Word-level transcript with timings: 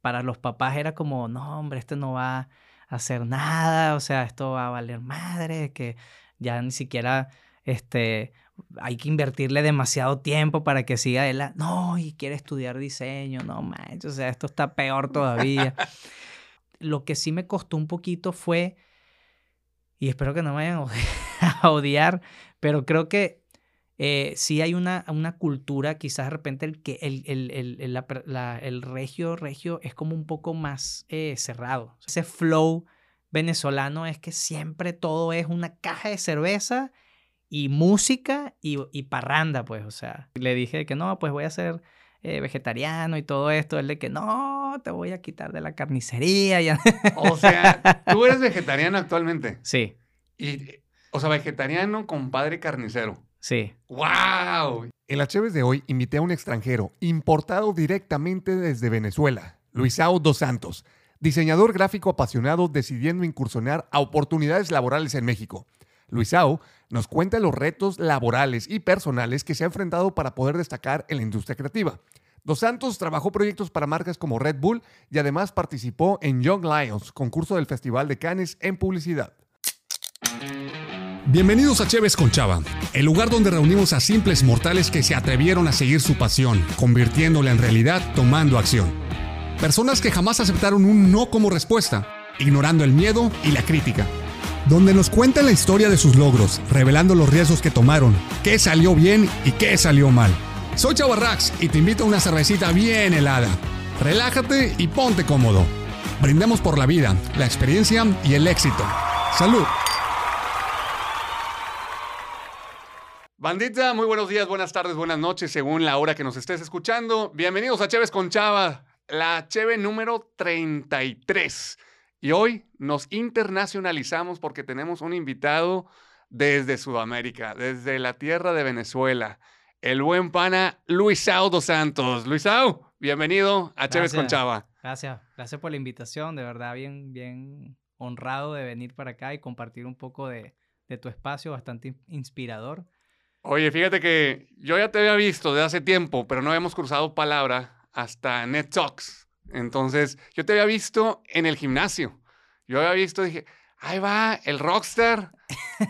para 0.00 0.22
los 0.22 0.38
papás 0.38 0.76
era 0.76 0.94
como, 0.94 1.28
no, 1.28 1.58
hombre, 1.58 1.78
este 1.78 1.96
no 1.96 2.12
va 2.12 2.38
a 2.38 2.48
hacer 2.88 3.26
nada, 3.26 3.94
o 3.94 4.00
sea, 4.00 4.24
esto 4.24 4.52
va 4.52 4.68
a 4.68 4.70
valer 4.70 5.00
madre, 5.00 5.72
que 5.72 5.96
ya 6.38 6.60
ni 6.62 6.70
siquiera, 6.70 7.28
este, 7.64 8.32
hay 8.80 8.96
que 8.96 9.08
invertirle 9.08 9.62
demasiado 9.62 10.20
tiempo 10.20 10.64
para 10.64 10.84
que 10.84 10.96
siga 10.96 11.22
adelante. 11.22 11.58
No, 11.58 11.98
y 11.98 12.12
quiere 12.14 12.34
estudiar 12.34 12.78
diseño, 12.78 13.42
no 13.42 13.62
manches, 13.62 14.12
o 14.12 14.14
sea, 14.14 14.28
esto 14.28 14.46
está 14.46 14.74
peor 14.74 15.10
todavía. 15.12 15.74
Lo 16.78 17.04
que 17.04 17.14
sí 17.14 17.30
me 17.32 17.46
costó 17.46 17.76
un 17.76 17.86
poquito 17.86 18.32
fue, 18.32 18.76
y 19.98 20.08
espero 20.08 20.34
que 20.34 20.42
no 20.42 20.54
me 20.54 20.72
vayan 20.72 20.84
a 21.40 21.70
odiar, 21.70 22.22
pero 22.58 22.86
creo 22.86 23.08
que 23.08 23.39
eh, 24.02 24.32
sí 24.34 24.62
hay 24.62 24.72
una, 24.72 25.04
una 25.08 25.36
cultura, 25.36 25.98
quizás 25.98 26.24
de 26.24 26.30
repente 26.30 26.64
el, 26.64 26.80
que 26.80 26.98
el, 27.02 27.22
el, 27.26 27.50
el, 27.50 28.02
el 28.62 28.80
regio, 28.80 29.36
regio 29.36 29.78
es 29.82 29.94
como 29.94 30.14
un 30.14 30.24
poco 30.24 30.54
más 30.54 31.04
eh, 31.10 31.34
cerrado. 31.36 31.98
Ese 32.08 32.22
flow 32.22 32.86
venezolano 33.30 34.06
es 34.06 34.18
que 34.18 34.32
siempre 34.32 34.94
todo 34.94 35.34
es 35.34 35.44
una 35.44 35.76
caja 35.76 36.08
de 36.08 36.16
cerveza 36.16 36.92
y 37.50 37.68
música 37.68 38.54
y, 38.62 38.78
y 38.90 39.02
parranda, 39.02 39.66
pues, 39.66 39.84
o 39.84 39.90
sea, 39.90 40.30
le 40.32 40.54
dije 40.54 40.86
que 40.86 40.94
no, 40.94 41.18
pues 41.18 41.30
voy 41.30 41.44
a 41.44 41.50
ser 41.50 41.82
eh, 42.22 42.40
vegetariano 42.40 43.18
y 43.18 43.22
todo 43.22 43.50
esto, 43.50 43.78
él 43.78 43.86
de 43.86 43.98
que 43.98 44.08
no, 44.08 44.80
te 44.82 44.92
voy 44.92 45.12
a 45.12 45.20
quitar 45.20 45.52
de 45.52 45.60
la 45.60 45.74
carnicería. 45.74 46.62
Ya. 46.62 46.80
O 47.16 47.36
sea, 47.36 48.02
tú 48.10 48.24
eres 48.24 48.40
vegetariano 48.40 48.96
actualmente. 48.96 49.58
Sí. 49.60 49.98
Y, 50.38 50.76
o 51.10 51.20
sea, 51.20 51.28
vegetariano, 51.28 52.06
compadre 52.06 52.60
carnicero. 52.60 53.22
Sí. 53.40 53.72
¡Wow! 53.88 54.90
En 55.08 55.18
las 55.18 55.28
Cheves 55.28 55.54
de 55.54 55.62
hoy 55.62 55.82
invité 55.86 56.18
a 56.18 56.22
un 56.22 56.30
extranjero 56.30 56.92
importado 57.00 57.72
directamente 57.72 58.54
desde 58.54 58.90
Venezuela, 58.90 59.58
Luisao 59.72 60.20
Dos 60.20 60.38
Santos, 60.38 60.84
diseñador 61.20 61.72
gráfico 61.72 62.10
apasionado 62.10 62.68
decidiendo 62.68 63.24
incursionar 63.24 63.88
a 63.92 64.00
oportunidades 64.00 64.70
laborales 64.70 65.14
en 65.14 65.24
México. 65.24 65.66
Luisao 66.08 66.60
nos 66.90 67.08
cuenta 67.08 67.40
los 67.40 67.54
retos 67.54 67.98
laborales 67.98 68.68
y 68.68 68.80
personales 68.80 69.42
que 69.42 69.54
se 69.54 69.64
ha 69.64 69.66
enfrentado 69.66 70.14
para 70.14 70.34
poder 70.34 70.56
destacar 70.56 71.06
en 71.08 71.16
la 71.16 71.22
industria 71.22 71.56
creativa. 71.56 71.98
Dos 72.44 72.60
Santos 72.60 72.98
trabajó 72.98 73.32
proyectos 73.32 73.70
para 73.70 73.86
marcas 73.86 74.18
como 74.18 74.38
Red 74.38 74.56
Bull 74.60 74.82
y 75.10 75.18
además 75.18 75.52
participó 75.52 76.18
en 76.20 76.42
Young 76.42 76.64
Lions, 76.64 77.12
concurso 77.12 77.56
del 77.56 77.66
Festival 77.66 78.06
de 78.06 78.18
Cannes 78.18 78.58
en 78.60 78.76
publicidad. 78.76 79.32
Bienvenidos 81.26 81.82
a 81.82 81.86
Cheves 81.86 82.16
con 82.16 82.30
Chava, 82.30 82.60
el 82.94 83.04
lugar 83.04 83.28
donde 83.28 83.50
reunimos 83.50 83.92
a 83.92 84.00
simples 84.00 84.42
mortales 84.42 84.90
que 84.90 85.02
se 85.02 85.14
atrevieron 85.14 85.68
a 85.68 85.72
seguir 85.72 86.00
su 86.00 86.14
pasión, 86.14 86.64
convirtiéndola 86.76 87.50
en 87.50 87.58
realidad 87.58 88.02
tomando 88.14 88.58
acción. 88.58 88.90
Personas 89.60 90.00
que 90.00 90.10
jamás 90.10 90.40
aceptaron 90.40 90.86
un 90.86 91.12
no 91.12 91.28
como 91.28 91.50
respuesta, 91.50 92.08
ignorando 92.38 92.84
el 92.84 92.92
miedo 92.92 93.30
y 93.44 93.50
la 93.50 93.62
crítica. 93.62 94.06
Donde 94.66 94.94
nos 94.94 95.10
cuentan 95.10 95.44
la 95.44 95.52
historia 95.52 95.90
de 95.90 95.98
sus 95.98 96.16
logros, 96.16 96.60
revelando 96.70 97.14
los 97.14 97.28
riesgos 97.28 97.60
que 97.60 97.70
tomaron, 97.70 98.16
qué 98.42 98.58
salió 98.58 98.94
bien 98.94 99.28
y 99.44 99.52
qué 99.52 99.76
salió 99.76 100.10
mal. 100.10 100.30
Soy 100.74 100.94
Chava 100.94 101.16
Rax 101.16 101.52
y 101.60 101.68
te 101.68 101.78
invito 101.78 102.04
a 102.04 102.06
una 102.06 102.20
cervecita 102.20 102.72
bien 102.72 103.12
helada. 103.12 103.48
Relájate 104.00 104.74
y 104.78 104.88
ponte 104.88 105.24
cómodo. 105.26 105.66
Brindemos 106.22 106.60
por 106.60 106.78
la 106.78 106.86
vida, 106.86 107.14
la 107.36 107.44
experiencia 107.44 108.06
y 108.24 108.34
el 108.34 108.46
éxito. 108.46 108.84
¡Salud! 109.36 109.64
Bandita, 113.42 113.94
muy 113.94 114.04
buenos 114.04 114.28
días, 114.28 114.46
buenas 114.46 114.70
tardes, 114.70 114.94
buenas 114.94 115.18
noches, 115.18 115.50
según 115.50 115.82
la 115.82 115.96
hora 115.96 116.14
que 116.14 116.22
nos 116.22 116.36
estés 116.36 116.60
escuchando. 116.60 117.30
Bienvenidos 117.30 117.80
a 117.80 117.88
Cheves 117.88 118.10
con 118.10 118.28
Chava, 118.28 118.84
la 119.08 119.48
Cheve 119.48 119.78
número 119.78 120.30
33. 120.36 121.78
Y 122.20 122.32
hoy 122.32 122.66
nos 122.76 123.06
internacionalizamos 123.08 124.40
porque 124.40 124.62
tenemos 124.62 125.00
un 125.00 125.14
invitado 125.14 125.86
desde 126.28 126.76
Sudamérica, 126.76 127.54
desde 127.54 127.98
la 127.98 128.18
tierra 128.18 128.52
de 128.52 128.62
Venezuela, 128.62 129.40
el 129.80 130.02
buen 130.02 130.32
pana 130.32 130.78
Luisao 130.84 131.48
dos 131.48 131.64
Santos. 131.64 132.26
Luisao, 132.26 132.92
bienvenido 132.98 133.72
a 133.74 133.88
Cheves 133.88 134.12
con 134.12 134.26
Chava. 134.26 134.66
Gracias, 134.82 135.18
gracias 135.34 135.58
por 135.62 135.70
la 135.70 135.78
invitación, 135.78 136.36
de 136.36 136.42
verdad 136.42 136.74
bien, 136.74 137.14
bien 137.14 137.78
honrado 137.96 138.52
de 138.52 138.64
venir 138.64 138.94
para 138.94 139.12
acá 139.12 139.32
y 139.32 139.38
compartir 139.38 139.86
un 139.86 139.96
poco 139.96 140.28
de, 140.28 140.54
de 140.90 140.98
tu 140.98 141.08
espacio, 141.08 141.52
bastante 141.52 141.94
inspirador. 142.06 142.84
Oye, 143.42 143.70
fíjate 143.70 144.00
que 144.00 144.48
yo 144.58 144.76
ya 144.78 144.90
te 144.90 144.98
había 144.98 145.14
visto 145.14 145.54
de 145.54 145.62
hace 145.62 145.80
tiempo, 145.80 146.26
pero 146.26 146.42
no 146.42 146.50
habíamos 146.50 146.74
cruzado 146.74 147.14
palabra 147.14 147.86
hasta 147.92 148.46
Net 148.46 148.70
Talks. 148.70 149.28
Entonces, 149.52 150.18
yo 150.34 150.44
te 150.44 150.52
había 150.52 150.66
visto 150.66 151.22
en 151.28 151.46
el 151.46 151.56
gimnasio. 151.56 152.20
Yo 152.68 152.78
había 152.78 152.92
visto, 152.92 153.22
dije, 153.22 153.46
ahí 153.78 153.98
va 153.98 154.38
el 154.44 154.58
rockstar, 154.58 155.32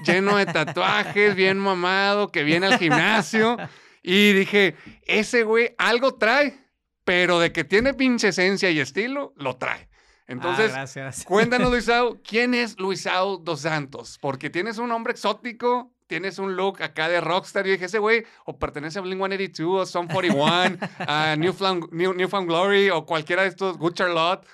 lleno 0.07 0.37
de 0.37 0.47
tatuajes, 0.47 1.35
bien 1.35 1.59
mamado, 1.59 2.31
que 2.31 2.45
viene 2.45 2.67
al 2.69 2.79
gimnasio. 2.79 3.57
Y 4.03 4.33
dije, 4.33 4.77
ese 5.03 5.43
güey 5.43 5.75
algo 5.77 6.15
trae, 6.15 6.59
pero 7.05 7.39
de 7.39 7.53
que 7.53 7.65
tiene 7.65 7.93
pinche 7.93 8.29
esencia 8.29 8.71
y 8.71 8.81
estilo, 8.81 9.35
lo 9.37 9.57
trae. 9.57 9.91
Entonces, 10.27 10.73
ah, 10.73 11.11
cuéntanos, 11.27 11.71
Luisao, 11.71 12.21
¿quién 12.23 12.55
es 12.55 12.79
Luisao 12.79 13.39
dos 13.39 13.63
Santos? 13.63 14.17
Porque 14.21 14.49
tienes 14.49 14.79
un 14.79 14.89
nombre 14.89 15.13
exótico, 15.13 15.93
tienes 16.11 16.41
un 16.41 16.57
look 16.57 16.83
acá 16.83 17.09
de 17.09 17.21
rockstar. 17.21 17.65
Yo 17.65 17.71
dije, 17.71 17.85
ese 17.85 18.01
güey 18.01 18.27
o 18.45 18.59
pertenece 18.59 18.99
a 18.99 19.03
Blink-182 19.03 19.65
o 19.65 19.87
Sum 19.87 20.09
41, 20.09 20.77
a 20.99 21.37
Newfound, 21.39 21.93
New, 21.93 22.29
Found 22.29 22.49
Glory 22.49 22.91
o 22.91 23.07
cualquiera 23.07 23.43
de 23.43 23.49
estos, 23.49 23.79
Good 23.79 23.95
Charlotte. 23.95 24.45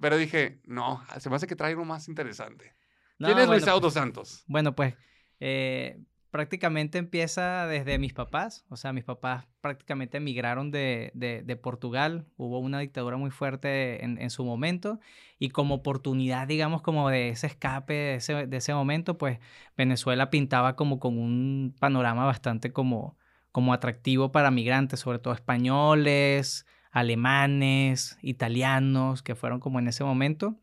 Pero 0.00 0.16
dije, 0.16 0.60
no, 0.64 1.06
se 1.20 1.30
me 1.30 1.36
hace 1.36 1.46
que 1.46 1.54
trae 1.54 1.70
algo 1.70 1.84
más 1.84 2.08
interesante. 2.08 2.74
¿Quién 3.18 3.38
es 3.38 3.48
Luis 3.48 3.68
Autos 3.68 3.94
Santos? 3.94 4.42
Bueno, 4.48 4.74
pues 4.74 4.96
eh, 5.38 6.00
prácticamente 6.34 6.98
empieza 6.98 7.68
desde 7.68 7.96
mis 8.00 8.12
papás. 8.12 8.64
O 8.68 8.76
sea, 8.76 8.92
mis 8.92 9.04
papás 9.04 9.46
prácticamente 9.60 10.16
emigraron 10.16 10.72
de, 10.72 11.12
de, 11.14 11.56
Portugal. 11.56 12.26
Hubo 12.36 12.58
una 12.58 12.80
dictadura 12.80 13.16
muy 13.16 13.30
fuerte 13.30 14.04
en, 14.04 14.20
en, 14.20 14.30
su 14.30 14.44
momento. 14.44 14.98
Y 15.38 15.50
como 15.50 15.76
oportunidad, 15.76 16.48
digamos, 16.48 16.82
como 16.82 17.08
de 17.08 17.28
ese 17.28 17.46
escape 17.46 17.94
de 17.94 18.14
ese, 18.16 18.48
de 18.48 18.56
ese 18.56 18.74
momento, 18.74 19.16
pues 19.16 19.38
Venezuela 19.76 20.28
pintaba 20.30 20.74
como 20.74 20.98
con 20.98 21.20
un 21.20 21.76
panorama 21.78 22.24
bastante 22.24 22.72
como, 22.72 23.16
como 23.52 23.72
atractivo 23.72 24.32
para 24.32 24.50
migrantes, 24.50 24.98
sobre 24.98 25.20
todo 25.20 25.34
españoles, 25.34 26.66
alemanes, 26.90 28.18
italianos, 28.22 29.22
que 29.22 29.36
fueron 29.36 29.60
como 29.60 29.78
en 29.78 29.86
ese 29.86 30.02
momento. 30.02 30.56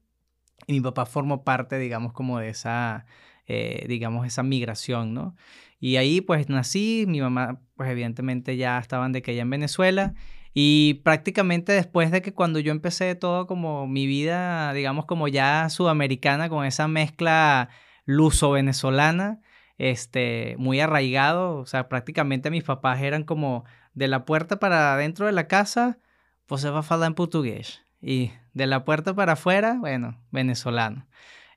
Y 0.67 0.73
mi 0.73 0.81
papá 0.81 1.05
formó 1.05 1.45
parte, 1.45 1.77
digamos, 1.79 2.11
como 2.11 2.39
de 2.39 2.49
esa 2.49 3.05
eh, 3.47 3.85
digamos, 3.87 4.25
esa 4.27 4.43
migración, 4.43 5.13
¿no? 5.13 5.35
Y 5.79 5.97
ahí 5.97 6.21
pues 6.21 6.49
nací, 6.49 7.05
mi 7.07 7.21
mamá 7.21 7.59
pues 7.75 7.89
evidentemente 7.89 8.57
ya 8.57 8.77
estaban 8.79 9.11
de 9.11 9.21
que 9.21 9.31
ella 9.31 9.41
en 9.41 9.49
Venezuela 9.49 10.13
y 10.53 10.95
prácticamente 11.03 11.71
después 11.71 12.11
de 12.11 12.21
que 12.21 12.33
cuando 12.33 12.59
yo 12.59 12.71
empecé 12.71 13.15
todo 13.15 13.47
como 13.47 13.87
mi 13.87 14.05
vida, 14.05 14.73
digamos 14.73 15.05
como 15.05 15.27
ya 15.27 15.69
sudamericana 15.69 16.49
con 16.49 16.65
esa 16.65 16.87
mezcla 16.87 17.69
luso-venezolana, 18.05 19.41
este, 19.77 20.55
muy 20.57 20.79
arraigado, 20.79 21.57
o 21.57 21.65
sea, 21.65 21.89
prácticamente 21.89 22.51
mis 22.51 22.63
papás 22.63 23.01
eran 23.01 23.23
como 23.23 23.63
de 23.93 24.07
la 24.07 24.25
puerta 24.25 24.59
para 24.59 24.93
adentro 24.93 25.25
de 25.25 25.31
la 25.31 25.47
casa, 25.47 25.99
pues 26.45 26.61
se 26.61 26.69
va 26.69 26.79
a 26.79 26.85
hablar 26.87 27.07
en 27.07 27.15
portugués 27.15 27.81
y 28.01 28.31
de 28.53 28.67
la 28.67 28.83
puerta 28.83 29.13
para 29.15 29.33
afuera, 29.33 29.77
bueno, 29.79 30.19
venezolano. 30.31 31.07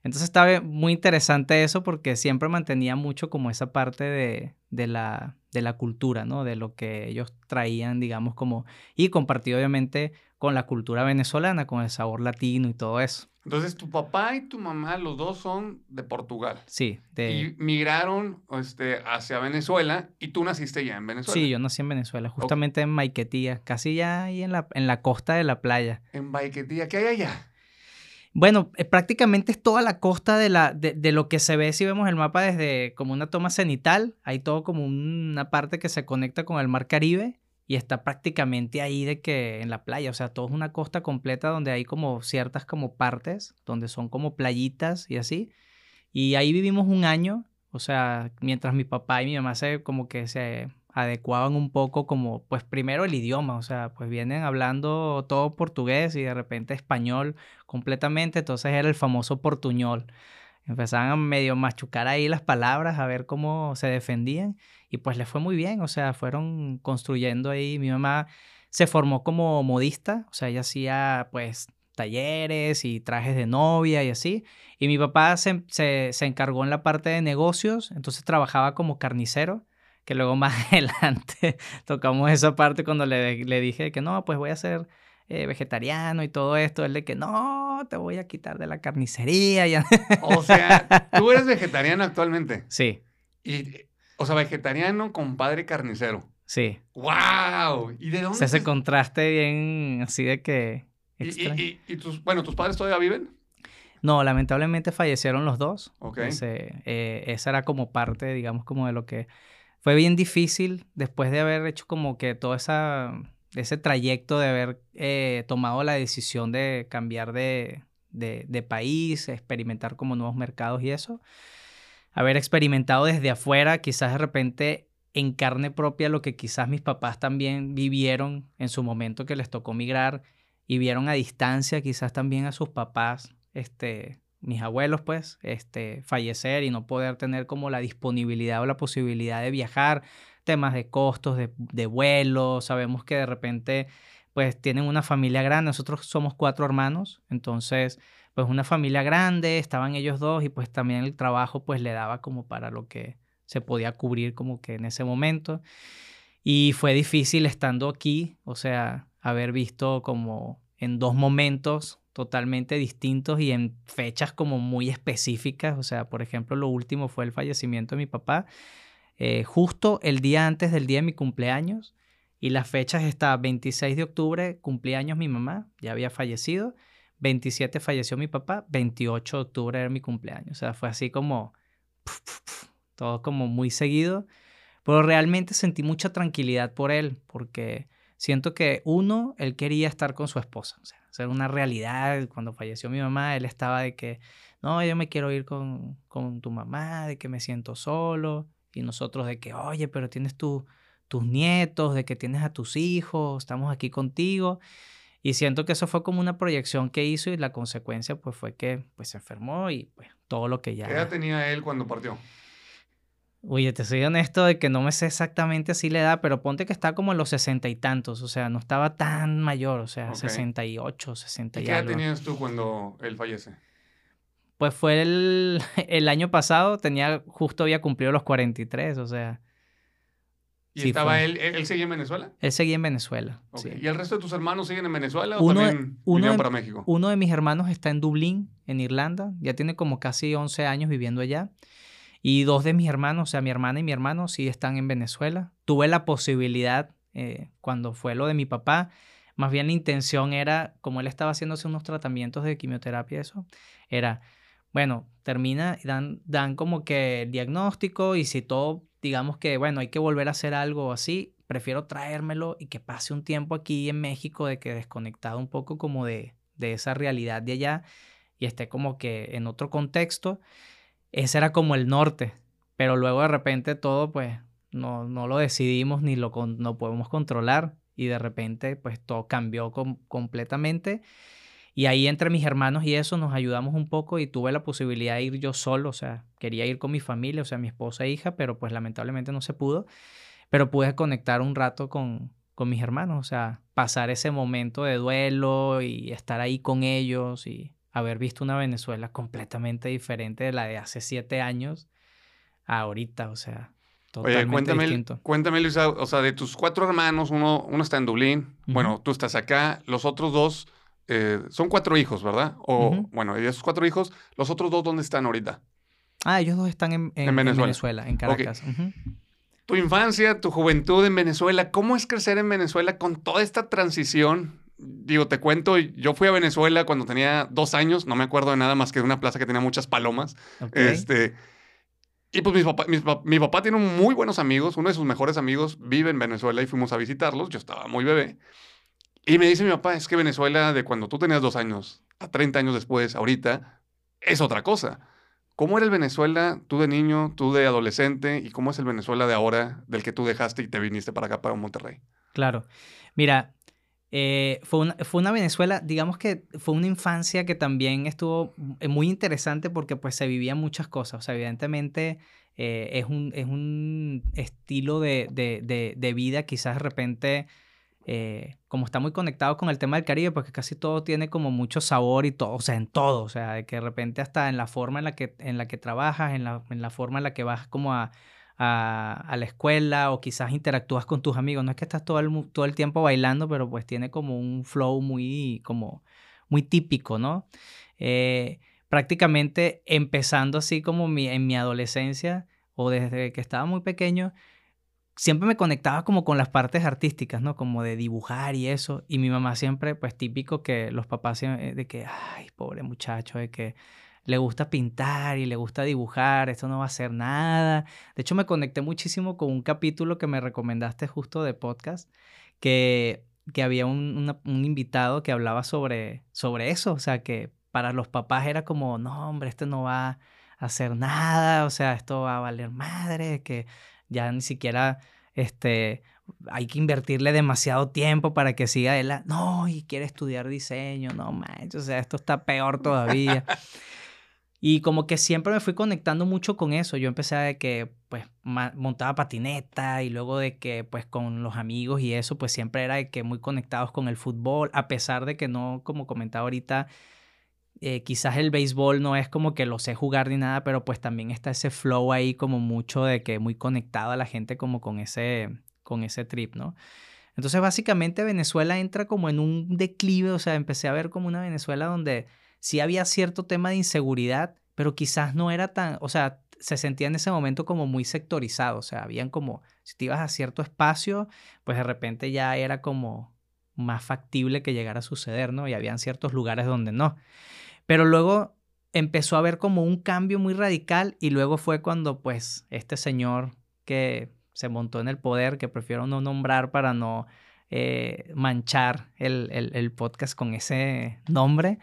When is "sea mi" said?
243.30-243.50, 287.44-287.68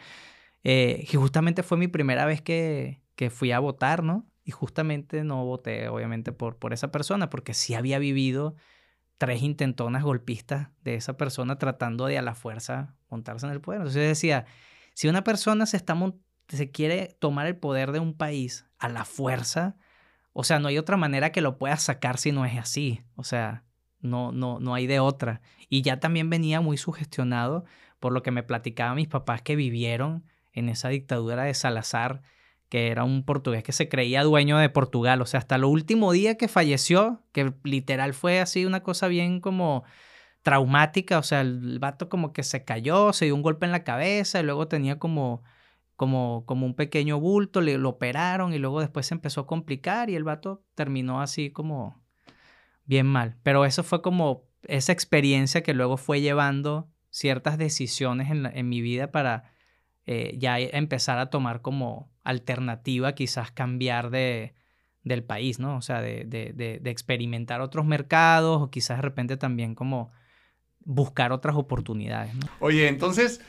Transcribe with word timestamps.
eh, 0.63 1.06
justamente 1.13 1.63
fue 1.63 1.77
mi 1.77 1.88
primera 1.88 2.25
vez 2.25 2.41
que, 2.41 3.01
que 3.15 3.30
fui 3.30 3.51
a 3.51 3.60
votar, 3.60 4.03
¿no? 4.03 4.25
Y 4.44 4.51
justamente 4.51 5.24
no 5.24 5.46
voté, 5.46 5.88
obviamente, 5.88 6.32
por, 6.32 6.58
por 6.58 6.74
esa 6.74 6.91
persona, 6.91 7.30
porque 7.30 7.53
sí 7.53 7.74
había 7.74 8.00
vivido 8.00 8.56
tres 9.18 9.44
intentonas 9.44 10.03
golpistas 10.03 10.70
de 10.84 10.96
esa 10.96 11.15
persona 11.15 11.60
tratando 11.60 12.08
de 12.08 12.18
a 12.18 12.24
la 12.24 12.34
fuerza 12.34 12.96
montarse 13.10 13.46
en 13.46 13.51
el 13.51 13.62
poder. 13.62 13.82
Entonces 13.82 14.08
decía, 14.08 14.46
si 14.96 15.08
una 15.08 15.24
persona 15.24 15.68
se, 15.68 15.77
está 15.77 15.96
se 16.48 16.72
quiere 16.72 17.15
tomar 17.20 17.46
el 17.46 17.56
poder 17.56 17.91
de 17.91 18.00
un 18.00 18.15
país 18.15 18.65
a 18.80 18.89
la 18.89 19.06
fuerza, 19.06 19.77
o 20.34 20.44
sea, 20.44 20.60
no 20.60 20.70
hay 20.70 20.77
otra 20.77 20.98
manera 20.98 21.32
que 21.32 21.41
lo 21.41 21.58
pueda 21.58 21.77
sacar 21.77 22.18
si 22.18 22.32
no 22.32 22.46
es 22.46 22.58
así. 22.58 23.03
O 23.15 23.24
sea, 23.24 23.63
no, 24.00 24.32
no, 24.32 24.60
no 24.60 24.74
hay 24.74 24.88
de 24.88 25.00
otra. 25.00 25.41
Y 25.70 25.84
ya 25.84 26.00
también 26.00 26.30
venía 26.30 26.62
muy 26.62 26.77
sugestionado 26.77 27.65
por 28.00 28.13
lo 28.13 28.24
que 28.24 28.32
me 28.32 28.44
platicaban 28.44 28.96
mis 28.96 29.08
papás 29.08 29.41
que 29.41 29.56
vivieron 29.56 30.25
en 30.53 30.70
esa 30.70 30.89
dictadura 30.89 31.43
de 31.43 31.53
Salazar, 31.53 32.22
que 32.70 32.88
era 32.88 33.03
un 33.03 33.24
portugués 33.24 33.63
que 33.63 33.74
se 33.74 33.89
creía 33.89 34.24
dueño 34.24 34.58
de 34.58 34.70
Portugal. 34.70 35.22
O 35.22 35.25
sea, 35.25 35.39
hasta 35.39 35.55
el 35.55 35.65
último 35.65 36.13
día 36.13 36.38
que 36.38 36.48
falleció, 36.48 37.22
que 37.34 37.53
literal 37.63 38.13
fue 38.13 38.39
así 38.39 38.65
una 38.65 38.81
cosa 38.81 39.08
bien 39.08 39.41
como 39.41 39.84
traumática, 40.41 41.20
o 41.20 41.24
sea, 41.24 41.41
el 41.41 41.79
vato 41.79 42.10
como 42.10 42.34
que 42.34 42.43
se 42.43 42.63
cayó, 42.63 43.13
se 43.13 43.25
dio 43.25 43.36
un 43.36 43.41
golpe 43.41 43.65
en 43.65 43.72
la 43.72 43.84
cabeza 43.84 44.39
y 44.39 44.43
luego 44.43 44.67
tenía 44.67 45.00
como, 45.00 45.43
como, 45.96 46.46
como 46.46 46.65
un 46.65 46.75
pequeño 46.75 47.20
bulto, 47.20 47.62
le, 47.62 47.77
lo 47.77 47.89
operaron 47.89 48.53
y 48.53 48.58
luego 48.58 48.79
después 48.79 49.05
se 49.05 49.13
empezó 49.13 49.41
a 49.41 49.48
complicar 49.48 50.10
y 50.10 50.15
el 50.15 50.24
vato 50.24 50.63
terminó 50.75 51.22
así 51.22 51.51
como 51.51 52.01
bien 52.86 53.05
mal. 53.05 53.38
Pero 53.43 53.65
eso 53.65 53.84
fue 53.84 54.01
como 54.01 54.46
esa 54.63 54.91
experiencia 54.91 55.62
que 55.62 55.74
luego 55.74 55.98
fue 55.98 56.22
llevando 56.22 56.89
ciertas 57.10 57.58
decisiones 57.58 58.31
en, 58.31 58.46
en 58.46 58.70
mi 58.70 58.81
vida 58.81 59.12
para 59.12 59.51
eh, 60.05 60.36
ya 60.38 60.60
empezar 60.60 61.20
a 61.20 61.29
tomar 61.29 61.62
como 61.62 62.12
alternativa 62.24 63.13
quizás 63.13 63.51
cambiar 63.51 64.10
de, 64.10 64.53
del 65.03 65.24
país, 65.24 65.60
¿no? 65.60 65.77
O 65.77 65.81
sea, 65.81 66.01
de, 66.01 66.25
de, 66.25 66.53
de, 66.53 66.89
experimentar 66.91 67.62
otros 67.62 67.86
mercados 67.86 68.62
o 68.62 68.70
quizás 68.70 68.98
de 68.98 69.01
repente 69.01 69.38
también 69.38 69.75
como 69.75 70.12
buscar 70.79 71.31
otras 71.31 71.55
oportunidades. 71.55 72.34
¿no? 72.36 72.48
Oye, 72.60 72.88
entonces, 72.88 73.41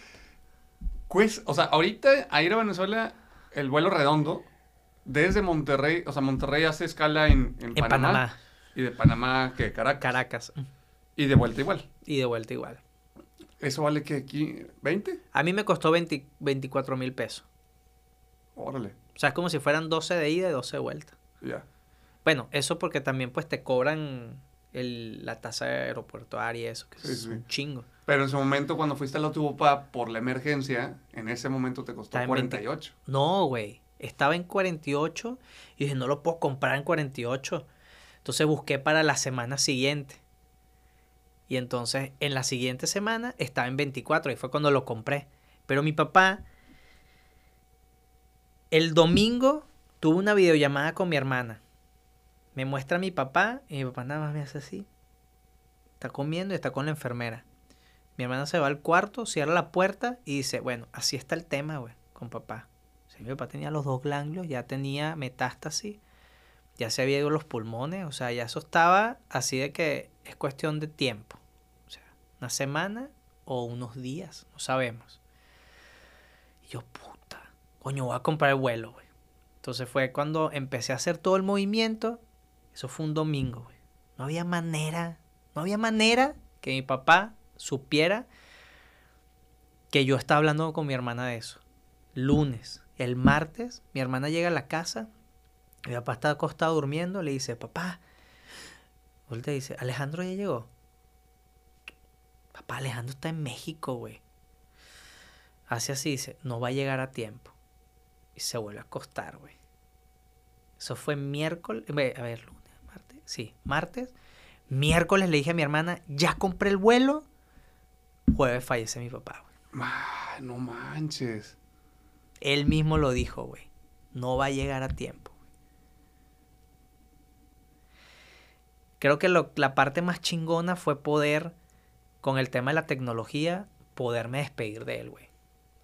pues, 1.09 1.43
o 1.47 1.55
sea, 1.55 1.65
ahorita 1.65 2.29
a 2.31 2.43
ir 2.43 2.53
a 2.53 2.57
Venezuela, 2.57 3.15
el 3.53 3.71
vuelo 3.71 3.91
redondo, 3.91 4.43
desde 5.05 5.43
Monterrey, 5.43 6.05
o 6.07 6.13
sea, 6.13 6.23
Monterrey 6.23 6.65
hace 6.65 6.85
escala 6.85 7.29
en, 7.29 7.57
en, 7.61 7.75
Panamá, 7.75 8.37
Y 8.75 8.83
de 8.83 8.91
Panamá, 8.91 9.53
que 9.57 9.73
Caracas. 9.73 10.01
Caracas. 10.01 10.53
Y 11.17 11.27
de 11.27 11.35
vuelta 11.35 11.61
igual. 11.61 11.89
Y 12.07 12.19
de 12.19 12.25
vuelta 12.25 12.55
igual. 12.55 12.79
¿Eso 13.63 13.83
vale 13.83 14.03
que 14.03 14.17
aquí 14.17 14.67
20? 14.83 15.21
A 15.33 15.43
mí 15.43 15.53
me 15.53 15.65
costó 15.65 15.91
20, 15.91 16.27
24 16.41 16.97
mil 16.97 17.15
pesos. 17.15 17.45
Órale. 18.57 18.93
O 19.15 19.19
sea, 19.19 19.31
es 19.31 19.35
como 19.35 19.49
si 19.49 19.61
fueran 19.61 19.89
12 19.89 20.15
de 20.15 20.31
ida 20.31 20.49
y 20.49 20.53
12 20.53 20.77
de 20.77 20.81
vuelta. 20.81 21.17
Ya. 21.41 21.65
Bueno, 22.25 22.49
eso 22.51 22.79
porque 22.79 23.01
también 23.01 23.31
pues 23.31 23.49
te 23.49 23.63
cobran 23.63 24.37
el, 24.73 25.25
la 25.25 25.41
tasa 25.41 25.67
aeroportuaria 25.67 26.63
y 26.63 26.67
eso, 26.67 26.89
que 26.91 26.99
es 26.99 27.27
un 27.27 27.47
chingo. 27.47 27.85
Pero 28.05 28.25
en 28.25 28.29
su 28.29 28.37
momento, 28.37 28.77
cuando 28.77 28.97
fuiste 28.97 29.19
a 29.19 29.21
la 29.21 29.31
Tubopa 29.31 29.85
por 29.93 30.09
la 30.09 30.19
emergencia, 30.19 30.99
en 31.13 31.29
ese 31.29 31.49
momento 31.49 31.85
te 31.85 31.95
costó 31.95 32.19
48. 32.27 32.93
No, 33.07 33.47
güey. 33.47 33.81
Estaba 34.01 34.35
en 34.35 34.43
48 34.43 35.39
y 35.77 35.85
dije, 35.85 35.95
no 35.95 36.09
lo 36.09 36.25
puedo 36.25 36.41
comprar 36.41 36.77
en 36.77 36.83
48. 36.83 37.65
Entonces 38.19 38.47
busqué 38.47 38.81
para 38.81 39.05
la 39.05 39.17
semana 39.17 39.57
siguiente. 39.59 40.22
Y 41.49 41.57
entonces 41.57 42.13
en 42.21 42.35
la 42.35 42.43
siguiente 42.43 42.87
semana 42.87 43.35
estaba 43.39 43.69
en 43.69 43.77
24 43.77 44.33
y 44.33 44.37
fue 44.37 44.51
cuando 44.51 44.71
lo 44.71 44.85
compré. 44.85 45.29
Pero 45.67 45.83
mi 45.83 45.93
papá, 45.93 46.41
el 48.71 48.95
domingo 48.95 49.67
tuvo 50.01 50.19
una 50.19 50.35
videollamada 50.35 50.95
con 50.95 51.09
mi 51.09 51.17
hermana. 51.17 51.61
Me 52.55 52.65
muestra 52.65 52.97
a 52.97 53.01
mi 53.01 53.11
papá 53.11 53.63
y 53.69 53.79
mi 53.79 53.85
papá 53.85 54.05
nada 54.05 54.21
más 54.21 54.35
me 54.35 54.43
hace 54.43 54.59
así. 54.59 54.87
Está 55.95 56.11
comiendo 56.11 56.55
y 56.55 56.57
está 56.57 56.71
con 56.71 56.87
la 56.87 56.91
enfermera. 56.91 57.45
Mi 58.17 58.25
hermana 58.25 58.47
se 58.47 58.59
va 58.59 58.67
al 58.67 58.81
cuarto, 58.81 59.27
cierra 59.27 59.55
la 59.55 59.73
puerta 59.73 60.19
y 60.25 60.37
dice, 60.39 60.61
bueno, 60.61 60.87
así 60.93 61.17
está 61.17 61.35
el 61.35 61.47
tema, 61.47 61.79
güey, 61.79 61.95
con 62.13 62.29
papá. 62.29 62.69
mi 63.19 63.29
papá 63.29 63.49
tenía 63.49 63.71
los 63.71 63.85
dos 63.85 64.03
ganglios, 64.03 64.49
ya 64.49 64.67
tenía 64.67 65.17
metástasis, 65.17 65.99
ya 66.77 66.91
se 66.91 67.03
había 67.03 67.19
ido 67.19 67.31
los 67.31 67.45
pulmones, 67.45 68.05
o 68.05 68.13
sea, 68.13 68.33
ya 68.33 68.45
eso 68.45 68.59
estaba 68.59 69.19
así 69.29 69.59
de 69.59 69.73
que 69.73 70.12
es 70.25 70.37
cuestión 70.37 70.81
de 70.81 70.89
tiempo. 70.89 71.39
O 71.87 71.91
sea, 71.91 72.03
una 72.41 72.51
semana 72.51 73.11
o 73.45 73.65
unos 73.65 73.95
días, 73.95 74.47
no 74.53 74.59
sabemos. 74.59 75.21
Y 76.65 76.69
yo, 76.69 76.83
puta, 76.83 77.51
coño, 77.81 78.07
voy 78.07 78.17
a 78.17 78.21
comprar 78.21 78.51
el 78.51 78.57
vuelo, 78.57 78.93
güey. 78.93 79.07
Entonces 79.57 79.89
fue 79.89 80.13
cuando 80.13 80.51
empecé 80.53 80.93
a 80.93 80.97
hacer 80.97 81.19
todo 81.19 81.37
el 81.37 81.43
movimiento. 81.43 82.21
Eso 82.75 82.89
fue 82.89 83.07
un 83.07 83.15
domingo, 83.15 83.63
güey. 83.63 83.77
No 84.19 84.25
había 84.25 84.45
manera, 84.45 85.19
no 85.55 85.63
había 85.63 85.79
manera 85.79 86.35
que 86.61 86.71
mi 86.71 86.83
papá 86.83 87.35
supiera 87.57 88.27
que 89.91 90.05
yo 90.05 90.17
estaba 90.17 90.39
hablando 90.39 90.73
con 90.73 90.87
mi 90.87 90.95
hermana 90.95 91.27
de 91.27 91.37
eso. 91.37 91.61
Lunes, 92.15 92.83
el 92.97 93.17
martes, 93.17 93.83
mi 93.93 94.01
hermana 94.01 94.29
llega 94.29 94.49
a 94.49 94.53
la 94.53 94.67
casa, 94.67 95.09
mi 95.87 95.95
papá 95.95 96.15
está 96.15 96.31
acostado 96.31 96.75
durmiendo, 96.75 97.23
le 97.23 97.33
dice, 97.33 97.57
papá, 97.57 98.01
te 99.41 99.53
dice, 99.53 99.77
Alejandro 99.79 100.23
ya 100.23 100.35
llegó. 100.35 100.69
Papá, 102.53 102.77
Alejandro 102.77 103.15
está 103.15 103.31
en 103.31 103.43
México, 103.43 103.95
güey. 103.95 104.21
Hace 105.67 105.93
así, 105.93 106.11
dice, 106.11 106.37
no 106.43 106.61
va 106.61 106.69
a 106.69 106.73
llegar 106.73 107.01
a 107.01 107.13
tiempo. 107.13 107.51
Y 108.35 108.41
se 108.41 108.59
vuelve 108.59 108.81
a 108.81 108.83
acostar, 108.83 109.39
güey. 109.39 109.55
Eso 110.79 110.97
fue 110.97 111.17
miércoles, 111.17 111.85
a 111.89 112.23
ver, 112.23 112.45
lunes, 112.45 112.73
martes, 112.87 113.21
sí, 113.25 113.55
martes. 113.65 114.13
Miércoles 114.69 115.31
le 115.31 115.39
dije 115.39 115.53
a 115.53 115.55
mi 115.55 115.63
hermana, 115.63 116.03
ya 116.09 116.35
compré 116.35 116.71
el 116.71 116.77
vuelo. 116.77 117.25
Jueves 118.37 118.65
fallece 118.65 119.01
mi 119.01 119.09
papá, 119.09 119.45
güey. 119.73 119.89
no 120.43 120.59
manches. 120.59 121.57
Él 122.41 122.67
mismo 122.67 122.99
lo 122.99 123.13
dijo, 123.13 123.45
güey. 123.45 123.71
No 124.13 124.37
va 124.37 124.47
a 124.47 124.51
llegar 124.51 124.83
a 124.83 124.89
tiempo. 124.89 125.32
Creo 129.03 129.19
que 129.19 129.29
la 129.29 129.75
parte 129.75 130.01
más 130.01 130.21
chingona 130.21 130.77
fue 130.77 131.03
poder, 131.03 131.51
con 132.21 132.39
el 132.39 132.51
tema 132.51 132.71
de 132.71 132.77
la 132.77 132.87
tecnología, 132.87 133.67
poderme 133.97 134.39
despedir 134.39 134.85
de 134.85 135.01
él, 135.01 135.11
güey. 135.11 135.25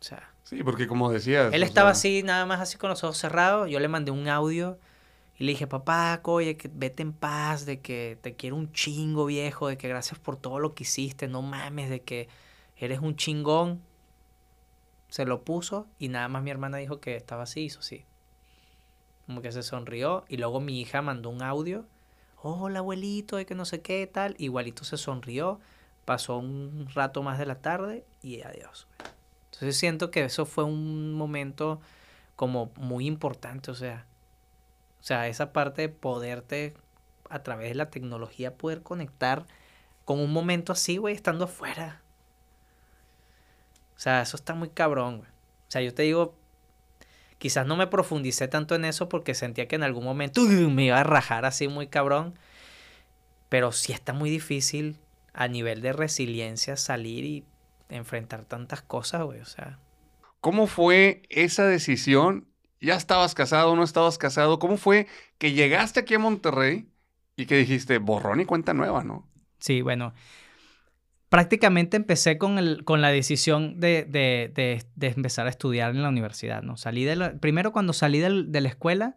O 0.01 0.05
sea. 0.05 0.33
Sí, 0.45 0.63
porque 0.63 0.87
como 0.87 1.11
decías. 1.11 1.53
Él 1.53 1.65
estaba 1.65 1.91
así, 1.91 2.23
nada 2.23 2.47
más 2.47 2.61
así 2.61 2.79
con 2.79 2.91
los 2.91 3.03
ojos 3.03 3.19
cerrados. 3.19 3.69
Yo 3.69 3.81
le 3.81 3.89
mandé 3.89 4.13
un 4.13 4.29
audio 4.29 4.79
y 5.37 5.43
le 5.43 5.51
dije, 5.51 5.67
papá, 5.67 6.21
oye, 6.23 6.57
que 6.57 6.71
vete 6.73 7.03
en 7.03 7.13
paz, 7.13 7.67
de 7.67 7.81
que 7.81 8.17
te 8.23 8.37
quiero 8.37 8.55
un 8.55 8.71
chingo, 8.71 9.27
viejo, 9.27 9.67
de 9.67 9.77
que 9.77 9.89
gracias 9.89 10.21
por 10.21 10.37
todo 10.37 10.61
lo 10.61 10.77
que 10.77 10.85
hiciste, 10.85 11.27
no 11.27 11.43
mames, 11.43 11.91
de 11.91 12.03
que 12.03 12.29
eres 12.77 13.01
un 13.01 13.17
chingón. 13.17 13.83
Se 15.09 15.25
lo 15.25 15.43
puso 15.43 15.89
y 15.99 16.07
nada 16.07 16.29
más 16.29 16.45
mi 16.45 16.53
hermana 16.53 16.77
dijo 16.77 17.01
que 17.01 17.17
estaba 17.17 17.43
así, 17.43 17.63
hizo 17.63 17.81
así. 17.81 18.05
Como 19.27 19.43
que 19.43 19.51
se 19.51 19.65
sonrió 19.65 20.25
y 20.29 20.37
luego 20.37 20.61
mi 20.61 20.81
hija 20.81 21.03
mandó 21.03 21.31
un 21.31 21.43
audio 21.43 21.85
hola 22.43 22.81
abuelito, 22.81 23.37
de 23.37 23.47
que 23.47 23.55
no 23.55 23.65
sé 23.65 23.81
qué, 23.81 24.07
tal. 24.07 24.35
Igualito 24.39 24.85
se 24.85 24.97
sonrió, 24.97 25.61
pasó 26.05 26.39
un 26.39 26.89
rato 26.95 27.23
más 27.23 27.39
de 27.39 27.47
la 27.47 27.61
tarde 27.61 28.05
y 28.23 28.43
adiós. 28.43 28.87
Entonces 29.47 29.77
siento 29.77 30.11
que 30.11 30.25
eso 30.25 30.47
fue 30.47 30.65
un 30.65 31.15
momento 31.15 31.81
como 32.37 32.71
muy 32.77 33.07
importante, 33.07 33.71
o 33.71 33.75
sea, 33.75 34.07
o 35.01 35.03
sea, 35.03 35.27
esa 35.29 35.53
parte 35.53 35.83
de 35.83 35.89
poderte 35.89 36.75
a 37.29 37.43
través 37.43 37.71
de 37.71 37.75
la 37.75 37.91
tecnología 37.91 38.57
poder 38.57 38.83
conectar 38.83 39.47
con 40.05 40.21
un 40.21 40.33
momento 40.33 40.73
así, 40.73 40.97
güey, 40.97 41.15
estando 41.15 41.45
afuera. 41.45 42.01
O 43.97 44.01
sea, 44.01 44.23
eso 44.23 44.37
está 44.37 44.55
muy 44.55 44.71
cabrón, 44.71 45.19
güey. 45.19 45.31
O 45.31 45.71
sea, 45.71 45.83
yo 45.83 45.93
te 45.93 46.05
digo, 46.05 46.35
Quizás 47.39 47.67
no 47.67 47.77
me 47.77 47.87
profundicé 47.87 48.49
tanto 48.49 48.75
en 48.75 48.85
eso 48.85 49.09
porque 49.09 49.35
sentía 49.35 49.69
que 49.69 49.77
en 49.77 49.85
algún 49.85 50.05
momento 50.05 50.43
me 50.43 50.85
iba 50.87 51.01
a 51.01 51.05
rajar 51.05 51.45
así 51.45 51.69
muy 51.69 51.87
cabrón. 51.87 52.39
Pero 53.49 53.73
sí 53.73 53.93
está 53.93 54.13
muy 54.13 54.29
difícil 54.29 54.97
a 55.33 55.49
nivel 55.49 55.81
de 55.81 55.93
resiliencia 55.93 56.77
salir 56.77 57.25
y 57.25 57.45
enfrentar 57.89 58.45
tantas 58.45 58.83
cosas, 58.83 59.23
güey. 59.23 59.41
O 59.41 59.47
sea. 59.47 59.79
¿Cómo 60.41 60.67
fue 60.67 61.23
esa 61.31 61.65
decisión? 61.65 62.47
¿Ya 62.81 62.95
estabas 62.95 63.35
casado 63.35 63.73
o 63.73 63.77
no 63.77 63.85
estabas 63.85 64.19
casado? 64.19 64.59
¿Cómo 64.59 64.77
fue 64.77 65.07
que 65.39 65.53
llegaste 65.53 66.01
aquí 66.01 66.15
a 66.15 66.19
Monterrey 66.19 66.89
y 67.37 67.47
que 67.47 67.57
dijiste 67.57 67.99
borrón 67.99 68.41
y 68.41 68.45
cuenta 68.45 68.75
nueva, 68.75 69.05
no? 69.05 69.29
Sí, 69.59 69.81
bueno 69.83 70.13
prácticamente 71.29 71.97
empecé 71.97 72.39
con, 72.39 72.59
el, 72.59 72.85
con 72.85 73.01
la 73.01 73.11
decisión 73.11 73.81
de, 73.81 74.05
de, 74.05 74.53
de, 74.95 75.07
empezar 75.07 75.47
a 75.47 75.51
estudiar 75.51 75.91
en 75.91 76.03
la 76.03 76.09
universidad, 76.09 76.63
¿no? 76.63 76.77
Salí 76.77 77.05
de 77.05 77.17
la, 77.17 77.33
primero 77.35 77.73
cuando 77.73 77.93
salí 77.93 78.19
de 78.19 78.61
la 78.61 78.69
escuela, 78.69 79.17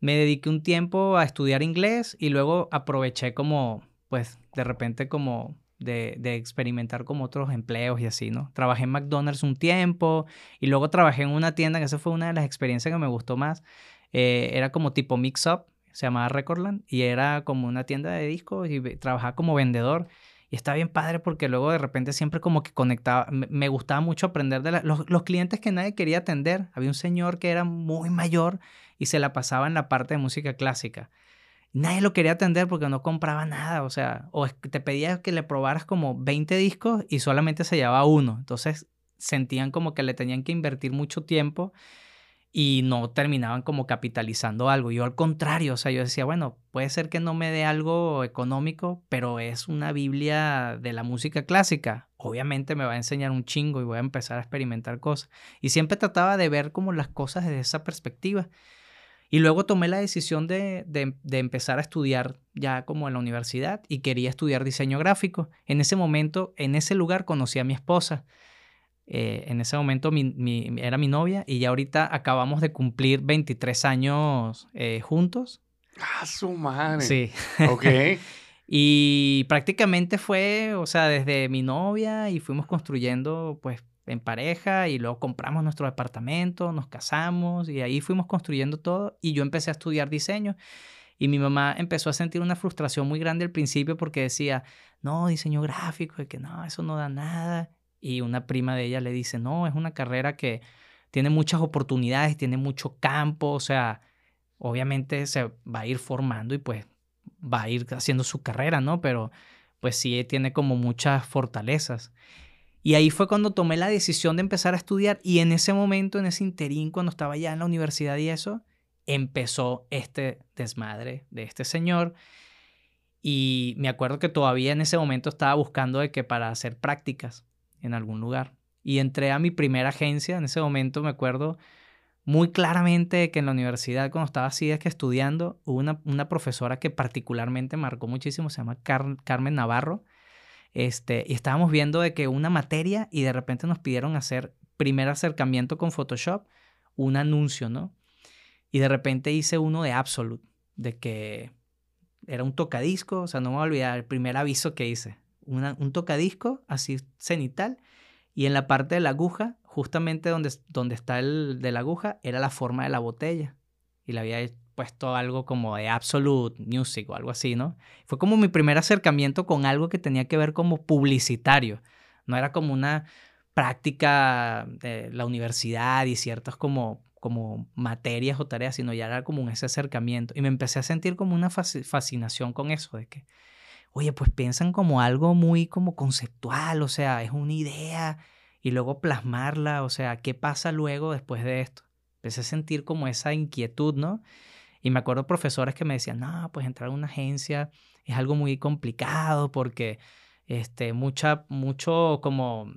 me 0.00 0.14
dediqué 0.14 0.48
un 0.48 0.62
tiempo 0.62 1.16
a 1.16 1.24
estudiar 1.24 1.62
inglés 1.62 2.16
y 2.18 2.30
luego 2.30 2.68
aproveché 2.72 3.34
como, 3.34 3.82
pues, 4.08 4.38
de 4.54 4.64
repente 4.64 5.08
como 5.08 5.56
de, 5.78 6.16
de, 6.18 6.34
experimentar 6.36 7.04
como 7.04 7.24
otros 7.24 7.52
empleos 7.52 8.00
y 8.00 8.06
así, 8.06 8.30
¿no? 8.30 8.50
Trabajé 8.54 8.84
en 8.84 8.90
McDonald's 8.90 9.42
un 9.42 9.56
tiempo 9.56 10.26
y 10.60 10.68
luego 10.68 10.90
trabajé 10.90 11.22
en 11.22 11.30
una 11.30 11.54
tienda, 11.54 11.78
que 11.78 11.86
esa 11.86 11.98
fue 11.98 12.12
una 12.12 12.28
de 12.28 12.34
las 12.34 12.44
experiencias 12.44 12.92
que 12.92 12.98
me 12.98 13.06
gustó 13.08 13.36
más. 13.36 13.62
Eh, 14.12 14.50
era 14.54 14.72
como 14.72 14.92
tipo 14.92 15.16
mix-up, 15.16 15.64
se 15.92 16.06
llamaba 16.06 16.28
Recordland, 16.28 16.82
y 16.86 17.02
era 17.02 17.44
como 17.44 17.66
una 17.68 17.84
tienda 17.84 18.12
de 18.12 18.26
discos 18.26 18.68
y 18.70 18.80
trabajaba 18.96 19.34
como 19.34 19.54
vendedor. 19.54 20.08
Y 20.50 20.56
está 20.56 20.74
bien 20.74 20.88
padre 20.88 21.20
porque 21.20 21.48
luego 21.48 21.70
de 21.70 21.78
repente 21.78 22.12
siempre 22.12 22.40
como 22.40 22.62
que 22.62 22.72
conectaba, 22.72 23.28
me, 23.30 23.68
gustaba 23.68 24.00
mucho 24.00 24.26
aprender 24.26 24.62
de 24.62 24.82
los, 24.82 25.08
los, 25.08 25.22
clientes 25.22 25.60
que 25.60 25.70
nadie 25.70 25.94
quería 25.94 26.18
atender. 26.18 26.68
Había 26.72 26.90
un 26.90 26.94
señor 26.94 27.38
que 27.38 27.50
era 27.50 27.62
muy 27.62 28.10
mayor 28.10 28.58
y 28.98 29.06
se 29.06 29.20
la 29.20 29.32
pasaba 29.32 29.68
en 29.68 29.74
la 29.74 29.88
parte 29.88 30.14
de 30.14 30.18
música 30.18 30.54
clásica. 30.54 31.08
Nadie 31.72 32.00
lo 32.00 32.12
quería 32.12 32.32
atender 32.32 32.66
porque 32.66 32.88
no 32.88 33.00
compraba 33.02 33.46
nada, 33.46 33.84
o 33.84 33.90
sea, 33.90 34.28
o 34.32 34.48
te 34.48 34.80
pedía 34.80 35.22
que 35.22 35.30
le 35.30 35.44
probaras 35.44 35.84
como 35.84 36.18
20 36.18 36.56
discos 36.56 37.04
y 37.08 37.20
solamente 37.20 37.62
se 37.62 37.76
llevaba 37.76 38.04
uno. 38.04 38.36
Entonces 38.40 38.88
sentían 39.18 39.70
como 39.70 39.94
que 39.94 40.02
le 40.02 40.14
tenían 40.14 40.42
que 40.42 40.50
invertir 40.50 40.90
mucho 40.92 41.22
tiempo 41.22 41.72
y 42.52 42.82
no 42.84 43.10
terminaban 43.10 43.62
como 43.62 43.86
capitalizando 43.86 44.70
algo. 44.70 44.90
Yo 44.90 45.04
al 45.04 45.14
contrario, 45.14 45.74
o 45.74 45.76
sea, 45.76 45.92
yo 45.92 46.00
decía, 46.00 46.24
bueno, 46.24 46.58
puede 46.72 46.90
ser 46.90 47.08
que 47.08 47.20
no 47.20 47.32
me 47.32 47.50
dé 47.50 47.64
algo 47.64 48.24
económico, 48.24 49.04
pero 49.08 49.38
es 49.38 49.68
una 49.68 49.92
Biblia 49.92 50.76
de 50.80 50.92
la 50.92 51.04
música 51.04 51.44
clásica. 51.44 52.08
Obviamente 52.16 52.74
me 52.74 52.84
va 52.84 52.92
a 52.92 52.96
enseñar 52.96 53.30
un 53.30 53.44
chingo 53.44 53.80
y 53.80 53.84
voy 53.84 53.98
a 53.98 54.00
empezar 54.00 54.38
a 54.38 54.42
experimentar 54.42 54.98
cosas. 54.98 55.30
Y 55.60 55.68
siempre 55.68 55.96
trataba 55.96 56.36
de 56.36 56.48
ver 56.48 56.72
como 56.72 56.92
las 56.92 57.08
cosas 57.08 57.44
desde 57.44 57.60
esa 57.60 57.84
perspectiva. 57.84 58.48
Y 59.32 59.38
luego 59.38 59.64
tomé 59.64 59.86
la 59.86 59.98
decisión 59.98 60.48
de, 60.48 60.84
de, 60.88 61.14
de, 61.22 61.38
empezar 61.38 61.78
a 61.78 61.82
estudiar 61.82 62.40
ya 62.52 62.84
como 62.84 63.06
en 63.06 63.14
la 63.14 63.20
universidad 63.20 63.80
y 63.86 64.00
quería 64.00 64.28
estudiar 64.28 64.64
diseño 64.64 64.98
gráfico. 64.98 65.50
En 65.66 65.80
ese 65.80 65.94
momento, 65.94 66.52
en 66.56 66.74
ese 66.74 66.96
lugar 66.96 67.24
conocí 67.24 67.60
a 67.60 67.64
mi 67.64 67.74
esposa. 67.74 68.24
Eh, 69.12 69.46
en 69.48 69.60
ese 69.60 69.76
momento 69.76 70.12
mi, 70.12 70.72
era 70.78 70.96
mi 70.96 71.08
novia 71.08 71.42
y 71.44 71.58
ya 71.58 71.70
ahorita 71.70 72.14
acabamos 72.14 72.60
de 72.60 72.70
cumplir 72.70 73.20
23 73.22 73.84
años 73.84 74.68
eh, 74.72 75.00
juntos. 75.00 75.60
Ah, 76.00 76.24
su 76.24 76.52
madre. 76.52 77.04
Sí. 77.04 77.32
Ok. 77.68 77.84
y 78.68 79.44
prácticamente 79.48 80.16
fue, 80.16 80.76
o 80.76 80.86
sea, 80.86 81.08
desde 81.08 81.48
mi 81.48 81.62
novia 81.62 82.30
y 82.30 82.38
fuimos 82.38 82.66
construyendo 82.66 83.58
pues 83.60 83.82
en 84.06 84.20
pareja 84.20 84.88
y 84.88 85.00
luego 85.00 85.18
compramos 85.18 85.64
nuestro 85.64 85.86
departamento, 85.86 86.70
nos 86.70 86.86
casamos 86.86 87.68
y 87.68 87.80
ahí 87.80 88.00
fuimos 88.00 88.26
construyendo 88.26 88.78
todo 88.78 89.18
y 89.20 89.32
yo 89.32 89.42
empecé 89.42 89.70
a 89.70 89.72
estudiar 89.72 90.08
diseño. 90.08 90.56
Y 91.18 91.26
mi 91.26 91.40
mamá 91.40 91.74
empezó 91.76 92.10
a 92.10 92.12
sentir 92.12 92.42
una 92.42 92.54
frustración 92.54 93.08
muy 93.08 93.18
grande 93.18 93.44
al 93.44 93.50
principio 93.50 93.96
porque 93.96 94.22
decía, 94.22 94.62
no, 95.02 95.26
diseño 95.26 95.62
gráfico, 95.62 96.14
de 96.18 96.28
que 96.28 96.38
no, 96.38 96.64
eso 96.64 96.84
no 96.84 96.94
da 96.94 97.08
nada 97.08 97.70
y 98.00 98.20
una 98.22 98.46
prima 98.46 98.74
de 98.76 98.84
ella 98.84 99.00
le 99.00 99.12
dice, 99.12 99.38
no, 99.38 99.66
es 99.66 99.74
una 99.74 99.92
carrera 99.92 100.36
que 100.36 100.62
tiene 101.10 101.30
muchas 101.30 101.60
oportunidades, 101.60 102.36
tiene 102.36 102.56
mucho 102.56 102.96
campo, 103.00 103.52
o 103.52 103.60
sea, 103.60 104.00
obviamente 104.58 105.26
se 105.26 105.44
va 105.66 105.80
a 105.80 105.86
ir 105.86 105.98
formando 105.98 106.54
y 106.54 106.58
pues 106.58 106.86
va 107.42 107.62
a 107.62 107.68
ir 107.68 107.86
haciendo 107.90 108.24
su 108.24 108.42
carrera, 108.42 108.80
¿no? 108.80 109.00
Pero 109.00 109.30
pues 109.80 109.96
sí 109.96 110.24
tiene 110.24 110.52
como 110.52 110.76
muchas 110.76 111.26
fortalezas. 111.26 112.12
Y 112.82 112.94
ahí 112.94 113.10
fue 113.10 113.28
cuando 113.28 113.52
tomé 113.52 113.76
la 113.76 113.88
decisión 113.88 114.36
de 114.36 114.40
empezar 114.40 114.74
a 114.74 114.76
estudiar 114.78 115.20
y 115.22 115.40
en 115.40 115.52
ese 115.52 115.72
momento, 115.72 116.18
en 116.18 116.26
ese 116.26 116.44
interín, 116.44 116.90
cuando 116.90 117.10
estaba 117.10 117.36
ya 117.36 117.52
en 117.52 117.58
la 117.58 117.66
universidad 117.66 118.16
y 118.16 118.28
eso, 118.28 118.62
empezó 119.06 119.86
este 119.90 120.38
desmadre 120.56 121.26
de 121.30 121.42
este 121.42 121.64
señor. 121.64 122.14
Y 123.22 123.74
me 123.76 123.88
acuerdo 123.88 124.18
que 124.18 124.30
todavía 124.30 124.72
en 124.72 124.80
ese 124.80 124.96
momento 124.96 125.28
estaba 125.28 125.54
buscando 125.54 125.98
de 125.98 126.10
que 126.10 126.24
para 126.24 126.48
hacer 126.48 126.78
prácticas 126.78 127.44
en 127.82 127.94
algún 127.94 128.20
lugar. 128.20 128.52
Y 128.82 128.98
entré 128.98 129.30
a 129.30 129.38
mi 129.38 129.50
primera 129.50 129.90
agencia, 129.90 130.38
en 130.38 130.44
ese 130.44 130.60
momento 130.60 131.02
me 131.02 131.10
acuerdo 131.10 131.58
muy 132.24 132.52
claramente 132.52 133.30
que 133.30 133.38
en 133.40 133.46
la 133.46 133.52
universidad, 133.52 134.10
cuando 134.10 134.26
estaba 134.26 134.46
así 134.46 134.70
es 134.70 134.78
que 134.78 134.88
estudiando, 134.88 135.60
hubo 135.64 135.78
una, 135.78 136.00
una, 136.04 136.28
profesora 136.28 136.78
que 136.78 136.90
particularmente 136.90 137.76
marcó 137.76 138.06
muchísimo, 138.06 138.50
se 138.50 138.58
llama 138.58 138.78
Carmen 138.82 139.54
Navarro, 139.54 140.04
este, 140.72 141.24
y 141.26 141.34
estábamos 141.34 141.70
viendo 141.70 142.00
de 142.00 142.14
que 142.14 142.28
una 142.28 142.50
materia 142.50 143.08
y 143.10 143.22
de 143.22 143.32
repente 143.32 143.66
nos 143.66 143.78
pidieron 143.78 144.16
hacer 144.16 144.54
primer 144.76 145.08
acercamiento 145.08 145.76
con 145.76 145.92
Photoshop, 145.92 146.46
un 146.96 147.16
anuncio, 147.16 147.68
¿no? 147.68 147.92
Y 148.70 148.78
de 148.78 148.88
repente 148.88 149.32
hice 149.32 149.58
uno 149.58 149.82
de 149.82 149.92
Absolute, 149.92 150.44
de 150.76 150.96
que 150.98 151.50
era 152.26 152.44
un 152.44 152.54
tocadisco, 152.54 153.22
o 153.22 153.26
sea, 153.26 153.40
no 153.40 153.50
me 153.50 153.56
voy 153.56 153.62
a 153.62 153.66
olvidar 153.66 153.96
el 153.96 154.04
primer 154.04 154.36
aviso 154.36 154.74
que 154.74 154.86
hice 154.88 155.18
un 155.50 155.92
tocadisco 155.92 156.62
así 156.68 156.98
cenital 157.18 157.78
y 158.34 158.46
en 158.46 158.54
la 158.54 158.66
parte 158.66 158.94
de 158.94 159.00
la 159.00 159.10
aguja, 159.10 159.56
justamente 159.64 160.30
donde, 160.30 160.50
donde 160.68 160.94
está 160.94 161.18
el 161.18 161.60
de 161.60 161.72
la 161.72 161.80
aguja, 161.80 162.18
era 162.22 162.40
la 162.40 162.50
forma 162.50 162.84
de 162.84 162.90
la 162.90 162.98
botella. 162.98 163.56
y 164.06 164.12
le 164.12 164.20
había 164.20 164.50
puesto 164.74 165.14
algo 165.14 165.44
como 165.44 165.76
de 165.76 165.88
Absolute 165.88 166.62
Music 166.64 167.08
o 167.10 167.14
algo 167.14 167.30
así, 167.30 167.54
¿no? 167.54 167.76
Fue 168.06 168.18
como 168.18 168.36
mi 168.36 168.48
primer 168.48 168.78
acercamiento 168.78 169.46
con 169.46 169.66
algo 169.66 169.88
que 169.88 169.98
tenía 169.98 170.26
que 170.26 170.36
ver 170.38 170.52
como 170.52 170.78
publicitario. 170.86 171.82
No 172.26 172.36
era 172.36 172.50
como 172.52 172.72
una 172.72 173.04
práctica 173.54 174.66
de 174.80 175.10
la 175.12 175.26
universidad 175.26 176.06
y 176.06 176.16
ciertas 176.16 176.56
como, 176.56 177.04
como 177.20 177.68
materias 177.74 178.40
o 178.40 178.46
tareas, 178.46 178.76
sino 178.76 178.94
ya 178.94 179.06
era 179.06 179.22
como 179.22 179.48
ese 179.50 179.66
acercamiento. 179.66 180.32
Y 180.36 180.40
me 180.40 180.48
empecé 180.48 180.78
a 180.78 180.82
sentir 180.82 181.14
como 181.14 181.34
una 181.34 181.50
fascinación 181.50 182.52
con 182.54 182.70
eso, 182.70 182.96
de 182.96 183.06
que, 183.06 183.26
oye, 183.92 184.12
pues 184.12 184.30
piensan 184.30 184.72
como 184.72 185.00
algo 185.00 185.34
muy 185.34 185.66
como 185.66 185.96
conceptual, 185.96 186.82
o 186.82 186.88
sea, 186.88 187.22
es 187.22 187.30
una 187.32 187.52
idea 187.52 188.18
y 188.62 188.70
luego 188.70 189.00
plasmarla, 189.00 189.82
o 189.82 189.90
sea, 189.90 190.16
¿qué 190.16 190.34
pasa 190.34 190.72
luego 190.72 191.12
después 191.12 191.44
de 191.44 191.60
esto? 191.60 191.82
Empecé 192.16 192.42
a 192.42 192.44
sentir 192.44 192.84
como 192.84 193.08
esa 193.08 193.32
inquietud, 193.32 193.94
¿no? 193.94 194.22
Y 194.82 194.90
me 194.90 195.00
acuerdo 195.00 195.26
profesores 195.26 195.74
que 195.74 195.84
me 195.84 195.94
decían, 195.94 196.20
no, 196.20 196.50
pues 196.52 196.66
entrar 196.66 196.90
a 196.90 196.92
una 196.92 197.06
agencia 197.06 197.70
es 198.04 198.16
algo 198.16 198.34
muy 198.34 198.58
complicado 198.58 199.52
porque 199.52 199.98
este, 200.46 200.92
mucha, 200.92 201.46
mucho 201.48 202.20
como, 202.22 202.72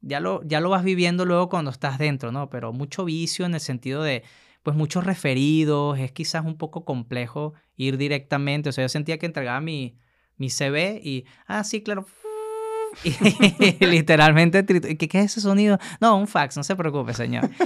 ya 0.00 0.20
lo, 0.20 0.42
ya 0.44 0.60
lo 0.60 0.70
vas 0.70 0.84
viviendo 0.84 1.24
luego 1.24 1.48
cuando 1.48 1.70
estás 1.70 1.98
dentro, 1.98 2.32
¿no? 2.32 2.50
Pero 2.50 2.72
mucho 2.72 3.04
vicio 3.04 3.46
en 3.46 3.54
el 3.54 3.60
sentido 3.60 4.02
de, 4.02 4.24
pues 4.62 4.76
muchos 4.76 5.04
referidos, 5.04 5.98
es 5.98 6.12
quizás 6.12 6.44
un 6.44 6.56
poco 6.56 6.84
complejo 6.84 7.54
ir 7.76 7.96
directamente, 7.96 8.68
o 8.68 8.72
sea, 8.72 8.84
yo 8.84 8.88
sentía 8.88 9.18
que 9.18 9.26
entregaba 9.26 9.60
mi, 9.60 9.96
mi 10.38 10.50
CV 10.50 11.00
y, 11.02 11.26
ah, 11.46 11.64
sí, 11.64 11.82
claro, 11.82 12.06
y 13.04 13.86
literalmente, 13.86 14.64
¿qué, 14.64 14.96
¿qué 14.96 15.18
es 15.18 15.24
ese 15.26 15.40
sonido? 15.40 15.78
No, 16.00 16.16
un 16.16 16.26
fax, 16.26 16.56
no 16.56 16.64
se 16.64 16.76
preocupe, 16.76 17.14
señor. 17.14 17.48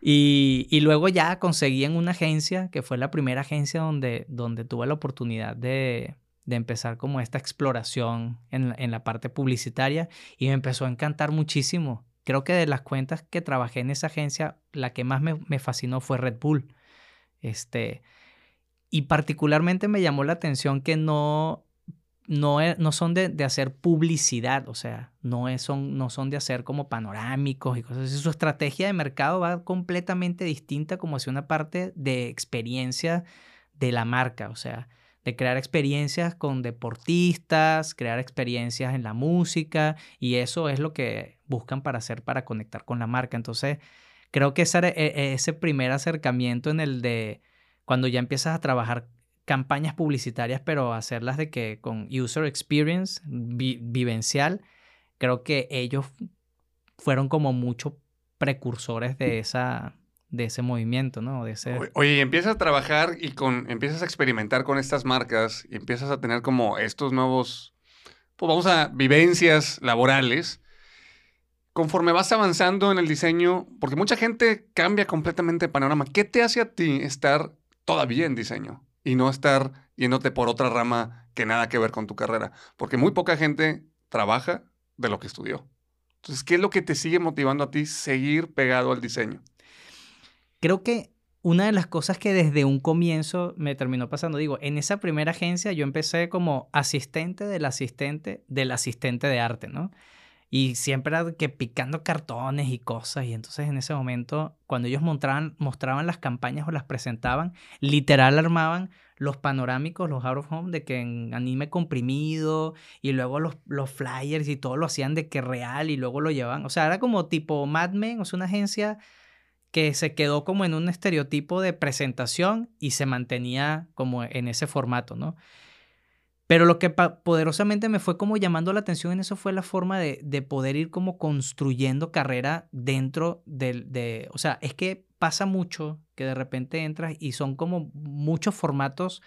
Y, 0.00 0.68
y, 0.70 0.78
luego 0.78 1.08
ya 1.08 1.40
conseguí 1.40 1.84
en 1.84 1.96
una 1.96 2.12
agencia, 2.12 2.68
que 2.70 2.82
fue 2.82 2.98
la 2.98 3.10
primera 3.10 3.40
agencia 3.40 3.80
donde, 3.80 4.26
donde 4.28 4.64
tuve 4.64 4.86
la 4.86 4.94
oportunidad 4.94 5.56
de, 5.56 6.14
de 6.44 6.54
empezar 6.54 6.98
como 6.98 7.20
esta 7.20 7.36
exploración 7.36 8.38
en, 8.52 8.76
en, 8.78 8.92
la 8.92 9.02
parte 9.02 9.28
publicitaria 9.28 10.08
y 10.36 10.46
me 10.46 10.52
empezó 10.52 10.84
a 10.84 10.88
encantar 10.88 11.32
muchísimo. 11.32 12.06
Creo 12.22 12.44
que 12.44 12.52
de 12.52 12.68
las 12.68 12.82
cuentas 12.82 13.24
que 13.28 13.40
trabajé 13.40 13.80
en 13.80 13.90
esa 13.90 14.06
agencia, 14.06 14.58
la 14.72 14.92
que 14.92 15.02
más 15.02 15.20
me, 15.20 15.34
me 15.48 15.58
fascinó 15.58 16.00
fue 16.00 16.16
Red 16.16 16.38
Bull. 16.38 16.72
Este, 17.40 18.02
y 18.90 19.02
particularmente 19.02 19.88
me 19.88 20.00
llamó 20.00 20.24
la 20.24 20.34
atención 20.34 20.80
que 20.80 20.96
no, 20.96 21.64
no, 22.26 22.60
e, 22.60 22.76
no 22.78 22.92
son 22.92 23.14
de, 23.14 23.28
de, 23.28 23.44
hacer 23.44 23.74
publicidad, 23.74 24.68
o 24.68 24.74
sea, 24.74 25.12
no, 25.22 25.48
es, 25.48 25.62
son, 25.62 25.96
no 25.98 26.10
son 26.10 26.30
de 26.30 26.36
hacer 26.36 26.64
como 26.64 26.88
panorámicos 26.88 27.78
y 27.78 27.82
cosas 27.82 28.04
así. 28.04 28.18
Su 28.18 28.30
estrategia 28.30 28.86
de 28.86 28.92
mercado 28.92 29.40
va 29.40 29.64
completamente 29.64 30.44
distinta 30.44 30.98
como 30.98 31.16
hacia 31.16 31.30
una 31.30 31.46
parte 31.46 31.92
de 31.96 32.28
experiencia 32.28 33.24
de 33.74 33.92
la 33.92 34.04
marca, 34.04 34.50
o 34.50 34.56
sea, 34.56 34.88
de 35.24 35.36
crear 35.36 35.56
experiencias 35.56 36.34
con 36.34 36.62
deportistas, 36.62 37.94
crear 37.94 38.18
experiencias 38.18 38.94
en 38.94 39.02
la 39.02 39.12
música 39.12 39.96
y 40.18 40.36
eso 40.36 40.68
es 40.68 40.78
lo 40.80 40.92
que 40.92 41.38
buscan 41.46 41.82
para 41.82 41.98
hacer, 41.98 42.22
para 42.22 42.44
conectar 42.44 42.84
con 42.84 42.98
la 42.98 43.06
marca. 43.06 43.36
Entonces, 43.36 43.78
creo 44.30 44.54
que 44.54 44.62
ese, 44.62 44.78
e, 44.78 45.32
ese 45.34 45.52
primer 45.52 45.92
acercamiento 45.92 46.70
en 46.70 46.80
el 46.80 47.02
de 47.02 47.42
cuando 47.88 48.06
ya 48.06 48.18
empiezas 48.18 48.54
a 48.54 48.60
trabajar 48.60 49.08
campañas 49.46 49.94
publicitarias, 49.94 50.60
pero 50.60 50.92
hacerlas 50.92 51.38
de 51.38 51.48
que 51.48 51.78
con 51.80 52.06
user 52.10 52.44
experience 52.44 53.22
vivencial, 53.24 54.60
creo 55.16 55.42
que 55.42 55.68
ellos 55.70 56.04
fueron 56.98 57.30
como 57.30 57.54
muchos 57.54 57.94
precursores 58.36 59.16
de 59.16 59.38
esa 59.38 59.94
de 60.28 60.44
ese 60.44 60.60
movimiento, 60.60 61.22
¿no? 61.22 61.46
De 61.46 61.52
ese... 61.52 61.78
Oye, 61.94 62.20
empiezas 62.20 62.56
a 62.56 62.58
trabajar 62.58 63.16
y 63.18 63.30
con 63.30 63.70
empiezas 63.70 64.02
a 64.02 64.04
experimentar 64.04 64.64
con 64.64 64.76
estas 64.76 65.06
marcas 65.06 65.66
y 65.70 65.76
empiezas 65.76 66.10
a 66.10 66.20
tener 66.20 66.42
como 66.42 66.76
estos 66.76 67.14
nuevos 67.14 67.74
pues 68.36 68.48
vamos 68.48 68.66
a 68.66 68.88
vivencias 68.88 69.78
laborales. 69.80 70.60
Conforme 71.72 72.12
vas 72.12 72.30
avanzando 72.32 72.92
en 72.92 72.98
el 72.98 73.08
diseño, 73.08 73.66
porque 73.80 73.96
mucha 73.96 74.16
gente 74.18 74.68
cambia 74.74 75.06
completamente 75.06 75.64
de 75.64 75.72
panorama, 75.72 76.04
¿qué 76.04 76.24
te 76.24 76.42
hace 76.42 76.60
a 76.60 76.74
ti 76.74 76.98
estar 77.00 77.54
todavía 77.88 78.26
en 78.26 78.34
diseño? 78.34 78.84
y 79.08 79.14
no 79.14 79.30
estar 79.30 79.72
yéndote 79.96 80.30
por 80.30 80.50
otra 80.50 80.68
rama 80.68 81.28
que 81.32 81.46
nada 81.46 81.70
que 81.70 81.78
ver 81.78 81.92
con 81.92 82.06
tu 82.06 82.14
carrera. 82.14 82.52
Porque 82.76 82.98
muy 82.98 83.12
poca 83.12 83.38
gente 83.38 83.84
trabaja 84.10 84.64
de 84.98 85.08
lo 85.08 85.18
que 85.18 85.26
estudió. 85.26 85.66
Entonces, 86.16 86.44
¿qué 86.44 86.56
es 86.56 86.60
lo 86.60 86.68
que 86.68 86.82
te 86.82 86.94
sigue 86.94 87.18
motivando 87.18 87.64
a 87.64 87.70
ti 87.70 87.86
seguir 87.86 88.52
pegado 88.52 88.92
al 88.92 89.00
diseño? 89.00 89.40
Creo 90.60 90.82
que 90.82 91.10
una 91.40 91.64
de 91.64 91.72
las 91.72 91.86
cosas 91.86 92.18
que 92.18 92.34
desde 92.34 92.66
un 92.66 92.80
comienzo 92.80 93.54
me 93.56 93.74
terminó 93.74 94.10
pasando, 94.10 94.36
digo, 94.36 94.58
en 94.60 94.76
esa 94.76 94.98
primera 94.98 95.30
agencia 95.30 95.72
yo 95.72 95.84
empecé 95.84 96.28
como 96.28 96.68
asistente 96.72 97.46
del 97.46 97.64
asistente 97.64 98.44
del 98.48 98.72
asistente 98.72 99.26
de 99.28 99.40
arte, 99.40 99.68
¿no? 99.68 99.90
Y 100.50 100.76
siempre 100.76 101.14
era 101.14 101.32
que 101.32 101.48
picando 101.48 102.02
cartones 102.02 102.68
y 102.68 102.78
cosas. 102.78 103.26
Y 103.26 103.34
entonces 103.34 103.68
en 103.68 103.76
ese 103.76 103.94
momento, 103.94 104.56
cuando 104.66 104.88
ellos 104.88 105.02
mostraban, 105.02 105.54
mostraban 105.58 106.06
las 106.06 106.18
campañas 106.18 106.66
o 106.66 106.70
las 106.70 106.84
presentaban, 106.84 107.52
literal 107.80 108.38
armaban 108.38 108.90
los 109.16 109.36
panorámicos, 109.36 110.08
los 110.08 110.24
out 110.24 110.38
of 110.38 110.52
home, 110.52 110.70
de 110.70 110.84
que 110.84 111.00
en 111.00 111.34
anime 111.34 111.68
comprimido, 111.68 112.74
y 113.02 113.12
luego 113.12 113.40
los, 113.40 113.56
los 113.66 113.90
flyers 113.90 114.48
y 114.48 114.56
todo 114.56 114.76
lo 114.76 114.86
hacían 114.86 115.14
de 115.14 115.28
que 115.28 115.40
real 115.40 115.90
y 115.90 115.96
luego 115.96 116.20
lo 116.20 116.30
llevaban. 116.30 116.64
O 116.64 116.70
sea, 116.70 116.86
era 116.86 116.98
como 116.98 117.26
tipo 117.26 117.66
Mad 117.66 117.90
Men, 117.90 118.20
o 118.20 118.24
sea, 118.24 118.36
una 118.38 118.46
agencia 118.46 118.98
que 119.70 119.92
se 119.94 120.14
quedó 120.14 120.44
como 120.44 120.64
en 120.64 120.74
un 120.74 120.88
estereotipo 120.88 121.60
de 121.60 121.72
presentación 121.72 122.70
y 122.78 122.92
se 122.92 123.06
mantenía 123.06 123.88
como 123.94 124.24
en 124.24 124.48
ese 124.48 124.66
formato, 124.66 125.14
¿no? 125.14 125.36
Pero 126.48 126.64
lo 126.64 126.78
que 126.78 126.88
poderosamente 126.88 127.90
me 127.90 127.98
fue 127.98 128.16
como 128.16 128.38
llamando 128.38 128.72
la 128.72 128.80
atención 128.80 129.12
en 129.12 129.20
eso 129.20 129.36
fue 129.36 129.52
la 129.52 129.62
forma 129.62 130.00
de, 130.00 130.18
de 130.24 130.40
poder 130.40 130.76
ir 130.76 130.90
como 130.90 131.18
construyendo 131.18 132.10
carrera 132.10 132.68
dentro 132.72 133.42
del, 133.44 133.92
de, 133.92 134.28
o 134.32 134.38
sea, 134.38 134.58
es 134.62 134.72
que 134.72 135.06
pasa 135.18 135.44
mucho 135.44 136.00
que 136.14 136.24
de 136.24 136.34
repente 136.34 136.84
entras 136.84 137.14
y 137.20 137.32
son 137.32 137.54
como 137.54 137.90
muchos 137.92 138.54
formatos 138.54 139.22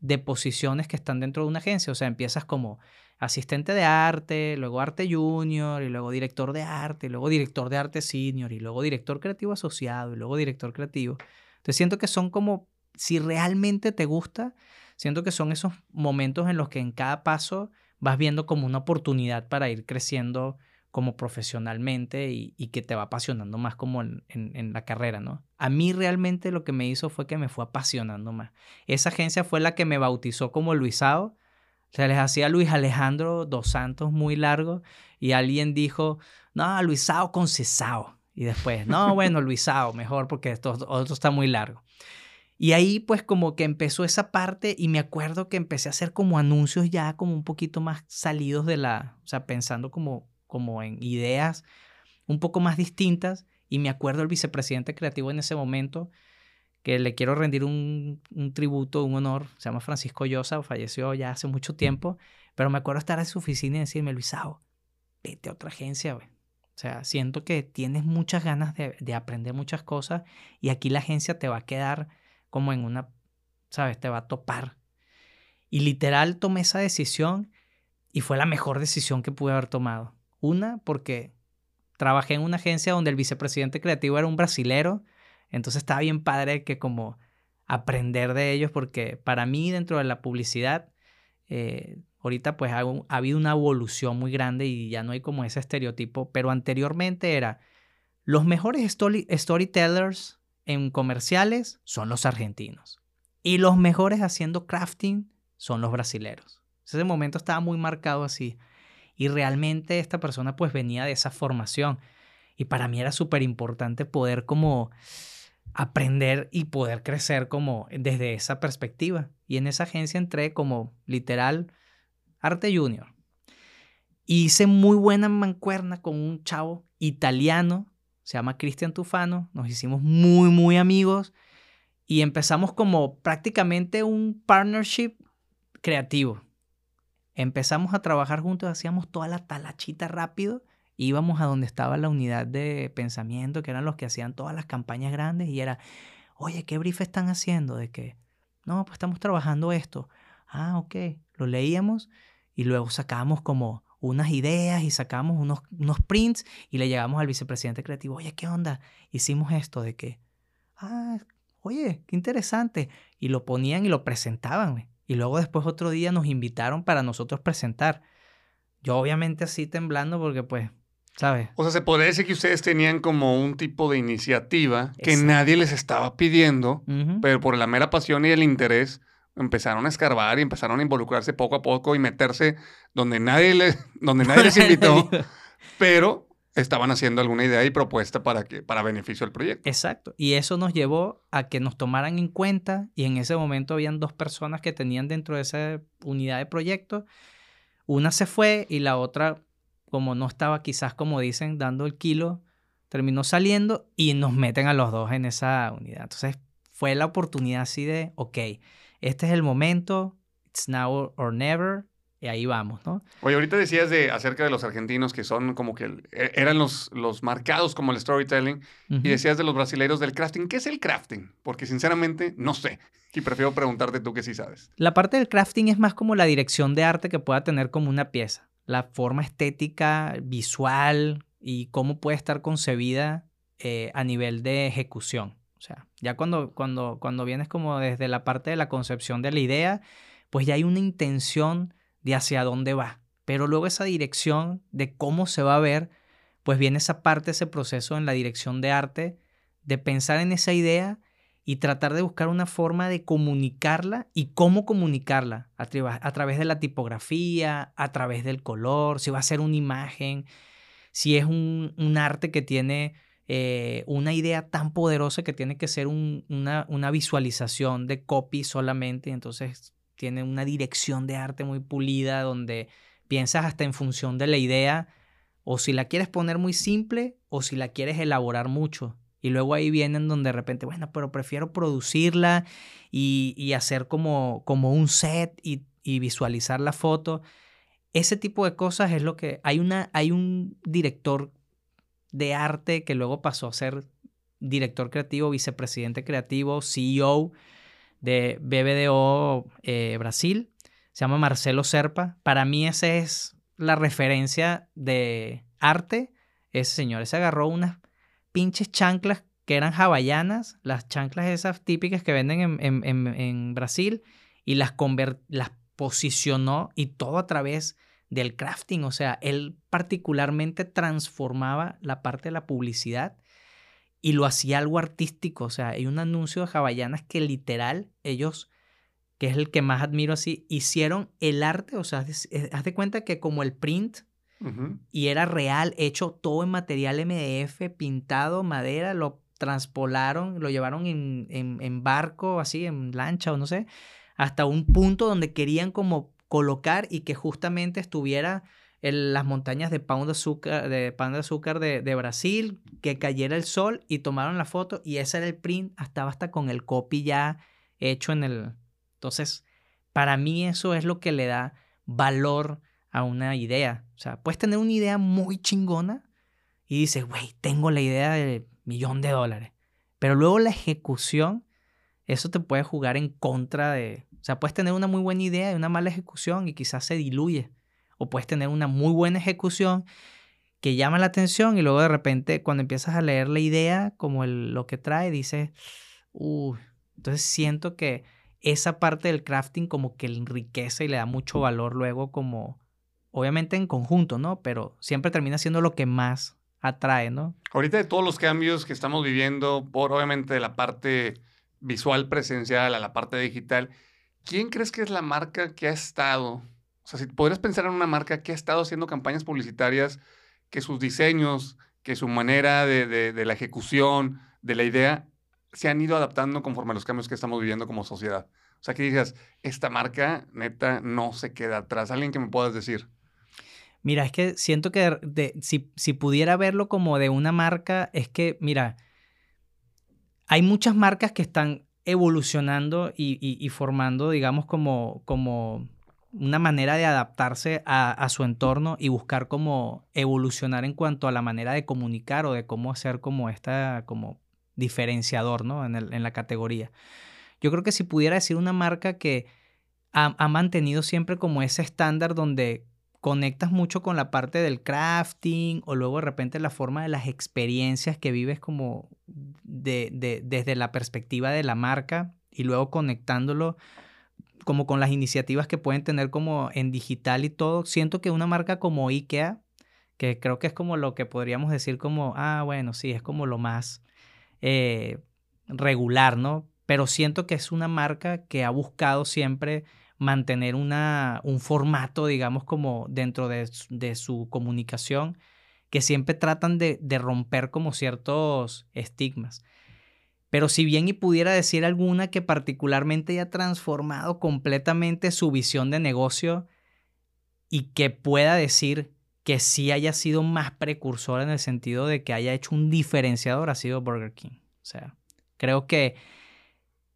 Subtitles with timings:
[0.00, 2.78] de posiciones que están dentro de una agencia, o sea, empiezas como
[3.18, 7.76] asistente de arte, luego arte junior, y luego director de arte, y luego director de
[7.76, 11.18] arte senior, y luego director creativo asociado, y luego director creativo.
[11.58, 14.54] Entonces siento que son como, si realmente te gusta,
[15.02, 18.78] Siento que son esos momentos en los que en cada paso vas viendo como una
[18.78, 20.58] oportunidad para ir creciendo
[20.92, 25.42] como profesionalmente y, que te va apasionando más como en, la carrera, ¿no?
[25.58, 28.52] A mí realmente lo que me hizo fue que me fue apasionando más.
[28.86, 31.36] Esa agencia fue la que me bautizó como Luisao.
[31.90, 34.82] Se les hacía Luis Alejandro dos Santos muy largo
[35.18, 36.20] y alguien dijo,
[36.54, 38.20] no, Luisao con Cesao.
[38.36, 40.76] Y después, no, bueno, Luisao, mejor porque esto
[41.12, 41.82] está muy largo.
[42.62, 46.12] Y ahí pues como que empezó esa parte y me acuerdo que empecé a hacer
[46.12, 50.80] como anuncios ya como un poquito más salidos de la, o sea, pensando como, como
[50.84, 51.64] en ideas
[52.28, 53.46] un poco más distintas.
[53.68, 56.12] Y me acuerdo el vicepresidente creativo en ese momento,
[56.84, 61.32] que le quiero rendir un, un tributo, un honor, se llama Francisco Llosa, falleció ya
[61.32, 62.16] hace mucho tiempo,
[62.54, 64.62] pero me acuerdo estar en su oficina y decirme, Luisao,
[65.24, 66.28] vete a otra agencia, güey.
[66.28, 70.22] O sea, siento que tienes muchas ganas de, de aprender muchas cosas
[70.60, 72.21] y aquí la agencia te va a quedar
[72.52, 73.08] como en una,
[73.70, 73.98] ¿sabes?
[73.98, 74.76] Te va a topar.
[75.70, 77.50] Y literal tomé esa decisión
[78.12, 80.14] y fue la mejor decisión que pude haber tomado.
[80.40, 81.32] Una, porque
[81.96, 85.02] trabajé en una agencia donde el vicepresidente creativo era un brasilero,
[85.48, 87.18] entonces estaba bien padre que como
[87.66, 90.90] aprender de ellos, porque para mí dentro de la publicidad,
[91.48, 95.42] eh, ahorita pues ha, ha, habido una evolución muy grande y ya no hay como
[95.44, 97.60] ese estereotipo, pero anteriormente era
[98.24, 103.00] los mejores story, storytellers en comerciales son los argentinos.
[103.42, 106.62] Y los mejores haciendo crafting son los brasileros.
[106.86, 108.58] Ese momento estaba muy marcado así.
[109.16, 111.98] Y realmente esta persona pues venía de esa formación.
[112.56, 114.90] Y para mí era súper importante poder como
[115.74, 119.30] aprender y poder crecer como desde esa perspectiva.
[119.46, 121.72] Y en esa agencia entré como literal
[122.40, 123.14] arte junior.
[124.24, 127.91] Y hice muy buena mancuerna con un chavo italiano,
[128.32, 131.34] se llama Cristian Tufano, nos hicimos muy, muy amigos
[132.06, 135.16] y empezamos como prácticamente un partnership
[135.82, 136.40] creativo.
[137.34, 140.62] Empezamos a trabajar juntos, hacíamos toda la talachita rápido
[140.96, 144.66] íbamos a donde estaba la unidad de pensamiento, que eran los que hacían todas las
[144.66, 145.78] campañas grandes, y era,
[146.36, 147.76] oye, ¿qué brief están haciendo?
[147.76, 148.16] De que,
[148.64, 150.08] no, pues estamos trabajando esto.
[150.46, 150.94] Ah, ok.
[151.34, 152.08] Lo leíamos
[152.54, 157.26] y luego sacábamos como unas ideas y sacábamos unos, unos prints y le llegamos al
[157.26, 158.80] vicepresidente creativo, oye, ¿qué onda?
[159.10, 160.18] Hicimos esto de que,
[160.76, 161.18] ah,
[161.60, 162.88] oye, qué interesante.
[163.18, 164.88] Y lo ponían y lo presentaban.
[165.06, 168.02] Y luego después otro día nos invitaron para nosotros presentar.
[168.82, 170.70] Yo obviamente así temblando porque pues
[171.16, 171.50] ¿Sabe?
[171.56, 175.58] O sea, se podría decir que ustedes tenían como un tipo de iniciativa que nadie
[175.58, 176.84] les estaba pidiendo,
[177.20, 179.02] pero por la mera pasión y el interés
[179.36, 182.56] empezaron a escarbar y empezaron a involucrarse poco a poco y meterse
[182.94, 185.08] donde nadie les, donde nadie les invitó,
[185.78, 189.68] pero estaban haciendo alguna idea y propuesta para, que, para beneficio del proyecto.
[189.68, 190.14] Exacto.
[190.16, 194.00] Y eso nos llevó a que nos tomaran en cuenta y en ese momento habían
[194.00, 197.06] dos personas que tenían dentro de esa unidad de proyecto.
[197.86, 199.42] Una se fue y la otra
[199.90, 202.42] como no estaba quizás como dicen dando el kilo,
[202.88, 206.04] terminó saliendo y nos meten a los dos en esa unidad.
[206.04, 206.38] Entonces
[206.72, 208.38] fue la oportunidad así de, ok,
[209.02, 211.84] este es el momento, it's now or never,
[212.20, 213.04] y ahí vamos, ¿no?
[213.20, 216.88] Oye, ahorita decías de acerca de los argentinos que son como que e, eran los,
[216.92, 220.48] los marcados como el storytelling y decías de los brasileños del crafting.
[220.48, 221.32] ¿Qué es el crafting?
[221.42, 222.78] Porque sinceramente no sé
[223.12, 224.70] y prefiero preguntarte tú que sí sabes.
[224.76, 227.90] La parte del crafting es más como la dirección de arte que pueda tener como
[227.90, 233.26] una pieza la forma estética, visual y cómo puede estar concebida
[233.58, 235.34] eh, a nivel de ejecución.
[235.62, 239.30] O sea, ya cuando, cuando, cuando vienes como desde la parte de la concepción de
[239.30, 239.80] la idea,
[240.28, 242.98] pues ya hay una intención de hacia dónde va.
[243.24, 245.88] Pero luego esa dirección de cómo se va a ver,
[246.42, 249.20] pues viene esa parte, ese proceso en la dirección de arte,
[249.62, 250.98] de pensar en esa idea
[251.44, 256.58] y tratar de buscar una forma de comunicarla y cómo comunicarla a, través de la
[256.58, 260.26] tipografía, a través del color, si va a ser una imagen,
[260.90, 262.94] si es un, arte que tiene
[263.34, 269.08] eh, una idea tan poderosa que tiene que ser una, una visualización de copy solamente,
[269.08, 272.68] entonces tiene una dirección de arte muy pulida donde
[273.08, 274.88] piensas hasta en función de la idea
[275.44, 278.98] o si la quieres poner muy simple o si la quieres elaborar mucho.
[279.22, 282.44] Y luego ahí vienen donde de repente, bueno, pero prefiero producirla
[282.90, 285.64] y, hacer como, como un set y,
[286.00, 287.22] visualizar la foto.
[287.94, 289.40] Ese tipo de cosas es lo que...
[289.42, 291.32] Hay, una, hay un director
[292.12, 293.84] de arte que luego pasó a ser
[294.38, 297.32] director creativo, vicepresidente creativo, CEO
[298.00, 300.50] de BBDO eh, Brasil.
[300.92, 302.18] Se llama Marcelo Serpa.
[302.22, 306.12] Para mí esa es la referencia de arte.
[306.52, 307.78] Ese señor, se agarró unas
[308.32, 314.02] pinches chanclas que eran hawaianas, las chanclas esas típicas que venden en, Brasil,
[314.44, 314.74] y las,
[315.28, 317.76] las posicionó y todo a través
[318.12, 318.84] del crafting.
[318.84, 323.16] O sea, él particularmente transformaba la parte de la publicidad
[324.02, 325.44] y lo hacía algo artístico.
[325.44, 328.50] O sea, hay un anuncio de hawaianas que literal ellos,
[329.16, 331.78] que es el que más admiro así, hicieron el arte.
[331.78, 334.00] O sea, haz de cuenta que como el print
[334.90, 341.28] y era real, hecho todo en material MDF, pintado, madera, lo transpolaron, lo llevaron en,
[341.30, 343.66] en, barco, así, en lancha o no sé,
[344.16, 348.42] hasta un punto donde querían como colocar y que justamente estuviera
[348.80, 353.36] en las montañas de Pão de Azúcar, de, pan de, azúcar de, Brasil, que cayera
[353.36, 356.64] el sol y tomaron la foto y ese era el print, estaba hasta con el
[356.64, 357.36] copy ya
[357.80, 358.54] hecho en el...
[358.94, 359.44] Entonces,
[359.92, 361.52] para mí eso es lo que le da
[361.84, 363.84] valor a una idea.
[363.94, 366.08] O sea, puedes tener una idea muy chingona
[366.66, 369.52] y dices, güey, tengo la idea de millón de dólares.
[369.98, 371.44] Pero luego la ejecución,
[372.06, 374.06] eso te puede jugar en contra de...
[374.22, 376.94] O sea, puedes tener una muy buena idea y una mala ejecución y quizás se
[376.94, 377.50] diluye.
[377.98, 379.84] O puedes tener una muy buena ejecución
[380.60, 384.24] que llama la atención y luego de repente cuando empiezas a leer la idea como
[384.24, 385.50] lo que trae, dices,
[386.14, 388.04] entonces siento que
[388.40, 392.60] esa parte del crafting como que enriquece y le da mucho valor luego como
[393.10, 394.40] obviamente en conjunto, ¿no?
[394.40, 397.34] Pero siempre termina siendo lo que más atrae, ¿no?
[397.52, 401.14] Ahorita de todos los cambios que estamos viviendo, por obviamente de la parte
[401.58, 403.70] visual presencial a la parte digital,
[404.24, 406.42] ¿quién crees que es la marca que ha estado?
[406.84, 410.00] O sea, si podrías pensar en una marca que ha estado haciendo campañas publicitarias,
[410.50, 415.08] que sus diseños, que su manera de, de la ejecución, de la idea,
[415.52, 418.26] se han ido adaptando conforme a los cambios que estamos viviendo como sociedad.
[418.62, 421.90] O sea, que digas, esta marca neta no se queda atrás.
[421.90, 422.88] Alguien que me puedas decir.
[423.82, 428.38] Mira, es que siento que si, si, pudiera verlo como de una marca, es que,
[428.40, 428.76] mira,
[430.28, 435.68] hay muchas marcas que están evolucionando y, formando, digamos, como, como
[436.12, 441.22] una manera de adaptarse a, su entorno y buscar cómo evolucionar en cuanto a la
[441.22, 444.20] manera de comunicar o de cómo hacer como esta, como
[444.56, 445.64] diferenciador, ¿no?
[445.64, 446.70] En, la categoría.
[447.40, 449.26] Yo creo que si pudiera decir una marca que
[449.94, 452.64] ha mantenido siempre como ese estándar donde
[453.02, 457.08] conectas mucho con la parte del crafting o luego de repente la forma de las
[457.08, 458.88] experiencias que vives como
[459.42, 463.56] de, de, desde la perspectiva de la marca y luego conectándolo
[464.44, 467.66] como con las iniciativas que pueden tener como en digital y todo.
[467.66, 469.42] Siento que una marca como IKEA,
[469.96, 473.26] que creo que es como lo que podríamos decir como, ah, bueno, sí, es como
[473.26, 473.82] lo más
[474.42, 474.98] eh,
[475.48, 476.48] regular, ¿no?
[476.66, 479.64] Pero siento que es una marca que ha buscado siempre
[480.02, 483.46] mantener una, un formato, digamos, como dentro de,
[483.94, 485.16] su comunicación,
[485.70, 489.44] que siempre tratan de, romper como ciertos estigmas.
[490.28, 495.78] Pero si bien y pudiera decir alguna que particularmente haya transformado completamente su visión de
[495.78, 496.48] negocio
[497.48, 502.12] y que pueda decir que sí haya sido más precursor en el sentido de que
[502.12, 504.40] haya hecho un diferenciador, ha sido Burger King.
[504.62, 504.96] O sea,
[505.36, 505.94] creo que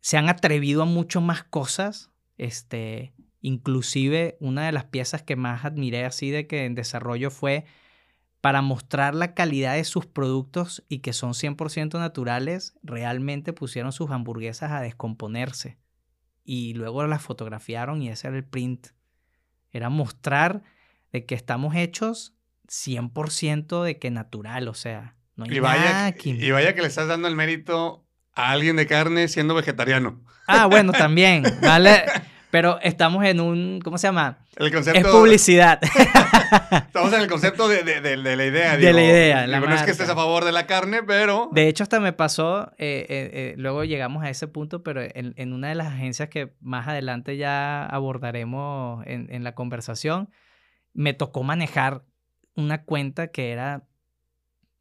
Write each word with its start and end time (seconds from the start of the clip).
se 0.01 0.16
han 0.16 0.29
atrevido 0.29 0.83
a 0.83 0.87
mucho 0.87 1.21
más 1.21 1.45
cosas 1.45 2.11
este, 2.38 3.14
inclusive 3.40 4.37
una 4.40 4.66
de 4.66 4.72
las 4.72 4.85
piezas 4.85 5.22
que 5.22 5.37
más 5.37 5.64
admiré 5.64 6.05
así 6.05 6.31
de 6.31 6.46
que 6.46 6.64
en 6.64 6.75
desarrollo 6.75 7.31
fue 7.31 7.64
para 8.40 8.62
mostrar 8.62 9.14
la 9.14 9.35
calidad 9.35 9.75
de 9.75 9.85
sus 9.85 10.07
productos 10.07 10.85
y 10.88 10.99
que 10.99 11.12
son 11.12 11.33
100% 11.33 11.99
naturales, 11.99 12.77
realmente 12.83 13.53
pusieron 13.53 13.90
sus 13.92 14.11
hamburguesas 14.11 14.70
a 14.70 14.81
descomponerse. 14.81 15.79
Y 16.44 16.75
luego 16.75 17.05
las 17.09 17.22
fotografiaron 17.22 18.03
y 18.03 18.09
ese 18.09 18.29
era 18.29 18.37
el 18.37 18.44
print. 18.44 18.88
Era 19.72 19.88
mostrar 19.88 20.62
de 21.12 21.27
que 21.27 21.35
estamos 21.35 21.75
hechos 21.75 22.37
100% 22.68 23.83
de 23.83 23.99
que 23.99 24.12
natural, 24.12 24.68
o 24.68 24.75
sea, 24.75 25.16
no 25.35 25.44
hay 25.44 25.57
y 25.57 25.59
vaya, 25.59 26.14
Y 26.25 26.51
vaya 26.53 26.75
que 26.75 26.83
le 26.83 26.88
estás 26.88 27.09
dando 27.09 27.27
el 27.27 27.35
mérito 27.35 28.06
a 28.37 28.51
alguien 28.51 28.77
de 28.77 28.87
carne 28.87 29.27
siendo 29.27 29.55
vegetariano. 29.55 30.20
Ah, 30.46 30.66
bueno, 30.66 30.92
también, 30.96 31.42
¿vale? 31.62 32.05
Pero 32.51 32.79
estamos 32.81 33.25
en 33.25 33.40
un, 33.40 33.81
¿cómo 33.83 33.99
se 33.99 34.07
llama? 34.07 34.38
El 34.57 34.72
concepto... 34.72 35.01
Es 35.01 35.07
publicidad. 35.07 35.81
estamos 36.87 37.12
en 37.12 37.20
el 37.20 37.29
concepto 37.29 37.68
de, 37.68 37.83
de, 37.83 38.01
de, 38.01 38.16
la 38.16 38.46
idea. 38.46 38.77
De 38.77 38.92
la 38.92 39.03
idea. 39.03 39.46
La 39.46 39.61
no 39.61 39.75
es 39.75 39.83
que 39.83 39.90
estés 39.90 40.09
a 40.09 40.14
favor 40.14 40.44
de 40.44 40.53
la 40.53 40.66
carne, 40.66 41.03
pero... 41.03 41.51
De 41.53 41.68
hecho, 41.68 41.83
hasta 41.83 41.99
me 41.99 42.12
pasó, 42.12 42.72
eh, 42.79 43.05
eh, 43.09 43.31
eh, 43.33 43.55
luego 43.59 43.85
llegamos 43.85 44.22
a 44.22 44.31
ese 44.31 44.46
punto, 44.46 44.83
pero 44.83 45.03
en, 45.03 45.35
en, 45.37 45.53
una 45.53 45.68
de 45.68 45.75
las 45.75 45.88
agencias 45.88 46.29
que 46.29 46.55
más 46.61 46.87
adelante 46.87 47.37
ya 47.37 47.85
abordaremos 47.85 49.05
en, 49.07 49.27
en 49.31 49.42
la 49.42 49.55
conversación, 49.55 50.31
me 50.94 51.14
tocó 51.14 51.42
manejar 51.42 52.05
una 52.55 52.85
cuenta 52.85 53.29
que 53.29 53.51
era 53.51 53.83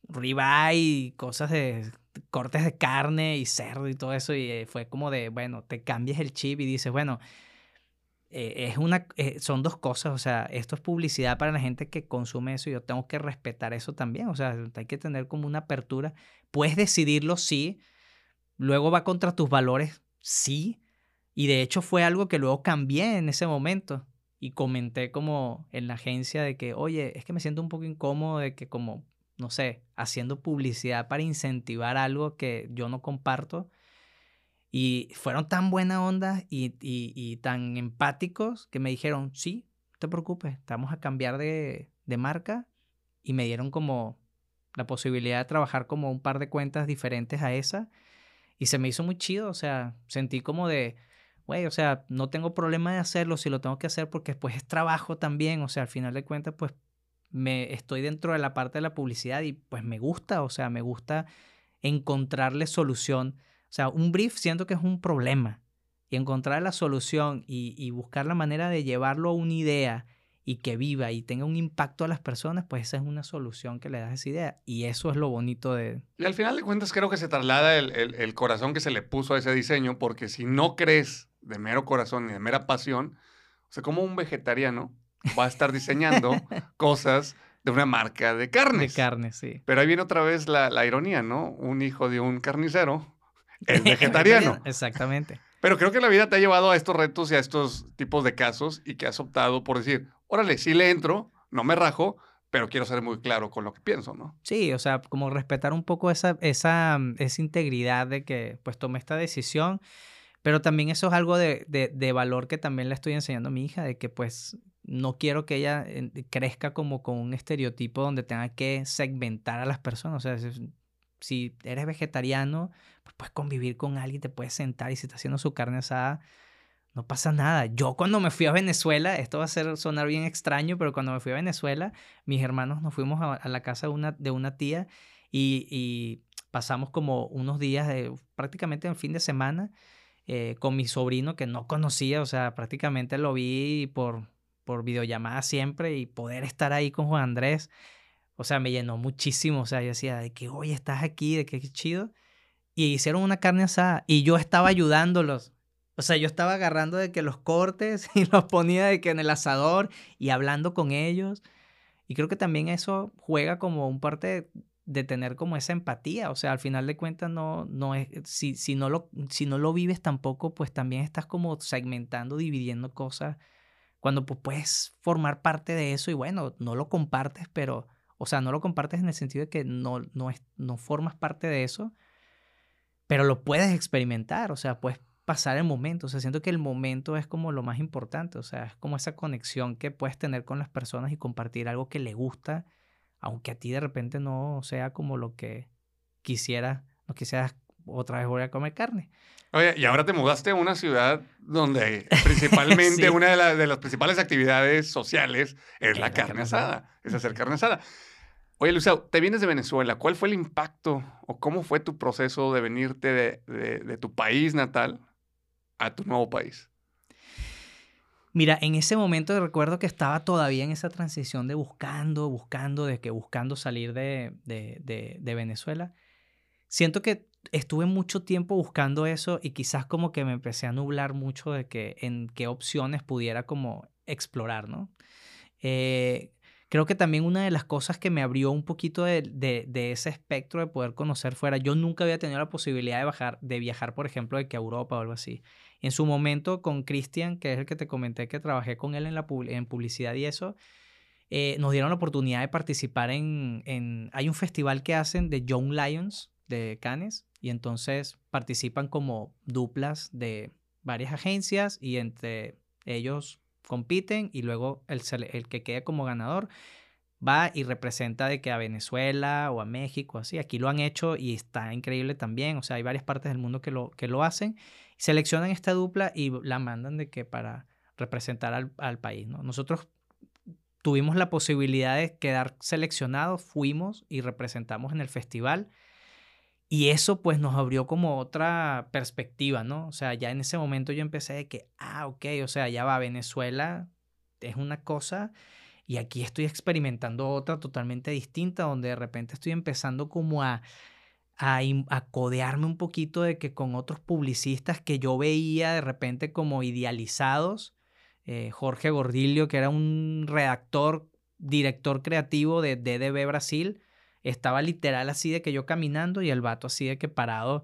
ribeye 0.08 0.76
y 0.76 1.12
cosas 1.18 1.50
de 1.50 1.92
cortes 2.36 2.66
de 2.66 2.76
carne 2.76 3.38
y 3.38 3.46
cerdo 3.46 3.88
y 3.88 3.96
todo 3.96 4.12
eso. 4.12 4.34
Y 4.34 4.52
eh, 4.52 4.66
fue 4.66 4.90
como 4.90 5.10
de, 5.10 5.30
bueno, 5.30 5.64
te 5.64 5.84
cambias 5.84 6.20
el 6.20 6.34
chip 6.34 6.60
y 6.60 6.66
dices, 6.66 6.92
bueno, 6.92 7.18
eh, 8.30 8.68
es 8.68 8.78
una, 8.78 9.08
eh, 9.16 9.40
son 9.40 9.64
dos 9.64 9.78
cosas. 9.78 10.12
O 10.12 10.18
sea, 10.18 10.44
esto 10.52 10.76
es 10.76 10.82
publicidad 10.82 11.38
para 11.38 11.54
la 11.54 11.62
gente 11.62 11.88
que 11.88 12.10
consume 12.10 12.56
eso 12.56 12.70
y 12.70 12.74
yo 12.74 12.82
tengo 12.82 13.08
que 13.08 13.20
respetar 13.20 13.74
eso 13.74 13.94
también. 13.94 14.28
O 14.28 14.36
sea, 14.36 14.54
hay 14.76 14.86
que 14.86 14.98
tener 14.98 15.30
como 15.30 15.48
una 15.48 15.60
apertura. 15.60 16.14
Puedes 16.52 16.76
decidirlo, 16.76 17.38
sí. 17.38 17.80
Luego 18.58 18.92
va 18.92 19.06
contra 19.06 19.34
tus 19.34 19.50
valores, 19.50 20.02
sí. 20.20 20.82
Y 21.36 21.48
de 21.48 21.62
hecho 21.62 21.82
fue 21.82 22.04
algo 22.04 22.28
que 22.28 22.38
luego 22.38 22.64
cambié 22.64 23.18
en 23.18 23.30
ese 23.30 23.48
momento. 23.48 24.06
Y 24.42 24.52
comenté 24.52 25.10
como 25.10 25.70
en 25.72 25.88
la 25.88 25.94
agencia 25.94 26.44
de 26.44 26.58
que, 26.58 26.74
oye, 26.74 27.18
es 27.18 27.24
que 27.24 27.32
me 27.32 27.40
siento 27.40 27.62
un 27.62 27.70
poco 27.70 27.86
incómodo 27.86 28.40
de 28.40 28.56
que 28.56 28.68
como 28.68 29.06
no 29.38 29.50
sé, 29.50 29.84
haciendo 29.96 30.42
publicidad 30.42 31.08
para 31.08 31.24
incentivar 31.24 31.98
algo 31.98 32.36
que 32.38 32.70
yo 32.72 32.90
no 32.90 33.02
comparto. 33.02 33.70
Y 34.72 35.10
fueron 35.16 35.48
tan 35.48 35.72
buena 35.72 36.04
onda 36.06 36.44
y, 36.50 37.38
tan 37.38 37.78
empáticos 37.78 38.68
que 38.68 38.80
me 38.80 38.90
dijeron, 38.90 39.32
sí, 39.34 39.68
no 39.94 40.00
te 40.00 40.08
preocupes, 40.08 40.54
estamos 40.54 40.92
a 40.92 41.00
cambiar 41.00 41.38
de, 41.38 41.90
de 42.06 42.18
marca. 42.18 42.68
Y 43.24 43.34
me 43.34 43.46
dieron 43.46 43.72
como 43.72 44.20
la 44.76 44.86
posibilidad 44.86 45.40
de 45.40 45.46
trabajar 45.46 45.88
como 45.88 46.12
un 46.12 46.20
par 46.20 46.40
de 46.40 46.50
cuentas 46.50 46.88
diferentes 46.88 47.42
a 47.42 47.54
esa. 47.54 47.90
Y 48.60 48.68
se 48.68 48.78
me 48.78 48.88
hizo 48.88 49.04
muy 49.04 49.18
chido, 49.18 49.50
o 49.50 49.54
sea, 49.54 49.96
sentí 50.08 50.42
como 50.42 50.68
de, 50.68 50.96
güey, 51.46 51.66
o 51.66 51.72
sea, 51.72 52.06
no 52.10 52.30
tengo 52.30 52.54
problema 52.54 52.94
de 52.94 53.00
hacerlo 53.00 53.38
si 53.38 53.50
lo 53.50 53.62
tengo 53.62 53.80
que 53.80 53.88
hacer 53.88 54.10
porque 54.10 54.34
después 54.34 54.56
es 54.56 54.66
trabajo 54.66 55.18
también, 55.18 55.62
o 55.62 55.70
sea, 55.70 55.84
al 55.84 55.90
final 55.90 56.14
de 56.14 56.24
cuentas, 56.24 56.54
pues 56.58 56.74
me 57.36 57.74
estoy 57.74 58.02
dentro 58.02 58.32
de 58.32 58.40
la 58.40 58.54
parte 58.54 58.78
de 58.78 58.82
la 58.82 58.96
publicidad 58.96 59.42
y 59.42 59.52
pues 59.52 59.84
me 59.84 60.00
gusta, 60.00 60.42
o 60.42 60.50
sea, 60.50 60.70
me 60.70 60.80
gusta 60.80 61.26
encontrarle 61.82 62.66
solución. 62.66 63.36
O 63.64 63.74
sea, 63.76 63.90
un 63.90 64.14
brief 64.14 64.38
siento 64.38 64.66
que 64.66 64.74
es 64.74 64.80
un 64.82 65.02
problema 65.02 65.60
y 66.10 66.16
encontrar 66.16 66.62
la 66.62 66.72
solución 66.72 67.44
y, 67.46 67.90
buscar 67.92 68.26
la 68.26 68.36
manera 68.36 68.70
de 68.70 68.86
llevarlo 68.86 69.32
a 69.32 69.34
una 69.34 69.52
idea 69.52 70.06
y 70.46 70.58
que 70.58 70.78
viva 70.78 71.12
y 71.12 71.24
tenga 71.24 71.44
un 71.44 71.58
impacto 71.58 72.06
a 72.06 72.08
las 72.08 72.22
personas, 72.22 72.64
pues 72.70 72.84
esa 72.84 72.98
es 72.98 73.04
una 73.04 73.24
solución 73.24 73.82
que 73.82 73.90
le 73.90 74.00
das 74.00 74.12
a 74.12 74.14
esa 74.14 74.30
idea. 74.30 74.62
Y 74.66 74.86
eso 74.86 75.10
es 75.10 75.18
lo 75.18 75.28
bonito 75.28 75.74
de... 75.74 76.02
Y 76.18 76.24
al 76.24 76.36
final 76.36 76.56
de 76.56 76.62
cuentas 76.62 76.94
creo 76.94 77.10
que 77.10 77.18
se 77.18 77.28
traslada 77.28 77.78
el, 77.78 77.92
el 77.92 78.34
corazón 78.34 78.74
que 78.74 78.80
se 78.80 78.92
le 78.92 79.02
puso 79.02 79.34
a 79.34 79.40
ese 79.40 79.54
diseño, 79.54 80.00
porque 80.00 80.30
si 80.30 80.46
no 80.46 80.78
crees 80.78 81.28
de 81.42 81.60
mero 81.60 81.84
corazón 81.84 82.30
y 82.30 82.34
de 82.34 82.40
mera 82.40 82.66
pasión, 82.66 83.18
o 83.64 83.74
sea, 83.74 83.84
como 83.84 84.04
un 84.04 84.16
vegetariano 84.16 84.96
va 85.38 85.46
a 85.46 85.48
estar 85.48 85.72
diseñando 85.72 86.36
cosas 86.78 87.36
de 87.66 87.72
una 87.72 87.86
marca 87.86 88.36
de 88.36 88.50
carnes. 88.50 88.94
De 88.94 89.02
carne, 89.02 89.32
sí. 89.32 89.62
Pero 89.66 89.82
ahí 89.82 89.88
viene 89.88 90.04
otra 90.04 90.22
vez 90.22 90.48
la, 90.48 90.86
ironía, 90.86 91.24
¿no? 91.24 91.50
Un 91.50 91.82
hijo 91.82 92.10
de 92.10 92.20
un 92.20 92.40
carnicero 92.40 93.16
es 93.68 93.84
vegetariano. 93.84 94.62
Exactamente. 94.66 95.40
Pero 95.62 95.78
creo 95.78 95.92
que 95.92 96.00
la 96.00 96.10
vida 96.10 96.30
te 96.30 96.36
ha 96.36 96.40
llevado 96.40 96.70
a 96.70 96.76
estos 96.76 96.96
retos 96.96 97.32
y 97.32 97.36
a 97.36 97.40
estos 97.40 97.88
tipos 97.96 98.24
de 98.24 98.36
casos 98.36 98.84
y 98.86 98.96
que 98.96 99.08
has 99.08 99.20
optado 99.20 99.64
por 99.64 99.80
decir, 99.80 100.10
órale, 100.28 100.60
sí 100.60 100.76
le 100.76 100.92
entro, 100.92 101.32
no 101.50 101.64
me 101.64 101.76
rajo, 101.76 102.18
pero 102.52 102.70
quiero 102.70 102.86
ser 102.86 103.02
muy 103.02 103.20
claro 103.20 103.50
con 103.50 103.64
lo 103.64 103.74
que 103.74 103.82
pienso, 103.82 104.14
¿no? 104.14 104.38
Sí, 104.44 104.72
o 104.72 104.80
sea, 104.80 105.02
como 105.02 105.32
respetar 105.32 105.74
un 105.74 105.84
poco 105.84 106.12
esa, 106.12 106.38
esa, 106.42 107.00
esa 107.18 107.42
integridad 107.42 108.06
de 108.06 108.24
que 108.24 108.60
pues 108.62 108.78
tomé 108.78 109.00
esta 109.00 109.16
decisión, 109.16 109.82
pero 110.44 110.62
también 110.62 110.90
eso 110.90 111.08
es 111.08 111.14
algo 111.14 111.38
de, 111.38 111.66
de, 111.68 111.90
de 111.92 112.12
valor 112.12 112.48
que 112.48 112.60
también 112.60 112.90
le 112.90 112.94
estoy 112.94 113.14
enseñando 113.14 113.50
a 113.50 113.52
mi 113.52 113.66
hija, 113.66 113.84
de 113.84 113.98
que 113.98 114.10
pues 114.10 114.58
no 114.88 115.18
quiero 115.18 115.46
que 115.46 115.56
ella 115.56 115.86
crezca 116.30 116.74
como 116.74 117.02
con 117.04 117.18
un 117.18 117.34
estereotipo 117.34 118.02
donde 118.02 118.24
tenga 118.24 118.50
que 118.50 118.86
segmentar 118.86 119.60
a 119.60 119.66
las 119.66 119.80
personas. 119.80 120.26
O 120.26 120.38
sea, 120.38 120.52
si 121.20 121.56
eres 121.64 121.86
vegetariano, 121.86 122.72
pues 123.04 123.16
puedes 123.16 123.32
convivir 123.32 123.78
con 123.78 123.98
alguien, 123.98 124.22
te 124.22 124.30
puedes 124.30 124.54
sentar 124.54 124.92
y 124.92 124.96
si 124.96 125.08
está 125.08 125.16
haciendo 125.16 125.38
su 125.38 125.54
carne 125.54 125.78
asada, 125.78 126.20
no 126.94 127.06
pasa 127.06 127.32
nada. 127.32 127.66
Yo 127.68 127.96
cuando 127.96 128.20
me 128.20 128.32
fui 128.32 128.46
a 128.46 128.52
Venezuela, 128.52 129.16
esto 129.18 129.40
va 129.40 129.46
a 129.46 129.48
ser, 129.48 129.78
sonar 129.78 130.08
bien 130.08 130.24
extraño, 130.24 130.78
pero 130.78 130.94
cuando 130.94 131.12
me 131.14 131.20
fui 131.20 131.32
a 131.34 131.36
Venezuela, 131.36 131.94
mis 132.26 132.42
hermanos 132.42 132.82
nos 132.82 132.94
fuimos 132.94 133.20
a, 133.22 133.48
la 133.50 133.62
casa 133.62 133.88
de 133.88 133.94
una, 133.94 134.12
de 134.14 134.32
una 134.32 134.58
tía 134.58 134.88
y, 135.32 136.22
pasamos 136.52 136.90
como 136.90 137.28
unos 137.28 137.60
días, 137.60 137.86
de, 137.86 138.16
prácticamente 138.36 138.88
el 138.88 138.96
fin 138.96 139.12
de 139.12 139.20
semana, 139.20 139.72
eh, 140.26 140.56
con 140.60 140.78
mi 140.78 140.88
sobrino 140.88 141.36
que 141.36 141.48
no 141.48 141.68
conocía, 141.68 142.22
o 142.22 142.26
sea, 142.26 142.56
prácticamente 142.56 143.18
lo 143.18 143.34
vi 143.34 143.88
por, 143.94 144.30
por 144.66 144.84
videollamada 144.84 145.42
siempre 145.42 145.98
y 145.98 146.06
poder 146.06 146.44
estar 146.44 146.74
ahí 146.74 146.92
con 146.92 147.08
Juan 147.08 147.24
Andrés, 147.24 147.70
o 148.38 148.44
sea, 148.44 148.60
me 148.60 148.72
llenó 148.72 148.98
muchísimo, 148.98 149.62
o 149.62 149.66
sea, 149.66 149.82
yo 149.82 149.90
decía, 149.90 150.18
de 150.18 150.34
que, 150.34 150.50
oye, 150.50 150.74
estás 150.74 151.04
aquí, 151.04 151.36
de 151.38 151.46
que 151.46 151.62
qué 151.62 151.70
chido. 151.70 152.12
Y 152.76 152.94
hicieron 152.94 153.22
una 153.24 153.38
carne 153.38 153.64
asada 153.64 154.04
y 154.08 154.24
yo 154.24 154.36
estaba 154.38 154.68
ayudándolos. 154.70 155.54
O 155.98 156.02
sea, 156.02 156.18
yo 156.18 156.28
estaba 156.28 156.56
agarrando 156.56 156.98
de 156.98 157.12
que 157.12 157.22
los 157.22 157.38
cortes 157.38 158.10
y 158.16 158.26
los 158.26 158.46
ponía 158.46 158.86
de 158.88 159.02
que 159.02 159.12
en 159.12 159.20
el 159.20 159.30
asador 159.30 159.90
y 160.20 160.30
hablando 160.30 160.74
con 160.74 160.92
ellos. 160.92 161.44
Y 162.08 162.16
creo 162.16 162.28
que 162.28 162.36
también 162.36 162.68
eso 162.70 163.14
juega 163.18 163.60
como 163.60 163.88
un 163.88 164.00
parte 164.00 164.50
de, 164.86 165.04
tener 165.06 165.36
como 165.36 165.58
esa 165.58 165.74
empatía. 165.74 166.30
O 166.32 166.36
sea, 166.36 166.52
al 166.52 166.60
final 166.60 166.88
de 166.88 166.98
cuentas, 166.98 167.30
no, 167.30 167.66
no 167.66 167.96
es, 167.96 168.10
si, 168.26 168.56
si, 168.56 168.76
no 168.76 168.90
lo, 168.90 169.10
si 169.30 169.46
no 169.46 169.58
lo 169.58 169.74
vives 169.74 170.02
tampoco, 170.02 170.54
pues 170.54 170.74
también 170.74 171.04
estás 171.04 171.26
como 171.26 171.60
segmentando, 171.62 172.38
dividiendo 172.38 172.94
cosas. 172.94 173.38
Cuando 174.06 174.24
pues, 174.24 174.40
puedes 174.40 174.96
formar 175.02 175.42
parte 175.42 175.74
de 175.74 175.94
eso 175.94 176.12
y 176.12 176.14
bueno, 176.14 176.54
no 176.60 176.76
lo 176.76 176.90
compartes, 176.90 177.48
pero, 177.52 177.88
o 178.20 178.28
sea, 178.28 178.40
no 178.40 178.52
lo 178.52 178.62
compartes 178.62 179.00
en 179.00 179.08
el 179.08 179.16
sentido 179.16 179.46
de 179.46 179.50
que 179.50 179.64
no, 179.64 180.02
no, 180.14 180.30
es, 180.30 180.44
no 180.58 180.78
formas 180.78 181.16
parte 181.16 181.48
de 181.48 181.64
eso, 181.64 181.92
pero 183.08 183.24
lo 183.24 183.44
puedes 183.44 183.74
experimentar. 183.74 184.52
O 184.52 184.58
sea, 184.58 184.80
puedes 184.80 185.00
pasar 185.26 185.58
el 185.58 185.64
momento. 185.64 186.06
O 186.06 186.10
sea, 186.10 186.20
siento 186.20 186.44
que 186.44 186.52
el 186.52 186.60
momento 186.60 187.18
es 187.18 187.26
como 187.26 187.52
lo 187.52 187.64
más 187.64 187.80
importante. 187.80 188.38
O 188.38 188.44
sea, 188.44 188.66
es 188.66 188.76
como 188.76 188.96
esa 188.96 189.16
conexión 189.16 189.76
que 189.76 189.90
puedes 189.90 190.20
tener 190.20 190.46
con 190.46 190.60
las 190.60 190.70
personas 190.70 191.12
y 191.12 191.18
compartir 191.18 191.68
algo 191.68 191.90
que 191.90 191.98
le 191.98 192.14
gusta, 192.14 192.68
aunque 193.20 193.50
a 193.50 193.56
ti 193.56 193.72
de 193.72 193.80
repente 193.80 194.20
no 194.20 194.60
sea 194.62 194.94
como 194.94 195.18
lo 195.18 195.34
que 195.34 195.68
quisieras, 196.22 196.84
no 197.08 197.16
quisieras 197.16 197.56
otra 197.86 198.20
vez 198.20 198.28
voy 198.28 198.42
a 198.42 198.52
comer 198.52 198.74
carne. 198.74 199.10
Oye, 199.52 199.74
y 199.78 199.86
ahora 199.86 200.06
te 200.06 200.14
mudaste 200.14 200.50
a 200.50 200.56
una 200.56 200.76
ciudad 200.76 201.22
donde 201.40 202.08
principalmente 202.24 203.10
una 203.10 203.36
de, 203.36 203.56
de, 203.56 203.68
las 203.68 203.78
principales 203.78 204.20
actividades 204.20 204.92
sociales 204.92 205.56
es 205.80 205.98
la, 205.98 206.12
carne, 206.12 206.42
asada, 206.42 207.00
es 207.04 207.14
hacer 207.14 207.34
carne 207.34 207.56
asada. 207.56 207.80
Oye, 208.58 208.72
Luciano, 208.72 209.00
te 209.00 209.20
vienes 209.20 209.42
de 209.42 209.48
Venezuela. 209.48 209.96
¿Cuál 209.96 210.16
fue 210.16 210.30
el 210.30 210.34
impacto 210.34 211.04
o 211.28 211.40
cómo 211.40 211.64
fue 211.64 211.80
tu 211.80 211.98
proceso 211.98 212.54
de 212.54 212.62
venirte 212.62 213.14
de, 213.14 213.80
de 213.80 213.98
tu 213.98 214.14
país 214.14 214.56
natal 214.56 215.00
a 215.78 215.96
tu 215.96 216.04
nuevo 216.06 216.30
país? 216.30 216.70
Mira, 218.36 218.60
en 218.62 218.76
ese 218.76 218.98
momento 218.98 219.40
recuerdo 219.40 219.80
que 219.80 219.86
estaba 219.86 220.26
todavía 220.26 220.66
en 220.66 220.72
esa 220.72 220.90
transición 220.90 221.48
de 221.48 221.54
buscando, 221.54 222.28
buscando, 222.28 222.86
de 222.86 223.00
que 223.00 223.10
buscando 223.10 223.56
salir 223.56 223.94
de, 223.94 224.34
de, 224.44 225.16
de, 225.22 225.36
Venezuela. 225.36 225.94
Siento 226.68 227.02
que 227.02 227.30
estuve 227.52 227.86
mucho 227.86 228.24
tiempo 228.24 228.56
buscando 228.56 229.06
eso 229.06 229.40
y 229.42 229.52
quizás 229.52 229.86
como 229.86 230.12
que 230.12 230.26
me 230.26 230.34
empecé 230.34 230.68
a 230.68 230.72
nublar 230.72 231.14
mucho 231.14 231.52
de 231.52 231.68
que 231.68 231.96
en 232.02 232.28
qué 232.28 232.48
opciones 232.48 233.04
pudiera 233.04 233.44
como 233.46 233.88
explorar, 234.06 234.70
¿no? 234.70 234.90
Eh, 235.62 236.32
creo 236.70 236.86
que 236.86 236.96
también 236.96 237.24
una 237.24 237.44
de 237.44 237.52
las 237.52 237.64
cosas 237.64 237.98
que 237.98 238.10
me 238.10 238.22
abrió 238.22 238.52
un 238.52 238.64
poquito 238.64 239.04
de, 239.04 239.22
de, 239.22 239.92
ese 239.92 240.10
espectro 240.10 240.60
de 240.60 240.68
poder 240.68 240.94
conocer 240.94 241.36
fuera, 241.36 241.58
yo 241.58 241.76
nunca 241.76 242.04
había 242.04 242.20
tenido 242.20 242.40
la 242.40 242.50
posibilidad 242.50 243.00
de, 243.00 243.06
bajar, 243.06 243.40
de 243.42 243.60
viajar, 243.60 243.94
por 243.94 244.06
ejemplo, 244.06 244.38
de 244.38 244.48
que 244.48 244.58
a 244.58 244.60
Europa 244.60 244.98
o 244.98 245.00
algo 245.00 245.14
así. 245.14 245.42
En 245.82 245.92
su 245.92 246.06
momento 246.06 246.62
con 246.62 246.84
Cristian, 246.84 247.38
que 247.38 247.54
es 247.54 247.60
el 247.60 247.66
que 247.66 247.76
te 247.76 247.88
comenté 247.88 248.28
que 248.28 248.40
trabajé 248.40 248.78
con 248.78 248.96
él 248.96 249.06
en, 249.06 249.16
la, 249.16 249.26
en 249.48 249.66
publicidad 249.66 250.14
y 250.16 250.26
eso, 250.26 250.56
eh, 251.30 251.56
nos 251.60 251.72
dieron 251.72 251.90
la 251.90 251.96
oportunidad 251.96 252.42
de 252.42 252.48
participar 252.48 253.10
en, 253.10 253.64
en, 253.66 254.10
Hay 254.14 254.28
un 254.28 254.36
festival 254.36 254.84
que 254.84 254.96
hacen 254.96 255.30
de 255.30 255.44
Young 255.44 255.72
Lions 255.72 256.32
de 256.48 256.78
Cannes 256.82 257.26
y 257.46 257.52
entonces 257.52 258.18
participan 258.32 258.88
como 258.88 259.32
duplas 259.46 260.10
de 260.12 260.52
varias 260.82 261.14
agencias 261.14 261.78
y 261.80 261.98
entre 261.98 262.58
ellos 262.86 263.40
compiten 263.68 264.32
y 264.34 264.42
luego 264.42 264.84
el, 264.88 265.04
que 265.48 265.62
quede 265.62 265.84
como 265.84 266.06
ganador 266.06 266.50
va 267.26 267.52
y 267.54 267.62
representa 267.62 268.28
de 268.30 268.42
que 268.42 268.52
a 268.52 268.58
Venezuela 268.58 269.52
o 269.52 269.62
a 269.62 269.66
México, 269.66 270.18
así. 270.18 270.40
Aquí 270.40 270.58
lo 270.58 270.70
han 270.70 270.80
hecho 270.80 271.18
y 271.18 271.36
está 271.36 271.72
increíble 271.72 272.16
también. 272.16 272.58
O 272.58 272.64
sea, 272.64 272.78
hay 272.78 272.82
varias 272.82 273.04
partes 273.04 273.30
del 273.30 273.38
mundo 273.38 273.62
que 273.62 273.70
lo, 273.70 273.92
que 273.92 274.08
lo 274.08 274.24
hacen 274.24 274.58
seleccionan 274.98 275.52
esta 275.52 275.74
dupla 275.74 276.12
y 276.16 276.32
la 276.42 276.58
mandan 276.58 276.98
de 276.98 277.12
que 277.12 277.26
para 277.26 277.68
representar 277.96 278.56
al, 278.56 278.72
al 278.80 278.98
país. 278.98 279.28
¿no? 279.28 279.44
Nosotros 279.44 279.88
tuvimos 280.82 281.16
la 281.16 281.30
posibilidad 281.30 281.96
de 281.96 282.18
quedar 282.18 282.56
seleccionados, 282.60 283.44
fuimos 283.44 284.04
y 284.10 284.22
representamos 284.22 284.94
en 284.94 285.02
el 285.02 285.10
festival. 285.10 285.70
Y 286.68 286.90
eso 286.90 287.22
pues 287.22 287.40
nos 287.40 287.56
abrió 287.56 287.88
como 287.88 288.18
otra 288.18 288.90
perspectiva, 288.92 289.64
¿no? 289.64 289.88
O 289.88 289.92
sea, 289.92 290.14
ya 290.16 290.32
en 290.32 290.42
ese 290.42 290.58
momento 290.58 290.92
yo 290.94 291.02
empecé 291.02 291.34
de 291.34 291.48
que, 291.48 291.70
ah, 291.78 292.08
ok, 292.08 292.26
o 292.44 292.48
sea, 292.48 292.70
ya 292.70 292.84
va, 292.86 292.98
Venezuela 293.00 293.90
es 294.42 294.56
una 294.56 294.84
cosa 294.84 295.32
y 295.88 295.98
aquí 295.98 296.24
estoy 296.24 296.46
experimentando 296.46 297.30
otra 297.30 297.60
totalmente 297.60 298.12
distinta, 298.12 298.64
donde 298.64 298.90
de 298.90 298.96
repente 298.96 299.36
estoy 299.36 299.52
empezando 299.52 300.10
como 300.10 300.44
a 300.44 300.64
a, 301.38 302.08
codearme 302.12 302.66
un 302.66 302.78
poquito 302.78 303.22
de 303.22 303.38
que 303.38 303.54
con 303.54 303.76
otros 303.76 304.00
publicistas 304.00 304.82
que 304.82 305.00
yo 305.00 305.18
veía 305.18 305.74
de 305.74 305.82
repente 305.82 306.32
como 306.32 306.64
idealizados, 306.64 307.76
eh, 308.26 308.52
Jorge 308.52 308.90
Gordillo, 308.90 309.48
que 309.48 309.58
era 309.58 309.70
un 309.70 310.26
redactor, 310.28 311.10
director 311.38 312.02
creativo 312.02 312.62
de 312.62 312.76
DDB 312.76 313.28
Brasil, 313.28 313.82
estaba 314.30 314.62
literal 314.62 315.10
así 315.10 315.32
de 315.32 315.42
que 315.42 315.54
yo 315.54 315.66
caminando 315.66 316.22
y 316.22 316.30
el 316.30 316.42
vato 316.42 316.68
así 316.68 316.86
de 316.86 316.98
que 316.98 317.08
parado 317.08 317.64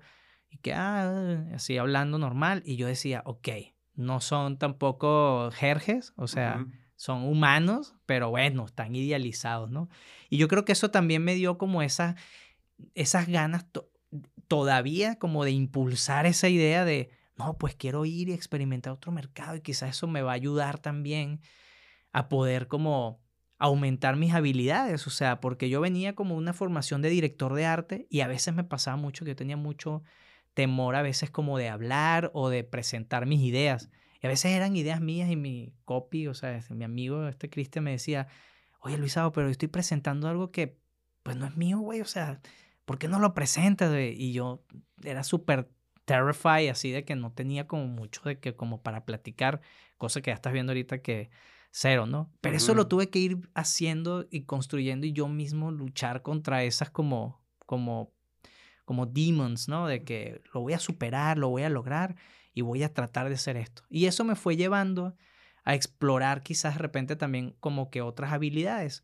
y 0.49 0.57
que 0.57 0.73
ah, 0.73 1.45
así 1.53 1.77
hablando 1.77 2.17
normal 2.17 2.61
y 2.65 2.75
yo 2.75 2.87
decía, 2.87 3.23
ok, 3.25 3.49
no 3.95 4.21
son 4.21 4.57
tampoco 4.57 5.49
jerjes, 5.51 6.13
o 6.15 6.27
sea, 6.27 6.65
son 6.95 7.23
humanos, 7.23 7.95
pero 8.05 8.29
bueno, 8.29 8.65
están 8.65 8.95
idealizados, 8.95 9.71
¿no? 9.71 9.89
Y 10.29 10.37
yo 10.37 10.47
creo 10.47 10.65
que 10.65 10.71
eso 10.71 10.91
también 10.91 11.23
me 11.23 11.35
dio 11.35 11.57
como 11.57 11.81
esa 11.81 12.15
esas 12.95 13.27
ganas 13.27 13.65
todavía 14.47 15.17
como 15.17 15.45
de 15.45 15.51
impulsar 15.51 16.25
esa 16.25 16.49
idea 16.49 16.85
de, 16.85 17.09
no, 17.37 17.57
pues 17.57 17.75
quiero 17.75 18.05
ir 18.05 18.29
y 18.29 18.33
experimentar 18.33 18.93
otro 18.93 19.11
mercado 19.11 19.55
y 19.55 19.61
quizás 19.61 19.91
eso 19.91 20.07
me 20.07 20.21
va 20.21 20.31
a 20.31 20.35
ayudar 20.35 20.79
también 20.79 21.41
a 22.11 22.27
poder 22.27 22.67
como 22.67 23.21
aumentar 23.61 24.15
mis 24.15 24.33
habilidades, 24.33 25.05
o 25.05 25.11
sea, 25.11 25.39
porque 25.39 25.69
yo 25.69 25.81
venía 25.81 26.15
como 26.15 26.35
una 26.35 26.51
formación 26.51 27.03
de 27.03 27.09
director 27.09 27.53
de 27.53 27.67
arte 27.67 28.07
y 28.09 28.21
a 28.21 28.27
veces 28.27 28.55
me 28.55 28.63
pasaba 28.63 28.97
mucho 28.97 29.23
que 29.23 29.31
yo 29.31 29.35
tenía 29.35 29.55
mucho 29.55 30.01
temor 30.55 30.95
a 30.95 31.03
veces 31.03 31.29
como 31.29 31.59
de 31.59 31.69
hablar 31.69 32.31
o 32.33 32.49
de 32.49 32.63
presentar 32.63 33.27
mis 33.27 33.41
ideas. 33.41 33.91
Y 34.19 34.25
a 34.25 34.29
veces 34.29 34.53
eran 34.53 34.75
ideas 34.75 34.99
mías 34.99 35.29
y 35.29 35.35
mi 35.35 35.75
copy, 35.85 36.27
o 36.27 36.33
sea, 36.33 36.59
mi 36.71 36.83
amigo 36.83 37.27
este 37.27 37.51
Cristian 37.51 37.83
me 37.83 37.91
decía, 37.91 38.27
oye 38.79 38.97
Luisado, 38.97 39.31
pero 39.31 39.47
estoy 39.47 39.67
presentando 39.67 40.27
algo 40.27 40.51
que 40.51 40.79
pues 41.21 41.37
no 41.37 41.45
es 41.45 41.55
mío, 41.55 41.77
güey, 41.77 42.01
o 42.01 42.05
sea, 42.05 42.41
¿por 42.85 42.97
qué 42.97 43.07
no 43.07 43.19
lo 43.19 43.35
presentas? 43.35 43.93
Y 43.95 44.33
yo 44.33 44.63
era 45.03 45.23
súper 45.23 45.69
terrified, 46.05 46.69
así 46.69 46.89
de 46.89 47.05
que 47.05 47.15
no 47.15 47.31
tenía 47.31 47.67
como 47.67 47.85
mucho 47.85 48.21
de 48.23 48.39
que 48.39 48.55
como 48.55 48.81
para 48.81 49.05
platicar, 49.05 49.61
cosa 49.99 50.19
que 50.21 50.31
ya 50.31 50.35
estás 50.35 50.51
viendo 50.51 50.71
ahorita 50.71 51.03
que 51.03 51.29
cero, 51.71 52.05
¿no? 52.05 52.31
Pero 52.41 52.57
eso 52.57 52.75
lo 52.75 52.87
tuve 52.87 53.09
que 53.09 53.19
ir 53.19 53.49
haciendo 53.55 54.27
y 54.29 54.43
construyendo 54.43 55.07
y 55.07 55.13
yo 55.13 55.27
mismo 55.27 55.71
luchar 55.71 56.21
contra 56.21 56.63
esas 56.63 56.91
como, 56.91 57.41
como, 57.65 58.13
como 58.85 59.05
demons, 59.05 59.67
¿no? 59.67 59.87
De 59.87 60.03
que 60.03 60.41
lo 60.53 60.61
voy 60.61 60.73
a 60.73 60.79
superar, 60.79 61.37
lo 61.37 61.49
voy 61.49 61.63
a 61.63 61.69
lograr 61.69 62.15
y 62.53 62.61
voy 62.61 62.83
a 62.83 62.93
tratar 62.93 63.29
de 63.29 63.35
hacer 63.35 63.57
esto. 63.57 63.83
Y 63.89 64.05
eso 64.05 64.23
me 64.23 64.35
fue 64.35 64.57
llevando 64.57 65.15
a 65.63 65.73
explorar 65.75 66.43
quizás 66.43 66.75
de 66.75 66.79
repente 66.79 67.15
también 67.15 67.55
como 67.59 67.89
que 67.89 68.01
otras 68.01 68.33
habilidades 68.33 69.03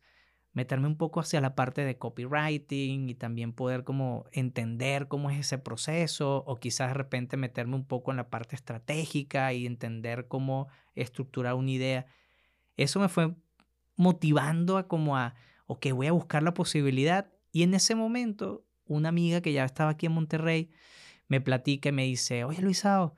meterme 0.52 0.88
un 0.88 0.96
poco 0.96 1.20
hacia 1.20 1.40
la 1.40 1.54
parte 1.54 1.84
de 1.84 1.98
copywriting 1.98 3.08
y 3.08 3.14
también 3.14 3.52
poder 3.52 3.84
como 3.84 4.26
entender 4.32 5.06
cómo 5.06 5.30
es 5.30 5.38
ese 5.38 5.58
proceso 5.58 6.42
o 6.46 6.56
quizás 6.56 6.88
de 6.88 6.94
repente 6.94 7.36
meterme 7.36 7.76
un 7.76 7.84
poco 7.86 8.10
en 8.10 8.16
la 8.16 8.28
parte 8.28 8.56
estratégica 8.56 9.52
y 9.52 9.66
entender 9.66 10.26
cómo 10.26 10.68
estructurar 10.96 11.54
una 11.54 11.70
idea. 11.70 12.06
Eso 12.78 13.00
me 13.00 13.08
fue 13.08 13.34
motivando 13.96 14.78
a 14.78 14.88
como 14.88 15.16
a, 15.16 15.34
ok, 15.66 15.88
voy 15.92 16.06
a 16.06 16.12
buscar 16.12 16.42
la 16.42 16.54
posibilidad. 16.54 17.30
Y 17.52 17.62
en 17.64 17.74
ese 17.74 17.94
momento 17.94 18.64
una 18.86 19.10
amiga 19.10 19.40
que 19.40 19.52
ya 19.52 19.64
estaba 19.64 19.90
aquí 19.90 20.06
en 20.06 20.12
Monterrey 20.12 20.70
me 21.28 21.40
platica 21.40 21.90
y 21.90 21.92
me 21.92 22.04
dice, 22.04 22.44
oye 22.44 22.62
Luisao, 22.62 23.14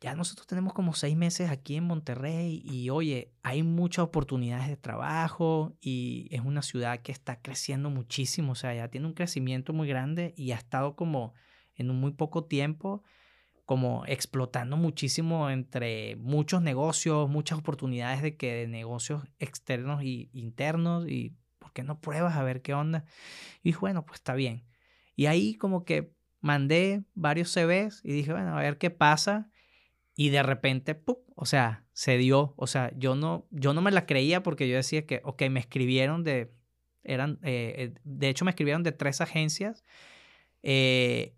ya 0.00 0.14
nosotros 0.14 0.46
tenemos 0.46 0.72
como 0.72 0.94
seis 0.94 1.16
meses 1.16 1.50
aquí 1.50 1.76
en 1.76 1.84
Monterrey 1.84 2.62
y 2.64 2.88
oye, 2.88 3.32
hay 3.42 3.62
muchas 3.62 4.04
oportunidades 4.04 4.68
de 4.68 4.76
trabajo 4.76 5.76
y 5.80 6.28
es 6.30 6.40
una 6.40 6.62
ciudad 6.62 7.00
que 7.00 7.12
está 7.12 7.42
creciendo 7.42 7.90
muchísimo, 7.90 8.52
o 8.52 8.54
sea, 8.54 8.74
ya 8.74 8.88
tiene 8.88 9.06
un 9.06 9.12
crecimiento 9.12 9.72
muy 9.72 9.88
grande 9.88 10.32
y 10.36 10.52
ha 10.52 10.56
estado 10.56 10.96
como 10.96 11.34
en 11.74 11.90
un 11.90 12.00
muy 12.00 12.12
poco 12.12 12.44
tiempo 12.44 13.02
como 13.70 14.02
explotando 14.08 14.76
muchísimo 14.76 15.48
entre 15.48 16.16
muchos 16.16 16.60
negocios, 16.60 17.30
muchas 17.30 17.60
oportunidades 17.60 18.20
de 18.20 18.36
que 18.36 18.52
de 18.52 18.66
negocios 18.66 19.22
externos 19.38 20.02
y 20.02 20.28
internos 20.32 21.08
y 21.08 21.36
¿por 21.60 21.72
qué 21.72 21.84
no 21.84 22.00
pruebas 22.00 22.34
a 22.34 22.42
ver 22.42 22.62
qué 22.62 22.74
onda? 22.74 23.04
Y 23.62 23.68
dije, 23.68 23.78
bueno, 23.78 24.04
pues 24.04 24.18
está 24.18 24.34
bien. 24.34 24.64
Y 25.14 25.26
ahí 25.26 25.54
como 25.54 25.84
que 25.84 26.12
mandé 26.40 27.04
varios 27.14 27.52
CVs 27.52 28.00
y 28.02 28.10
dije, 28.10 28.32
bueno, 28.32 28.58
a 28.58 28.60
ver 28.60 28.76
qué 28.76 28.90
pasa. 28.90 29.48
Y 30.16 30.30
de 30.30 30.42
repente, 30.42 30.96
¡pum! 30.96 31.18
o 31.36 31.46
sea, 31.46 31.84
se 31.92 32.18
dio. 32.18 32.54
O 32.56 32.66
sea, 32.66 32.90
yo 32.96 33.14
no, 33.14 33.46
yo 33.52 33.72
no 33.72 33.82
me 33.82 33.92
la 33.92 34.04
creía 34.04 34.42
porque 34.42 34.68
yo 34.68 34.74
decía 34.74 35.06
que, 35.06 35.20
ok, 35.22 35.42
me 35.48 35.60
escribieron 35.60 36.24
de, 36.24 36.50
eran, 37.04 37.38
eh, 37.44 37.74
eh, 37.78 37.94
de 38.02 38.28
hecho 38.30 38.44
me 38.44 38.50
escribieron 38.50 38.82
de 38.82 38.90
tres 38.90 39.20
agencias. 39.20 39.84
Eh, 40.64 41.36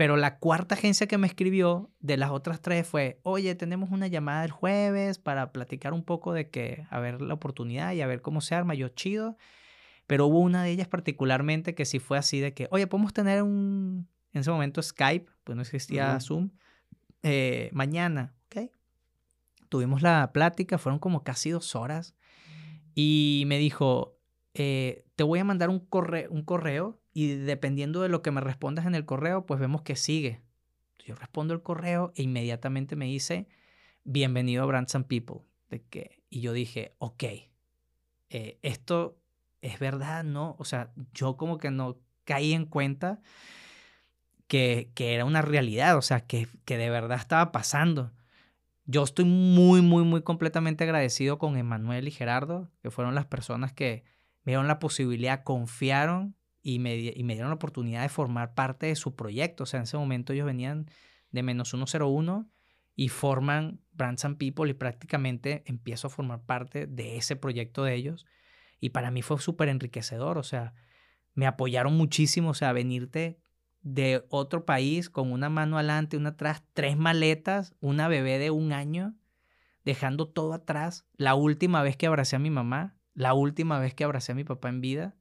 pero 0.00 0.16
la 0.16 0.38
cuarta 0.38 0.76
agencia 0.76 1.06
que 1.06 1.18
me 1.18 1.26
escribió 1.26 1.90
de 2.00 2.16
las 2.16 2.30
otras 2.30 2.62
tres 2.62 2.86
fue, 2.86 3.20
oye, 3.22 3.54
tenemos 3.54 3.90
una 3.90 4.06
llamada 4.06 4.46
el 4.46 4.50
jueves 4.50 5.18
para 5.18 5.52
platicar 5.52 5.92
un 5.92 6.04
poco 6.04 6.32
de 6.32 6.48
que, 6.48 6.86
a 6.88 7.00
ver 7.00 7.20
la 7.20 7.34
oportunidad 7.34 7.92
y 7.92 8.00
a 8.00 8.06
ver 8.06 8.22
cómo 8.22 8.40
se 8.40 8.54
arma, 8.54 8.72
yo 8.72 8.88
chido. 8.88 9.36
Pero 10.06 10.28
hubo 10.28 10.40
una 10.40 10.62
de 10.62 10.70
ellas 10.70 10.88
particularmente 10.88 11.74
que 11.74 11.84
sí 11.84 11.98
fue 11.98 12.16
así 12.16 12.40
de 12.40 12.54
que, 12.54 12.66
oye, 12.70 12.86
podemos 12.86 13.12
tener 13.12 13.42
un, 13.42 14.08
en 14.32 14.40
ese 14.40 14.50
momento 14.50 14.80
Skype, 14.80 15.30
pues 15.44 15.54
no 15.54 15.60
existía 15.60 16.18
Zoom, 16.18 16.48
eh, 17.22 17.68
mañana, 17.74 18.32
¿ok? 18.46 18.70
Tuvimos 19.68 20.00
la 20.00 20.32
plática, 20.32 20.78
fueron 20.78 20.98
como 20.98 21.24
casi 21.24 21.50
dos 21.50 21.76
horas 21.76 22.14
y 22.94 23.44
me 23.48 23.58
dijo, 23.58 24.16
eh, 24.54 25.04
te 25.14 25.24
voy 25.24 25.40
a 25.40 25.44
mandar 25.44 25.68
un 25.68 25.78
correo, 25.78 26.30
un 26.30 26.42
correo 26.42 26.99
y 27.20 27.36
dependiendo 27.36 28.00
de 28.00 28.08
lo 28.08 28.22
que 28.22 28.30
me 28.30 28.40
respondas 28.40 28.86
en 28.86 28.94
el 28.94 29.04
correo, 29.04 29.44
pues 29.44 29.60
vemos 29.60 29.82
que 29.82 29.94
sigue. 29.94 30.40
Yo 31.04 31.14
respondo 31.14 31.52
el 31.52 31.62
correo 31.62 32.14
e 32.16 32.22
inmediatamente 32.22 32.96
me 32.96 33.04
dice, 33.04 33.46
bienvenido 34.04 34.62
a 34.62 34.66
Brands 34.66 34.94
and 34.94 35.04
People. 35.04 35.42
De 35.68 35.82
que, 35.82 36.22
y 36.30 36.40
yo 36.40 36.54
dije, 36.54 36.94
ok, 36.96 37.24
eh, 38.30 38.58
esto 38.62 39.18
es 39.60 39.78
verdad, 39.78 40.24
¿no? 40.24 40.56
O 40.58 40.64
sea, 40.64 40.94
yo 41.12 41.36
como 41.36 41.58
que 41.58 41.70
no 41.70 41.98
caí 42.24 42.54
en 42.54 42.64
cuenta 42.64 43.20
que, 44.46 44.90
que 44.94 45.12
era 45.14 45.26
una 45.26 45.42
realidad, 45.42 45.98
o 45.98 46.02
sea, 46.02 46.20
que, 46.20 46.48
que 46.64 46.78
de 46.78 46.88
verdad 46.88 47.18
estaba 47.18 47.52
pasando. 47.52 48.14
Yo 48.86 49.04
estoy 49.04 49.26
muy, 49.26 49.82
muy, 49.82 50.04
muy 50.04 50.22
completamente 50.22 50.84
agradecido 50.84 51.36
con 51.36 51.58
Emanuel 51.58 52.08
y 52.08 52.12
Gerardo, 52.12 52.70
que 52.82 52.90
fueron 52.90 53.14
las 53.14 53.26
personas 53.26 53.74
que 53.74 54.04
me 54.42 54.52
dieron 54.52 54.68
la 54.68 54.78
posibilidad, 54.78 55.44
confiaron 55.44 56.39
y 56.62 56.78
me, 56.78 56.94
dieron 56.94 57.48
la 57.48 57.54
oportunidad 57.54 58.02
de 58.02 58.08
formar 58.08 58.54
parte 58.54 58.86
de 58.86 58.96
su 58.96 59.14
proyecto. 59.14 59.64
O 59.64 59.66
sea, 59.66 59.78
en 59.78 59.84
ese 59.84 59.96
momento 59.96 60.32
ellos 60.32 60.46
venían 60.46 60.90
de 61.30 61.42
menos 61.42 61.70
101 61.70 62.50
y 62.94 63.08
forman 63.08 63.80
Brands 63.92 64.24
and 64.24 64.36
People 64.36 64.68
y 64.70 64.74
prácticamente 64.74 65.62
empiezo 65.66 66.08
a 66.08 66.10
formar 66.10 66.42
parte 66.42 66.86
de 66.86 67.16
ese 67.16 67.36
proyecto 67.36 67.84
de 67.84 67.94
ellos. 67.94 68.26
Y 68.80 68.90
para 68.90 69.10
mí 69.10 69.22
fue 69.22 69.38
súper 69.38 69.68
enriquecedor, 69.68 70.38
o 70.38 70.42
sea, 70.42 70.74
me 71.34 71.46
apoyaron 71.46 71.96
muchísimo, 71.96 72.50
o 72.50 72.54
sea, 72.54 72.72
venirte 72.72 73.38
de 73.82 74.24
otro 74.28 74.64
país 74.64 75.08
con 75.08 75.32
una 75.32 75.48
mano 75.48 75.76
adelante, 75.76 76.16
una 76.16 76.30
atrás, 76.30 76.62
tres 76.74 76.96
maletas, 76.96 77.74
una 77.80 78.08
bebé 78.08 78.38
de 78.38 78.50
un 78.50 78.72
año, 78.72 79.14
dejando 79.84 80.28
todo 80.28 80.54
atrás. 80.54 81.06
La 81.14 81.34
última 81.34 81.82
vez 81.82 81.96
que 81.96 82.06
abracé 82.06 82.36
a 82.36 82.40
mi 82.40 82.50
mamá, 82.50 82.96
la 83.14 83.34
última 83.34 83.78
vez 83.78 83.94
que 83.94 84.04
abracé 84.04 84.32
a 84.32 84.34
mi 84.34 84.44
papá 84.44 84.68
en 84.68 84.80
vida, 84.80 85.16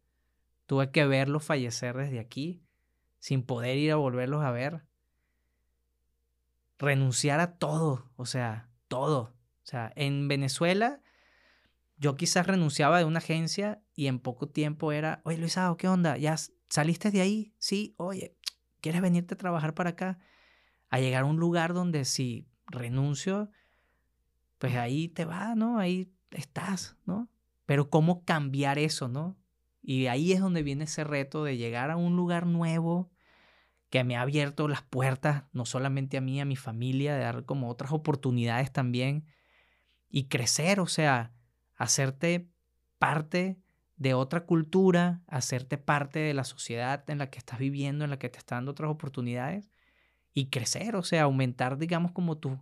Tuve 0.69 0.91
que 0.91 1.07
verlos 1.07 1.43
fallecer 1.43 1.97
desde 1.97 2.19
aquí, 2.19 2.61
sin 3.17 3.41
poder 3.41 3.75
ir 3.79 3.91
a 3.91 3.95
volverlos 3.95 4.43
a 4.43 4.51
ver. 4.51 4.83
Renunciar 6.77 7.39
a 7.39 7.55
todo, 7.57 8.11
o 8.17 8.27
sea, 8.27 8.69
todo. 8.87 9.33
O 9.63 9.65
sea, 9.65 9.91
en 9.95 10.27
Venezuela 10.27 11.01
yo 11.97 12.15
quizás 12.17 12.45
renunciaba 12.45 12.99
de 12.99 13.05
una 13.05 13.17
agencia 13.17 13.81
y 13.95 14.05
en 14.05 14.19
poco 14.19 14.47
tiempo 14.47 14.91
era, 14.91 15.21
oye 15.23 15.39
Luisado, 15.39 15.75
¿qué 15.75 15.87
onda? 15.87 16.17
¿Ya 16.17 16.35
saliste 16.69 17.09
de 17.09 17.21
ahí? 17.21 17.55
Sí, 17.57 17.95
oye, 17.97 18.37
¿quieres 18.79 19.01
venirte 19.01 19.33
a 19.33 19.39
trabajar 19.39 19.73
para 19.73 19.89
acá? 19.89 20.19
A 20.91 20.99
llegar 20.99 21.23
a 21.23 21.25
un 21.25 21.37
lugar 21.37 21.73
donde 21.73 22.05
si 22.05 22.47
renuncio, 22.67 23.49
pues 24.59 24.75
ahí 24.75 25.07
te 25.07 25.25
va, 25.25 25.55
¿no? 25.55 25.79
Ahí 25.79 26.13
estás, 26.29 26.95
¿no? 27.07 27.27
Pero 27.65 27.89
¿cómo 27.89 28.23
cambiar 28.23 28.77
eso, 28.77 29.07
¿no? 29.07 29.38
Y 29.91 30.05
ahí 30.05 30.33
es 30.33 30.39
donde 30.39 30.61
viene 30.61 30.83
ese 30.83 31.03
reto 31.03 31.43
de 31.43 31.57
llegar 31.57 31.89
a 31.89 31.97
un 31.97 32.15
lugar 32.15 32.45
nuevo 32.45 33.09
que 33.89 34.03
me 34.03 34.15
ha 34.15 34.21
abierto 34.21 34.67
las 34.67 34.83
puertas, 34.83 35.45
no 35.51 35.65
solamente 35.65 36.15
a 36.15 36.21
mí, 36.21 36.39
a 36.39 36.45
mi 36.45 36.55
familia, 36.55 37.15
de 37.15 37.21
dar 37.21 37.43
como 37.45 37.69
otras 37.69 37.91
oportunidades 37.91 38.71
también 38.71 39.25
y 40.07 40.25
crecer, 40.25 40.79
o 40.79 40.85
sea, 40.85 41.33
hacerte 41.75 42.51
parte 42.99 43.57
de 43.95 44.13
otra 44.13 44.45
cultura, 44.45 45.23
hacerte 45.25 45.79
parte 45.79 46.19
de 46.19 46.35
la 46.35 46.43
sociedad 46.43 47.09
en 47.09 47.17
la 47.17 47.31
que 47.31 47.39
estás 47.39 47.57
viviendo, 47.57 48.03
en 48.03 48.11
la 48.11 48.19
que 48.19 48.29
te 48.29 48.37
están 48.37 48.57
dando 48.57 48.73
otras 48.73 48.91
oportunidades 48.91 49.71
y 50.35 50.51
crecer, 50.51 50.97
o 50.97 51.03
sea, 51.03 51.23
aumentar, 51.23 51.79
digamos, 51.79 52.11
como 52.11 52.37
tú. 52.37 52.61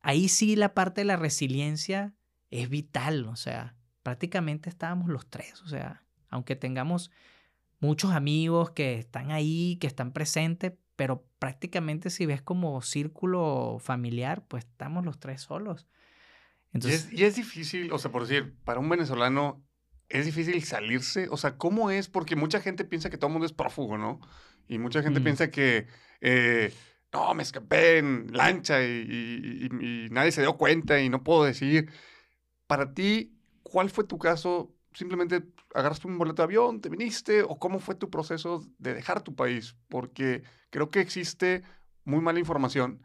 Ahí 0.00 0.30
sí 0.30 0.56
la 0.56 0.72
parte 0.72 1.02
de 1.02 1.04
la 1.04 1.16
resiliencia 1.16 2.14
es 2.48 2.70
vital, 2.70 3.26
o 3.26 3.36
sea, 3.36 3.76
prácticamente 4.02 4.70
estábamos 4.70 5.10
los 5.10 5.28
tres, 5.28 5.60
o 5.60 5.68
sea, 5.68 6.05
aunque 6.36 6.54
tengamos 6.54 7.10
muchos 7.80 8.12
amigos 8.12 8.70
que 8.70 8.98
están 8.98 9.30
ahí, 9.30 9.76
que 9.80 9.86
están 9.86 10.12
presentes, 10.12 10.72
pero 10.94 11.26
prácticamente 11.38 12.10
si 12.10 12.26
ves 12.26 12.42
como 12.42 12.80
círculo 12.82 13.78
familiar, 13.80 14.44
pues 14.46 14.64
estamos 14.64 15.04
los 15.04 15.18
tres 15.18 15.42
solos. 15.42 15.86
Entonces, 16.72 17.08
y, 17.12 17.24
es, 17.24 17.36
difícil, 17.36 17.90
o 17.92 17.98
sea, 17.98 18.10
por 18.10 18.26
decir, 18.26 18.54
para 18.64 18.80
un 18.80 18.88
venezolano 18.88 19.64
es 20.08 20.26
difícil 20.26 20.62
salirse, 20.62 21.28
o 21.30 21.36
sea, 21.36 21.56
¿cómo 21.56 21.90
es? 21.90 22.08
Porque 22.08 22.36
mucha 22.36 22.60
gente 22.60 22.84
piensa 22.84 23.10
que 23.10 23.16
todo 23.16 23.28
el 23.28 23.32
mundo 23.32 23.46
es 23.46 23.52
prófugo, 23.52 23.98
¿no? 23.98 24.20
Y 24.68 24.78
mucha 24.78 25.02
gente 25.02 25.20
mm. 25.20 25.24
piensa 25.24 25.50
que, 25.50 25.86
eh, 26.20 26.72
no, 27.12 27.34
me 27.34 27.42
escapé 27.42 27.98
en 27.98 28.28
lancha 28.32 28.82
y, 28.82 29.68
y 29.80 30.08
nadie 30.10 30.32
se 30.32 30.42
dio 30.42 30.56
cuenta 30.56 31.00
y 31.00 31.08
no 31.08 31.24
puedo 31.24 31.44
decir. 31.44 31.90
Para 32.66 32.92
ti, 32.92 33.38
¿cuál 33.62 33.90
fue 33.90 34.04
tu 34.04 34.18
caso 34.18 34.75
simplemente 34.96 35.42
agarraste 35.74 36.08
un 36.08 36.16
boleto 36.16 36.36
de 36.36 36.44
avión, 36.44 36.80
te 36.80 36.88
viniste, 36.88 37.42
o 37.42 37.58
cómo 37.58 37.78
fue 37.78 37.94
tu 37.94 38.08
proceso 38.08 38.64
de 38.78 38.94
dejar 38.94 39.20
tu 39.20 39.34
país, 39.34 39.76
porque 39.88 40.42
creo 40.70 40.88
que 40.88 41.00
existe 41.00 41.62
muy 42.04 42.20
mala 42.20 42.38
información 42.38 43.02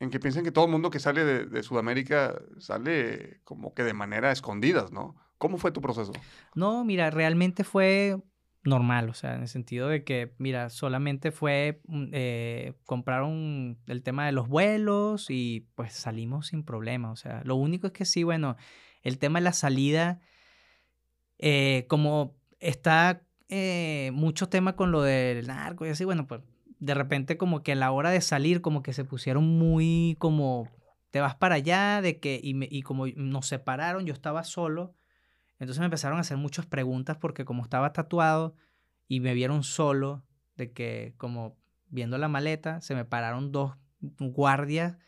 en 0.00 0.10
que 0.10 0.18
piensan 0.18 0.44
que 0.44 0.52
todo 0.52 0.64
el 0.64 0.70
mundo 0.70 0.90
que 0.90 0.98
sale 0.98 1.24
de, 1.24 1.62
Sudamérica 1.62 2.40
sale 2.58 3.40
como 3.44 3.74
que 3.74 3.82
de 3.82 3.92
manera 3.92 4.32
escondidas, 4.32 4.92
¿no? 4.92 5.14
¿Cómo 5.36 5.58
fue 5.58 5.72
tu 5.72 5.82
proceso? 5.82 6.12
No, 6.54 6.84
mira, 6.84 7.10
realmente 7.10 7.64
fue 7.64 8.16
normal, 8.64 9.10
o 9.10 9.14
sea, 9.14 9.34
en 9.34 9.42
el 9.42 9.48
sentido 9.48 9.88
de 9.88 10.04
que, 10.04 10.34
mira, 10.38 10.70
solamente 10.70 11.32
fue, 11.32 11.82
mm, 11.86 12.04
eh, 12.12 12.74
compraron 12.86 13.78
el 13.86 14.02
tema 14.02 14.24
de 14.24 14.32
los 14.32 14.48
vuelos 14.48 15.26
y 15.28 15.68
pues 15.74 15.92
salimos 15.92 16.48
sin 16.48 16.64
problema, 16.64 17.10
o 17.10 17.16
sea, 17.16 17.42
lo 17.44 17.56
único 17.56 17.88
es 17.88 17.92
que 17.92 18.06
sí, 18.06 18.22
bueno, 18.22 18.56
el 19.02 19.18
tema 19.18 19.38
de 19.38 19.44
la 19.44 19.52
salida 19.52 20.20
eh, 21.38 21.84
como 21.88 22.34
está 22.60 23.22
eh, 23.48 24.10
mucho 24.14 24.48
tema 24.48 24.74
con 24.76 24.90
lo 24.92 25.02
del 25.02 25.46
narco 25.46 25.86
y 25.86 25.90
así, 25.90 26.04
bueno, 26.04 26.26
pues 26.26 26.42
de 26.78 26.94
repente 26.94 27.36
como 27.36 27.62
que 27.62 27.72
a 27.72 27.76
la 27.76 27.90
hora 27.90 28.10
de 28.10 28.20
salir 28.20 28.60
como 28.60 28.82
que 28.82 28.92
se 28.92 29.04
pusieron 29.04 29.58
muy 29.58 30.16
como 30.18 30.68
te 31.10 31.20
vas 31.20 31.34
para 31.34 31.54
allá 31.54 32.02
de 32.02 32.20
que 32.20 32.38
y, 32.42 32.54
y 32.76 32.82
como 32.82 33.06
nos 33.06 33.46
separaron 33.46 34.04
yo 34.04 34.12
estaba 34.12 34.44
solo 34.44 34.94
entonces 35.58 35.78
me 35.78 35.86
empezaron 35.86 36.18
a 36.18 36.20
hacer 36.20 36.36
muchas 36.36 36.66
preguntas 36.66 37.16
porque 37.16 37.44
como 37.44 37.62
estaba 37.62 37.92
tatuado 37.92 38.54
y 39.08 39.20
me 39.20 39.32
vieron 39.32 39.62
solo 39.62 40.22
de 40.56 40.72
que 40.72 41.14
como 41.16 41.56
viendo 41.88 42.18
la 42.18 42.28
maleta 42.28 42.80
se 42.80 42.94
me 42.94 43.04
pararon 43.04 43.52
dos 43.52 43.76
guardias 44.00 44.98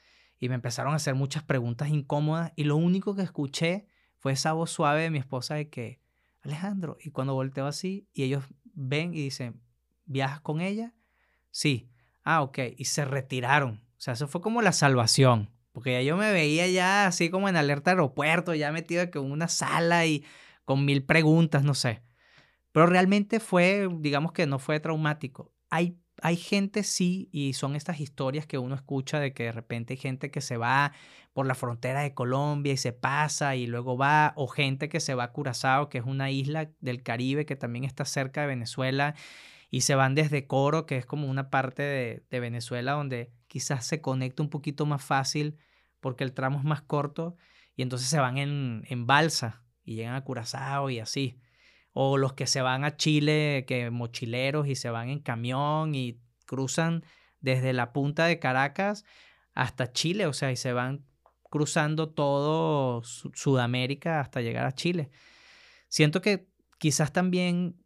y 0.40 0.48
me 0.48 0.54
empezaron 0.54 0.92
a 0.92 0.96
hacer 0.96 1.14
muchas 1.14 1.42
preguntas 1.42 1.88
incómodas 1.88 2.52
y 2.56 2.64
lo 2.64 2.76
único 2.76 3.14
que 3.14 3.22
escuché 3.22 3.86
fue 4.18 4.32
esa 4.32 4.52
voz 4.52 4.70
suave 4.70 5.02
de 5.02 5.10
mi 5.10 5.18
esposa 5.18 5.56
de 5.56 5.68
que 5.68 6.00
Alejandro. 6.42 6.96
Y 7.00 7.10
cuando 7.10 7.34
volteo 7.34 7.66
así 7.66 8.08
y 8.12 8.24
ellos 8.24 8.44
ven 8.64 9.14
y 9.14 9.22
dicen, 9.22 9.60
¿viajas 10.04 10.40
con 10.40 10.60
ella? 10.60 10.94
Sí. 11.50 11.90
Ah, 12.22 12.42
ok. 12.42 12.58
Y 12.76 12.84
se 12.86 13.04
retiraron. 13.04 13.82
O 13.96 14.00
sea, 14.00 14.14
eso 14.14 14.28
fue 14.28 14.40
como 14.40 14.62
la 14.62 14.72
salvación. 14.72 15.50
Porque 15.72 15.92
ya 15.92 16.02
yo 16.02 16.16
me 16.16 16.32
veía 16.32 16.66
ya 16.68 17.06
así 17.06 17.30
como 17.30 17.48
en 17.48 17.56
alerta 17.56 17.90
aeropuerto, 17.90 18.54
ya 18.54 18.72
metido 18.72 19.02
en 19.02 19.30
una 19.30 19.48
sala 19.48 20.06
y 20.06 20.24
con 20.64 20.84
mil 20.84 21.04
preguntas, 21.04 21.62
no 21.62 21.74
sé. 21.74 22.02
Pero 22.72 22.86
realmente 22.86 23.40
fue, 23.40 23.88
digamos 24.00 24.32
que 24.32 24.46
no 24.46 24.58
fue 24.58 24.80
traumático. 24.80 25.52
Hay 25.70 25.98
hay 26.22 26.36
gente 26.36 26.82
sí, 26.82 27.28
y 27.32 27.52
son 27.52 27.76
estas 27.76 28.00
historias 28.00 28.46
que 28.46 28.58
uno 28.58 28.74
escucha 28.74 29.20
de 29.20 29.32
que 29.32 29.44
de 29.44 29.52
repente 29.52 29.94
hay 29.94 29.98
gente 29.98 30.30
que 30.30 30.40
se 30.40 30.56
va 30.56 30.92
por 31.32 31.46
la 31.46 31.54
frontera 31.54 32.00
de 32.00 32.14
Colombia 32.14 32.72
y 32.72 32.76
se 32.76 32.92
pasa 32.92 33.56
y 33.56 33.66
luego 33.66 33.96
va, 33.96 34.32
o 34.36 34.48
gente 34.48 34.88
que 34.88 35.00
se 35.00 35.14
va 35.14 35.24
a 35.24 35.32
Curazao, 35.32 35.88
que 35.88 35.98
es 35.98 36.04
una 36.04 36.30
isla 36.30 36.70
del 36.80 37.02
Caribe 37.02 37.46
que 37.46 37.56
también 37.56 37.84
está 37.84 38.04
cerca 38.04 38.40
de 38.42 38.48
Venezuela, 38.48 39.14
y 39.70 39.82
se 39.82 39.94
van 39.94 40.14
desde 40.14 40.46
Coro, 40.46 40.86
que 40.86 40.96
es 40.96 41.06
como 41.06 41.28
una 41.28 41.50
parte 41.50 41.82
de, 41.82 42.24
de 42.30 42.40
Venezuela 42.40 42.92
donde 42.92 43.30
quizás 43.48 43.86
se 43.86 44.00
conecta 44.00 44.42
un 44.42 44.50
poquito 44.50 44.86
más 44.86 45.04
fácil 45.04 45.58
porque 46.00 46.24
el 46.24 46.32
tramo 46.32 46.58
es 46.58 46.64
más 46.64 46.82
corto 46.82 47.36
y 47.76 47.82
entonces 47.82 48.08
se 48.08 48.18
van 48.18 48.38
en, 48.38 48.82
en 48.88 49.06
balsa 49.06 49.62
y 49.84 49.94
llegan 49.96 50.14
a 50.14 50.24
Curazao 50.24 50.90
y 50.90 50.98
así. 51.00 51.38
O 52.00 52.16
los 52.16 52.32
que 52.34 52.46
se 52.46 52.62
van 52.62 52.84
a 52.84 52.96
Chile, 52.96 53.64
que 53.66 53.90
mochileros 53.90 54.68
y 54.68 54.76
se 54.76 54.88
van 54.88 55.08
en 55.08 55.18
camión 55.18 55.96
y 55.96 56.20
cruzan 56.46 57.02
desde 57.40 57.72
la 57.72 57.92
punta 57.92 58.26
de 58.26 58.38
Caracas 58.38 59.04
hasta 59.52 59.90
Chile, 59.90 60.26
o 60.26 60.32
sea, 60.32 60.52
y 60.52 60.56
se 60.56 60.72
van 60.72 61.04
cruzando 61.50 62.08
todo 62.10 63.02
Sudamérica 63.02 64.20
hasta 64.20 64.42
llegar 64.42 64.64
a 64.64 64.76
Chile. 64.76 65.10
Siento 65.88 66.20
que 66.20 66.46
quizás 66.78 67.12
también 67.12 67.82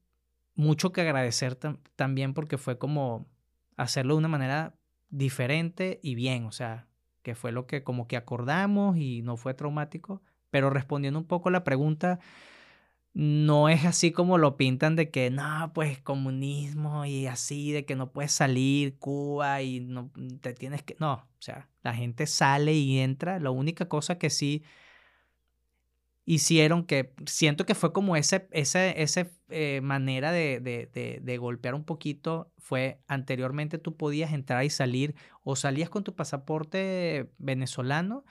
mucho 0.55 0.93
que 0.93 1.01
agradecer 1.01 1.55
también 1.97 2.35
porque 2.35 2.59
fue 2.59 2.77
como 2.77 3.31
hacerlo 3.79 4.13
de 4.13 4.19
una 4.19 4.29
manera 4.29 4.75
diferente 5.09 6.01
y 6.03 6.17
bien, 6.17 6.45
o 6.45 6.53
sea, 6.53 6.87
que 7.23 7.35
fue 7.35 7.51
lo 7.51 7.67
que 7.67 7.83
como 7.83 8.09
que 8.09 8.19
acordamos 8.19 8.99
y 8.99 9.23
no 9.23 9.39
fue 9.39 9.55
traumático, 9.55 10.21
pero 10.51 10.69
respondiendo 10.69 11.19
un 11.19 11.27
poco 11.27 11.49
la 11.49 11.65
pregunta, 11.65 12.21
no 13.15 13.69
es 13.69 13.85
así 13.85 14.13
como 14.13 14.39
lo 14.39 14.57
pintan 14.57 14.97
de 14.97 15.11
que 15.11 15.31
no, 15.31 15.73
pues 15.75 16.01
comunismo 16.01 17.05
y 17.05 17.27
así, 17.27 17.73
de 17.73 17.85
que 17.85 17.97
no 17.97 18.13
puedes 18.13 18.33
salir 18.33 18.99
Cuba 18.99 19.63
y 19.63 19.81
no 19.81 20.11
te 20.41 20.55
tienes 20.55 20.83
que, 20.83 20.97
no, 20.99 21.15
o 21.15 21.43
sea, 21.43 21.69
la 21.83 21.95
gente 21.95 22.27
sale 22.27 22.73
y 22.75 22.99
entra, 23.01 23.39
la 23.41 23.51
única 23.51 23.89
cosa 23.89 24.19
que 24.19 24.31
sí 24.31 24.63
hicieron 26.25 26.85
que 26.85 27.13
siento 27.27 27.67
que 27.67 27.75
fue 27.75 27.93
como 27.93 28.17
ese, 28.17 28.49
ese, 28.53 29.03
ese 29.03 29.31
eh, 29.49 29.81
manera 29.83 30.33
de, 30.33 30.61
de, 30.61 31.21
de, 31.21 31.39
golpear 31.39 31.75
un 31.75 31.85
poquito 31.85 32.53
fue 32.59 33.01
anteriormente 33.09 33.79
tú 33.79 33.97
podías 33.97 34.33
entrar 34.33 34.65
y 34.65 34.71
salir 34.71 35.15
o 35.43 35.57
salías 35.57 35.91
con 35.91 36.05
tu 36.05 36.15
pasaporte 36.15 37.31
venezolano 37.39 38.25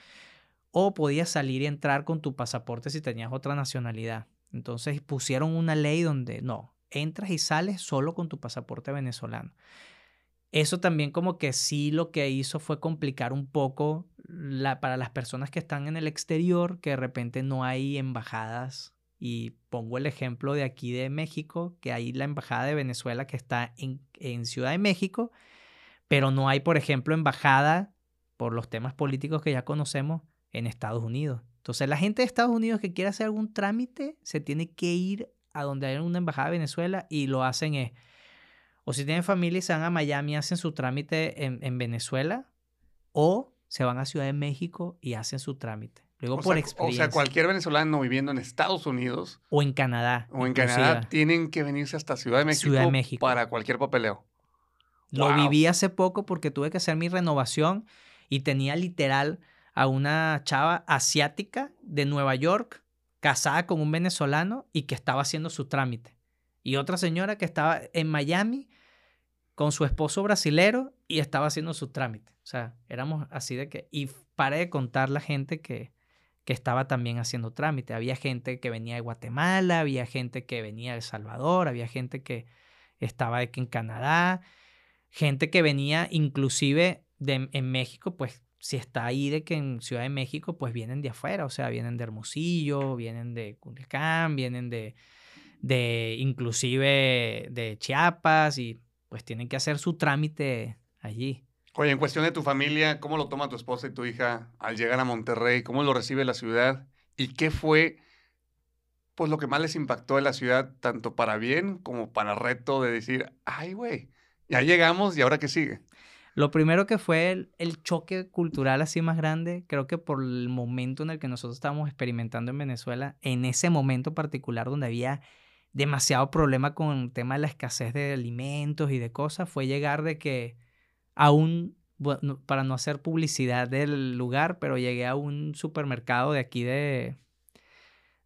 o 0.72 0.94
podías 0.94 1.28
salir 1.30 1.62
y 1.62 1.66
entrar 1.66 2.04
con 2.04 2.22
tu 2.22 2.36
pasaporte 2.36 2.90
si 2.90 3.00
tenías 3.02 3.32
otra 3.32 3.54
nacionalidad. 3.54 4.26
Entonces 4.52 5.00
pusieron 5.00 5.54
una 5.56 5.74
ley 5.74 6.02
donde 6.02 6.42
no, 6.42 6.74
entras 6.90 7.30
y 7.30 7.38
sales 7.38 7.80
solo 7.80 8.14
con 8.14 8.28
tu 8.28 8.38
pasaporte 8.38 8.92
venezolano 8.92 9.54
eso 10.52 10.80
también 10.80 11.10
como 11.10 11.38
que 11.38 11.54
sí 11.54 11.90
lo 11.90 12.10
que 12.10 12.28
hizo 12.28 12.60
fue 12.60 12.78
complicar 12.78 13.32
un 13.32 13.46
poco 13.46 14.06
para 14.80 14.96
las 14.98 15.10
personas 15.10 15.50
que 15.50 15.58
están 15.58 15.88
en 15.88 15.96
el 15.96 16.06
exterior, 16.06 16.78
que 16.80 16.90
de 16.90 16.96
repente 16.96 17.42
no 17.42 17.64
hay 17.64 17.96
embajadas. 17.98 18.94
Y 19.18 19.52
pongo 19.70 19.98
el 19.98 20.06
ejemplo 20.06 20.52
de 20.52 20.64
aquí 20.64 20.92
de 20.92 21.08
México, 21.08 21.76
que 21.80 21.92
hay 21.92 22.12
la 22.12 22.24
embajada 22.24 22.64
de 22.64 22.74
Venezuela 22.74 23.26
que 23.26 23.36
está 23.36 23.72
en 23.76 24.46
Ciudad 24.46 24.72
de 24.72 24.78
México, 24.78 25.30
pero 26.08 26.30
no 26.30 26.48
hay, 26.48 26.60
por 26.60 26.76
ejemplo, 26.76 27.14
embajada 27.14 27.94
por 28.36 28.52
los 28.52 28.68
temas 28.68 28.94
políticos 28.94 29.40
que 29.40 29.52
ya 29.52 29.64
conocemos 29.64 30.22
en 30.50 30.66
Estados 30.66 31.02
Unidos. 31.02 31.42
Entonces 31.62 31.88
la 31.88 31.96
gente 31.96 32.22
de 32.22 32.26
Estados 32.26 32.50
Unidos 32.50 32.80
que 32.80 32.92
quiere 32.92 33.08
hacer 33.08 33.26
algún 33.26 33.54
trámite 33.54 34.18
se 34.22 34.40
tiene 34.40 34.70
que 34.70 34.92
ir 34.92 35.28
a 35.52 35.62
donde 35.62 35.86
hay 35.86 35.96
una 35.96 36.18
embajada 36.18 36.48
de 36.48 36.58
Venezuela 36.58 37.06
y 37.08 37.28
lo 37.28 37.44
hacen 37.44 37.74
es 37.74 37.92
o 38.84 38.92
si 38.92 39.04
tienen 39.04 39.22
familia 39.22 39.58
y 39.58 39.62
se 39.62 39.72
van 39.72 39.82
a 39.82 39.90
Miami, 39.90 40.36
hacen 40.36 40.58
su 40.58 40.72
trámite 40.72 41.44
en, 41.44 41.78
Venezuela. 41.78 42.48
O 43.12 43.54
se 43.68 43.84
van 43.84 43.98
a 43.98 44.04
Ciudad 44.04 44.26
de 44.26 44.32
México 44.32 44.98
y 45.00 45.14
hacen 45.14 45.38
su 45.38 45.54
trámite. 45.54 46.02
Luego 46.18 46.38
por 46.38 46.58
experiencia. 46.58 47.04
O 47.04 47.06
sea, 47.06 47.12
cualquier 47.12 47.46
venezolano 47.46 48.00
viviendo 48.00 48.32
en 48.32 48.38
Estados 48.38 48.86
Unidos. 48.86 49.40
O 49.50 49.62
en 49.62 49.72
Canadá. 49.72 50.28
O 50.30 50.46
en 50.46 50.52
Canadá 50.52 51.00
tienen 51.08 51.50
que 51.50 51.62
venirse 51.62 51.96
hasta 51.96 52.16
Ciudad 52.16 52.38
de 52.38 52.44
México, 52.44 52.70
Ciudad 52.70 52.84
de 52.84 52.90
México. 52.90 53.20
para 53.20 53.48
cualquier 53.48 53.78
papeleo. 53.78 54.24
Lo 55.10 55.34
viví 55.34 55.66
hace 55.66 55.88
poco 55.88 56.24
porque 56.24 56.50
tuve 56.50 56.70
que 56.70 56.78
hacer 56.78 56.96
mi 56.96 57.08
renovación 57.08 57.86
y 58.28 58.40
tenía 58.40 58.76
literal 58.76 59.40
a 59.72 59.86
una 59.86 60.42
chava 60.44 60.84
asiática 60.86 61.72
de 61.82 62.04
Nueva 62.04 62.34
York 62.34 62.82
casada 63.20 63.66
con 63.66 63.80
un 63.80 63.92
venezolano 63.92 64.66
y 64.72 64.82
que 64.82 64.94
estaba 64.94 65.22
haciendo 65.22 65.48
su 65.50 65.66
trámite. 65.66 66.16
Y 66.62 66.76
otra 66.76 66.96
señora 66.96 67.38
que 67.38 67.44
estaba 67.44 67.80
en 67.92 68.08
Miami 68.08 68.68
con 69.54 69.72
su 69.72 69.84
esposo 69.84 70.22
brasilero 70.22 70.94
y 71.08 71.20
estaba 71.20 71.46
haciendo 71.46 71.74
su 71.74 71.88
trámite. 71.88 72.32
O 72.42 72.46
sea, 72.46 72.74
éramos 72.88 73.26
así 73.30 73.56
de 73.56 73.68
que... 73.68 73.88
Y 73.90 74.10
paré 74.34 74.58
de 74.58 74.70
contar 74.70 75.08
la 75.08 75.20
gente 75.20 75.60
que, 75.60 75.92
que 76.44 76.52
estaba 76.52 76.88
también 76.88 77.18
haciendo 77.18 77.52
trámite. 77.52 77.94
Había 77.94 78.16
gente 78.16 78.60
que 78.60 78.70
venía 78.70 78.96
de 78.96 79.00
Guatemala, 79.00 79.80
había 79.80 80.06
gente 80.06 80.44
que 80.44 80.62
venía 80.62 80.92
de 80.92 80.98
El 80.98 81.02
Salvador, 81.02 81.68
había 81.68 81.86
gente 81.86 82.22
que 82.22 82.46
estaba 82.98 83.38
aquí 83.38 83.60
en 83.60 83.66
Canadá, 83.66 84.40
gente 85.10 85.50
que 85.50 85.62
venía 85.62 86.08
inclusive 86.10 87.04
de, 87.18 87.48
en 87.52 87.70
México, 87.70 88.16
pues 88.16 88.42
si 88.62 88.76
está 88.76 89.04
ahí 89.04 89.28
de 89.28 89.42
que 89.42 89.54
en 89.54 89.80
Ciudad 89.80 90.02
de 90.02 90.08
México, 90.08 90.56
pues 90.56 90.72
vienen 90.72 91.02
de 91.02 91.08
afuera, 91.08 91.44
o 91.44 91.50
sea, 91.50 91.68
vienen 91.68 91.96
de 91.96 92.04
Hermosillo, 92.04 92.94
vienen 92.94 93.34
de 93.34 93.56
Culiacán, 93.58 94.36
vienen 94.36 94.70
de, 94.70 94.94
de 95.62 96.14
inclusive 96.20 97.48
de 97.50 97.76
Chiapas 97.80 98.58
y 98.58 98.80
pues 99.08 99.24
tienen 99.24 99.48
que 99.48 99.56
hacer 99.56 99.78
su 99.78 99.94
trámite 99.94 100.78
allí. 101.00 101.44
Oye, 101.74 101.90
en 101.90 101.98
cuestión 101.98 102.24
de 102.24 102.30
tu 102.30 102.44
familia, 102.44 103.00
¿cómo 103.00 103.16
lo 103.16 103.28
toma 103.28 103.48
tu 103.48 103.56
esposa 103.56 103.88
y 103.88 103.94
tu 103.94 104.04
hija 104.04 104.52
al 104.60 104.76
llegar 104.76 105.00
a 105.00 105.04
Monterrey? 105.04 105.64
¿Cómo 105.64 105.82
lo 105.82 105.92
recibe 105.92 106.24
la 106.24 106.34
ciudad? 106.34 106.86
¿Y 107.16 107.34
qué 107.34 107.50
fue 107.50 107.98
pues 109.16 109.28
lo 109.28 109.38
que 109.38 109.48
más 109.48 109.60
les 109.60 109.74
impactó 109.74 110.14
de 110.14 110.22
la 110.22 110.32
ciudad, 110.32 110.72
tanto 110.78 111.16
para 111.16 111.36
bien 111.36 111.78
como 111.78 112.12
para 112.12 112.36
reto 112.36 112.80
de 112.80 112.92
decir, 112.92 113.32
ay, 113.44 113.72
güey, 113.72 114.10
ya 114.48 114.62
llegamos 114.62 115.18
y 115.18 115.22
ahora 115.22 115.38
qué 115.38 115.48
sigue? 115.48 115.80
Lo 116.34 116.50
primero 116.50 116.86
que 116.86 116.96
fue 116.96 117.48
el, 117.58 117.82
choque 117.82 118.28
cultural 118.30 118.80
así 118.80 119.02
más 119.02 119.18
grande, 119.18 119.64
creo 119.66 119.86
que 119.86 119.98
por 119.98 120.22
el 120.22 120.48
momento 120.48 121.02
en 121.02 121.10
el 121.10 121.18
que 121.18 121.28
nosotros 121.28 121.56
estábamos 121.56 121.88
experimentando 121.88 122.50
en 122.52 122.58
Venezuela, 122.58 123.16
en 123.20 123.44
ese 123.44 123.68
momento 123.68 124.14
particular 124.14 124.70
donde 124.70 124.86
había 124.86 125.20
demasiado 125.74 126.30
problema 126.30 126.74
con 126.74 126.98
el 126.98 127.12
tema 127.12 127.34
de 127.34 127.42
la 127.42 127.46
escasez 127.48 127.92
de 127.92 128.14
alimentos 128.14 128.90
y 128.90 128.98
de 128.98 129.12
cosas 129.12 129.48
fue 129.48 129.66
llegar 129.66 130.02
de 130.02 130.18
que 130.18 130.56
aún, 131.14 131.76
bueno, 131.98 132.40
para 132.46 132.64
no 132.64 132.74
hacer 132.74 133.02
publicidad 133.02 133.68
del 133.68 134.16
lugar, 134.16 134.58
pero 134.58 134.78
llegué 134.78 135.06
a 135.06 135.14
un 135.14 135.54
supermercado 135.54 136.32
de 136.32 136.40
aquí 136.40 136.62
de, 136.62 137.18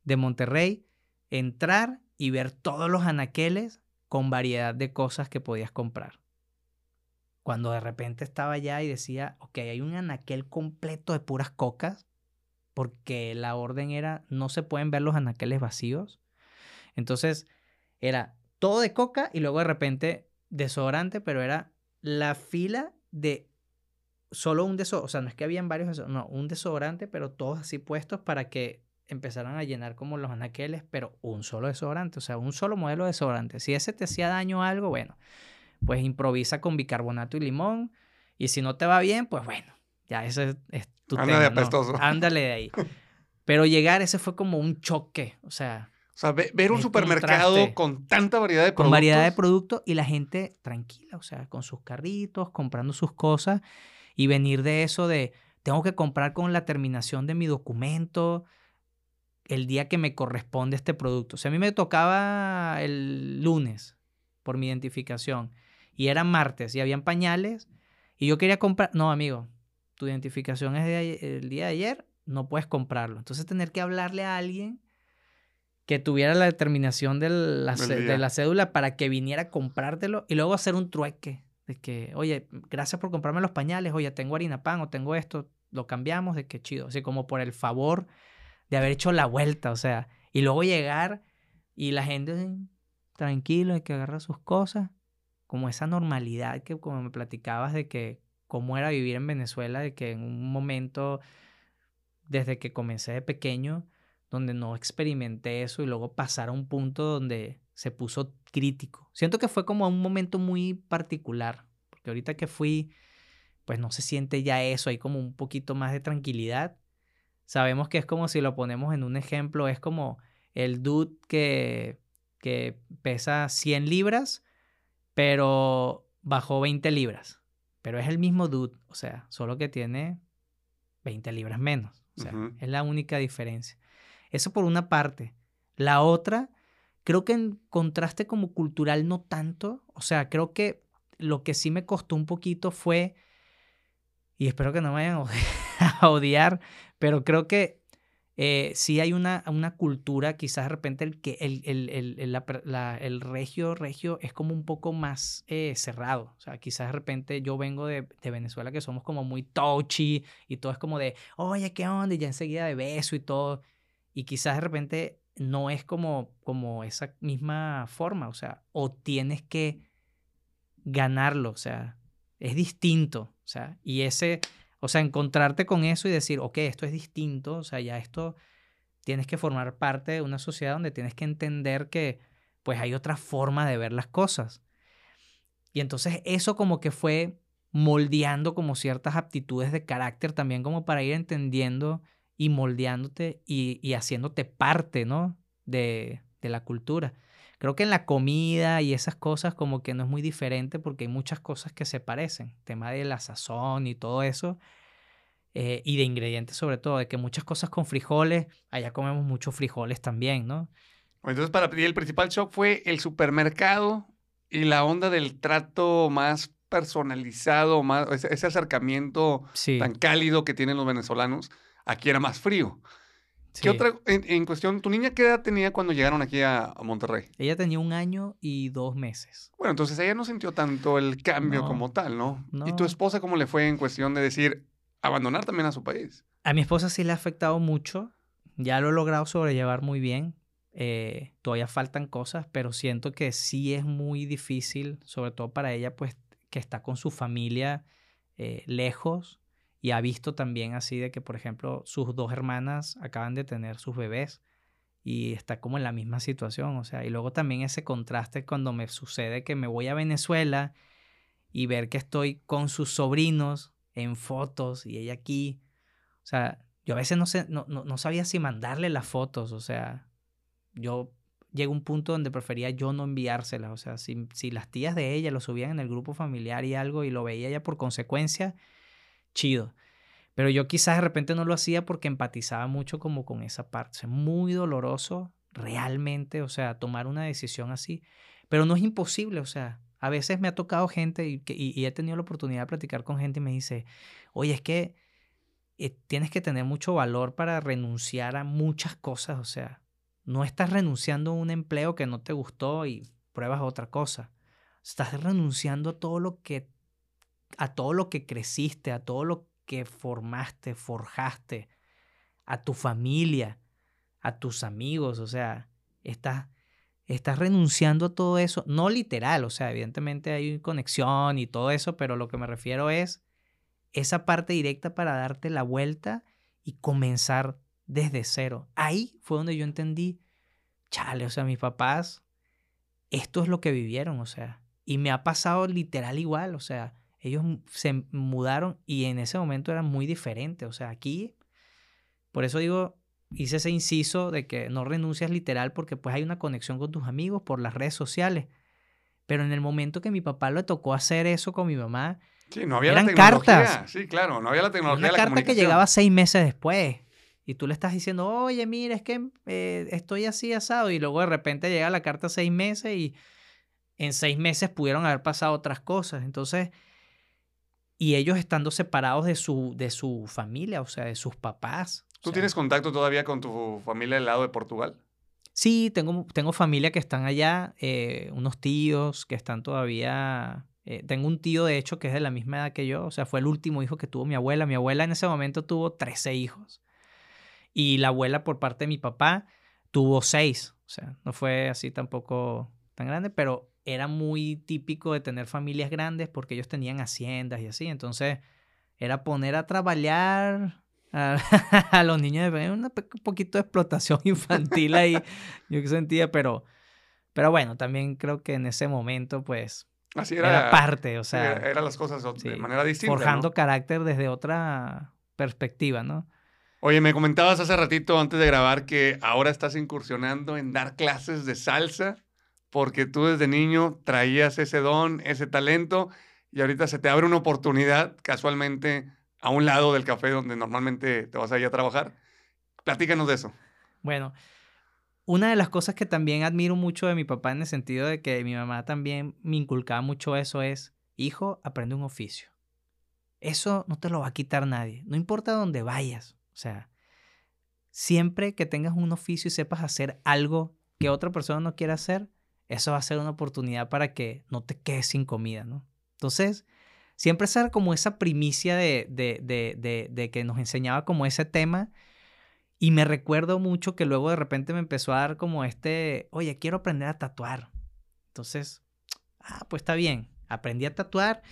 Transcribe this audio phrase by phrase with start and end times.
[0.05, 0.87] de Monterrey,
[1.31, 6.21] entrar y ver todos los anaqueles con variedad de cosas que podías comprar.
[7.47, 12.07] Cuando de repente estaba allá y decía, ok, hay un anaquel completo de puras cocas,
[12.75, 16.21] porque la orden era, no se pueden ver los anaqueles vacíos
[16.97, 17.47] entonces,
[18.01, 23.49] era todo de coca y luego de repente desodorante, pero era la fila de
[24.31, 27.61] solo un desodorante, o sea, no es que habían varios, no, un desodorante, pero todos
[27.61, 32.23] así puestos para que empezaran a llenar como los anaqueles, pero un solo desodorante, o
[32.23, 33.61] sea, un solo modelo de desodorante.
[33.61, 35.17] Si ese te hacía daño a algo, bueno,
[35.85, 37.93] pues improvisa con bicarbonato y limón,
[38.39, 39.74] y si no te va bien, pues bueno,
[40.09, 41.68] ya ese es tu Ándale tema,
[42.01, 42.70] Ándale de ahí.
[43.45, 48.07] Pero llegar, ese fue como un choque, o sea, o sea, ver un supermercado con
[48.07, 48.85] tanta variedad de productos.
[48.85, 53.12] Con variedad de productos y la gente tranquila, o sea, con sus carritos, comprando sus
[53.12, 53.61] cosas
[54.14, 58.47] y venir de eso de, tengo que comprar con la terminación de mi documento
[59.45, 61.37] el día que me corresponde este producto.
[61.37, 63.99] O sea, a mí me tocaba el lunes
[64.43, 65.53] por mi identificación
[65.97, 67.69] y era martes y habían pañales
[68.19, 69.49] y yo quería comprar, no, amigo,
[69.95, 73.19] tu identificación es de el día de ayer, no puedes comprarlo.
[73.19, 74.81] Entonces tener que hablarle a alguien
[75.85, 80.35] que tuviera la determinación de la, de la cédula para que viniera a comprártelo y
[80.35, 81.45] luego hacer un trueque.
[81.67, 85.51] De que, oye, gracias por comprarme los pañales, oye, tengo harina pan o tengo esto,
[85.71, 86.89] lo cambiamos, de que chido.
[86.89, 88.07] Así como por el favor
[88.71, 91.23] de haber hecho la vuelta, o sea, y luego llegar
[91.75, 92.57] y la gente
[93.15, 94.91] tranquilo, hay que agarrar sus cosas
[95.47, 99.95] como esa normalidad que como me platicabas de que cómo era vivir en Venezuela, de
[99.95, 101.21] que en un momento,
[102.25, 103.87] desde que comencé de pequeño,
[104.31, 109.11] donde no experimenté eso y luego pasar a un punto donde se puso crítico.
[109.13, 112.91] Siento que fue como un momento muy particular, porque ahorita que fui,
[113.65, 116.77] pues no se siente ya eso, hay como un poquito más de tranquilidad.
[117.45, 120.19] Sabemos que es como si lo ponemos en un ejemplo, es como
[120.55, 122.01] el dude que,
[122.39, 124.43] que pesa 100 libras,
[125.17, 127.41] pero bajó 20 libras.
[127.81, 130.21] Pero es el mismo dude, o sea, solo que tiene
[131.05, 132.05] 20 libras menos.
[132.19, 133.79] O sea, es la única diferencia.
[134.31, 135.35] Eso por una parte.
[135.75, 136.51] La otra,
[137.03, 139.83] creo que en contraste como cultural no tanto.
[139.95, 140.83] O sea, creo que
[141.17, 143.14] lo que sí me costó un poquito fue,
[144.37, 145.25] y espero que no me vayan
[146.01, 146.61] a odiar,
[146.99, 147.81] pero creo que
[148.39, 152.43] eh, sí hay una, una cultura, quizás de repente el, que el, el, el,
[153.01, 156.34] el regio, regio es como un poco más eh, cerrado.
[156.37, 160.24] O sea, quizás de repente yo vengo de, de, Venezuela que somos como muy touchy
[160.49, 162.14] y todo es como de, oye, ¿qué onda?
[162.14, 163.62] Y ya enseguida de beso y todo.
[164.12, 168.28] Y quizás de repente no es como, como esa misma forma.
[168.28, 169.80] O sea, o tienes que
[170.84, 171.51] ganarlo.
[171.53, 171.97] O sea,
[172.39, 173.34] es distinto.
[173.45, 174.41] O sea, y ese
[174.87, 178.37] o sea, encontrarte con eso y decir, ok, esto es distinto, o sea, ya esto
[179.05, 182.20] tienes que formar parte de una sociedad donde tienes que entender que
[182.62, 184.62] pues hay otra forma de ver las cosas.
[185.72, 187.41] Y entonces eso como que fue
[187.72, 192.01] moldeando como ciertas aptitudes de carácter también como para ir entendiendo
[192.37, 195.37] y moldeándote y, y haciéndote parte, ¿no?
[195.64, 197.12] De, de la cultura.
[197.59, 201.05] Creo que en la comida y esas cosas como que no es muy diferente porque
[201.05, 202.55] hay muchas cosas que se parecen.
[202.65, 204.59] tema de la sazón y todo eso.
[205.55, 209.55] Eh, y de ingredientes sobre todo, de que muchas cosas con frijoles, allá comemos muchos
[209.55, 210.69] frijoles también, ¿no?
[211.25, 214.07] Entonces para ti el principal shock fue el supermercado
[214.51, 219.45] y la onda del trato más personalizado, más, ese, acercamiento
[219.79, 221.51] tan cálido que tienen los venezolanos.
[221.85, 222.81] Aquí era más frío.
[223.61, 227.31] ¿Qué otra, en, cuestión, tu niña qué edad tenía cuando llegaron aquí a, Monterrey?
[227.39, 229.51] Ella tenía un año y dos meses.
[229.59, 232.45] Bueno, entonces ella no sintió tanto el cambio como tal, ¿no?
[232.67, 234.67] ¿Y tu esposa cómo le fue en cuestión de decir,
[235.03, 236.25] abandonar también a su país?
[236.45, 238.13] A mi esposa sí le ha afectado mucho.
[238.57, 240.37] Ya lo he logrado sobrellevar muy bien.
[240.73, 245.97] Eh, todavía faltan cosas, pero siento que sí es muy difícil, sobre todo para ella,
[245.97, 246.17] pues
[246.51, 247.85] que está con su familia
[248.37, 249.41] eh, lejos
[249.87, 253.76] y ha visto también así de que, por ejemplo, sus dos hermanas acaban de tener
[253.78, 254.43] sus bebés
[255.05, 258.72] y está como en la misma situación, o sea, y luego también ese contraste cuando
[258.72, 260.74] me sucede que me voy a Venezuela
[261.53, 265.61] y ver que estoy con sus sobrinos en fotos y ella aquí,
[266.16, 269.61] o sea, yo a veces no, sé, no, no, sabía si mandarle las fotos, o
[269.61, 270.09] sea,
[270.74, 271.12] yo
[271.57, 275.14] a un punto donde prefería yo no enviárselas, o sea, si, si las tías de
[275.14, 278.57] ella lo subían en el grupo familiar y algo y lo veía ella por consecuencia,
[279.37, 279.74] chido.
[280.34, 284.01] Pero yo quizás de repente no lo hacía porque empatizaba mucho como con esa parte.
[284.03, 288.03] es muy doloroso realmente, o sea, tomar una decisión así.
[288.49, 291.91] Pero no es imposible, o sea, a veces me ha tocado gente y, y, he
[291.93, 293.87] tenido la oportunidad de platicar con gente y me dice,
[294.32, 294.95] oye, es que
[295.78, 299.80] eh, tienes que tener mucho valor para renunciar a muchas cosas, o sea,
[300.24, 304.30] no estás renunciando a un empleo que no te gustó y pruebas otra cosa.
[304.84, 306.68] Estás renunciando a todo lo que
[307.59, 311.69] a todo lo que creciste, a todo lo que formaste, forjaste,
[312.45, 313.59] a tu familia,
[314.21, 315.69] a tus amigos, o sea,
[316.03, 316.49] estás,
[317.07, 321.97] estás renunciando a todo eso, no literal, o sea, evidentemente hay conexión y todo eso,
[321.97, 323.23] pero lo que me refiero es
[323.93, 326.25] esa parte directa para darte la vuelta
[326.63, 328.69] y comenzar desde cero.
[328.75, 330.21] Ahí fue donde yo entendí,
[330.91, 332.23] chale, o sea, mis papás,
[333.11, 336.95] esto es lo que vivieron, o sea, y me ha pasado literal igual, o sea,
[337.27, 340.64] ellos se mudaron y en ese momento era muy diferente.
[340.66, 341.35] O sea, aquí,
[342.33, 342.97] por eso digo,
[343.35, 347.07] hice ese inciso de que no renuncias literal porque pues hay una conexión con tus
[347.09, 348.47] amigos por las redes sociales.
[349.27, 352.20] Pero en el momento que mi papá le tocó hacer eso con mi mamá,
[352.51, 353.91] sí, no había eran cartas.
[353.91, 355.09] Sí, claro, no había la tecnología.
[355.09, 356.99] Una carta que llegaba seis meses después.
[357.45, 360.91] Y tú le estás diciendo, oye, mira, es que eh, estoy así asado.
[360.91, 363.14] Y luego de repente llega la carta seis meses y
[363.99, 366.24] en seis meses pudieron haber pasado otras cosas.
[366.24, 366.70] Entonces,
[367.99, 372.07] y ellos estando separados de su, de su familia, o sea, de sus papás.
[372.21, 374.97] ¿Tú tienes contacto todavía con tu familia del lado de Portugal?
[375.53, 380.67] Sí, tengo, tengo familia que están allá, eh, unos tíos que están todavía...
[380.89, 383.11] Eh, tengo un tío, de hecho, que es de la misma edad que yo, o
[383.11, 384.67] sea, fue el último hijo que tuvo mi abuela.
[384.67, 386.81] Mi abuela en ese momento tuvo 13 hijos.
[387.73, 389.47] Y la abuela por parte de mi papá
[389.91, 395.20] tuvo 6, o sea, no fue así tampoco tan grande, pero era muy típico de
[395.20, 397.87] tener familias grandes porque ellos tenían haciendas y así.
[397.87, 398.41] Entonces,
[398.99, 400.82] era poner a trabajar
[401.12, 402.91] a, los niños, de un
[403.22, 405.14] poquito de explotación infantil ahí,
[405.68, 406.64] yo que sentía, pero,
[407.32, 411.53] pero bueno, también creo que en ese momento, pues, Así era, parte, o sea.
[411.53, 413.14] Eran las cosas de manera distinta.
[413.14, 416.26] Forjando carácter desde otra perspectiva, ¿no?
[416.80, 421.45] Oye, me comentabas hace ratito antes de grabar que ahora estás incursionando en dar clases
[421.45, 422.26] de salsa
[422.77, 426.11] porque tú desde niño traías ese don, ese talento
[426.53, 429.11] y ahorita se te abre una oportunidad casualmente
[429.41, 432.18] a un lado del café donde normalmente te vas a ir a trabajar.
[432.85, 433.55] Platícanos de eso.
[434.03, 434.35] Bueno,
[435.24, 438.20] una de las cosas que también admiro mucho de mi papá en el sentido de
[438.20, 442.51] que mi mamá también me inculcaba mucho eso es, hijo, aprende un oficio.
[443.41, 446.37] Eso no te lo va a quitar nadie, no importa dónde vayas.
[446.53, 446.91] O sea,
[447.91, 452.29] siempre que tengas un oficio y sepas hacer algo que otra persona no quiere hacer,
[452.69, 455.87] eso va a ser una oportunidad para que no te quedes sin comida, ¿no?
[456.12, 456.64] Entonces,
[457.17, 461.93] siempre ser como esa primicia de, de, de, de, que nos enseñaba como ese tema.
[462.79, 466.59] Y me recuerdo mucho que luego de repente me empezó a dar como este, oye,
[466.59, 467.71] quiero aprender a tatuar.
[468.29, 468.83] Entonces,
[469.41, 470.29] ah, pues está bien.
[470.49, 471.43] Aprendí a tatuar,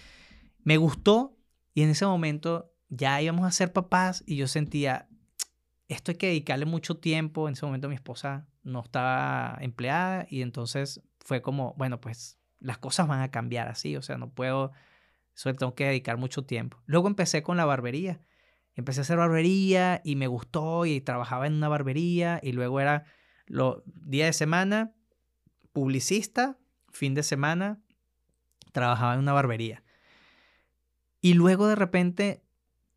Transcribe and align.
me 0.63 0.77
gustó 0.77 1.37
y 1.73 1.83
en 1.83 1.91
ese 1.91 2.07
momento 2.07 2.73
ya 2.89 3.21
íbamos 3.21 3.47
a 3.47 3.51
ser 3.51 3.73
papás 3.73 4.23
y 4.27 4.37
yo 4.37 4.47
sentía, 4.47 5.09
esto 5.89 6.13
hay 6.13 6.19
que 6.19 6.27
dedicarle 6.29 6.67
mucho 6.67 6.99
tiempo. 6.99 7.49
En 7.49 7.55
ese 7.55 7.67
momento 7.67 7.89
mi 7.89 7.95
esposa 7.95 8.47
no 8.65 8.81
estaba 8.81 9.57
empleada 9.61 10.27
y 10.29 10.43
entonces 10.43 11.03
fue 11.21 11.43
como, 11.43 11.75
bueno, 11.77 12.01
pues 12.01 12.39
las 12.59 12.79
cosas 12.79 13.07
van 13.07 13.21
a 13.21 13.31
cambiar 13.31 13.69
así, 13.69 13.97
o 13.97 14.03
sea, 14.03 14.17
no 14.17 14.31
puedo, 14.31 14.73
solo 15.35 15.55
tengo 15.55 15.75
que 15.75 15.87
dedicar 15.87 16.17
mucho 16.17 16.45
tiempo. 16.45 16.83
Luego 16.87 17.09
empecé 17.09 17.43
con 17.43 17.57
la 17.57 17.65
barbería. 17.65 18.21
Empecé 18.75 19.01
a 19.01 19.03
hacer 19.03 19.19
barbería 19.19 20.01
y 20.05 20.17
me 20.17 20.27
gustó 20.27 20.85
y 20.85 21.01
trabajaba 21.01 21.47
en 21.47 21.55
una 21.55 21.69
barbería 21.69 22.41
y 22.43 22.53
luego 22.53 22.81
era 22.81 23.05
los 23.47 23.83
día 23.87 24.27
de 24.27 24.33
semana 24.33 24.95
publicista, 25.73 26.59
fin 26.91 27.15
de 27.15 27.23
semana 27.23 27.81
trabajaba 28.73 29.15
en 29.15 29.21
una 29.21 29.33
barbería. 29.33 29.85
Y 31.21 31.35
luego 31.35 31.69
de 31.69 31.77
repente, 31.77 32.43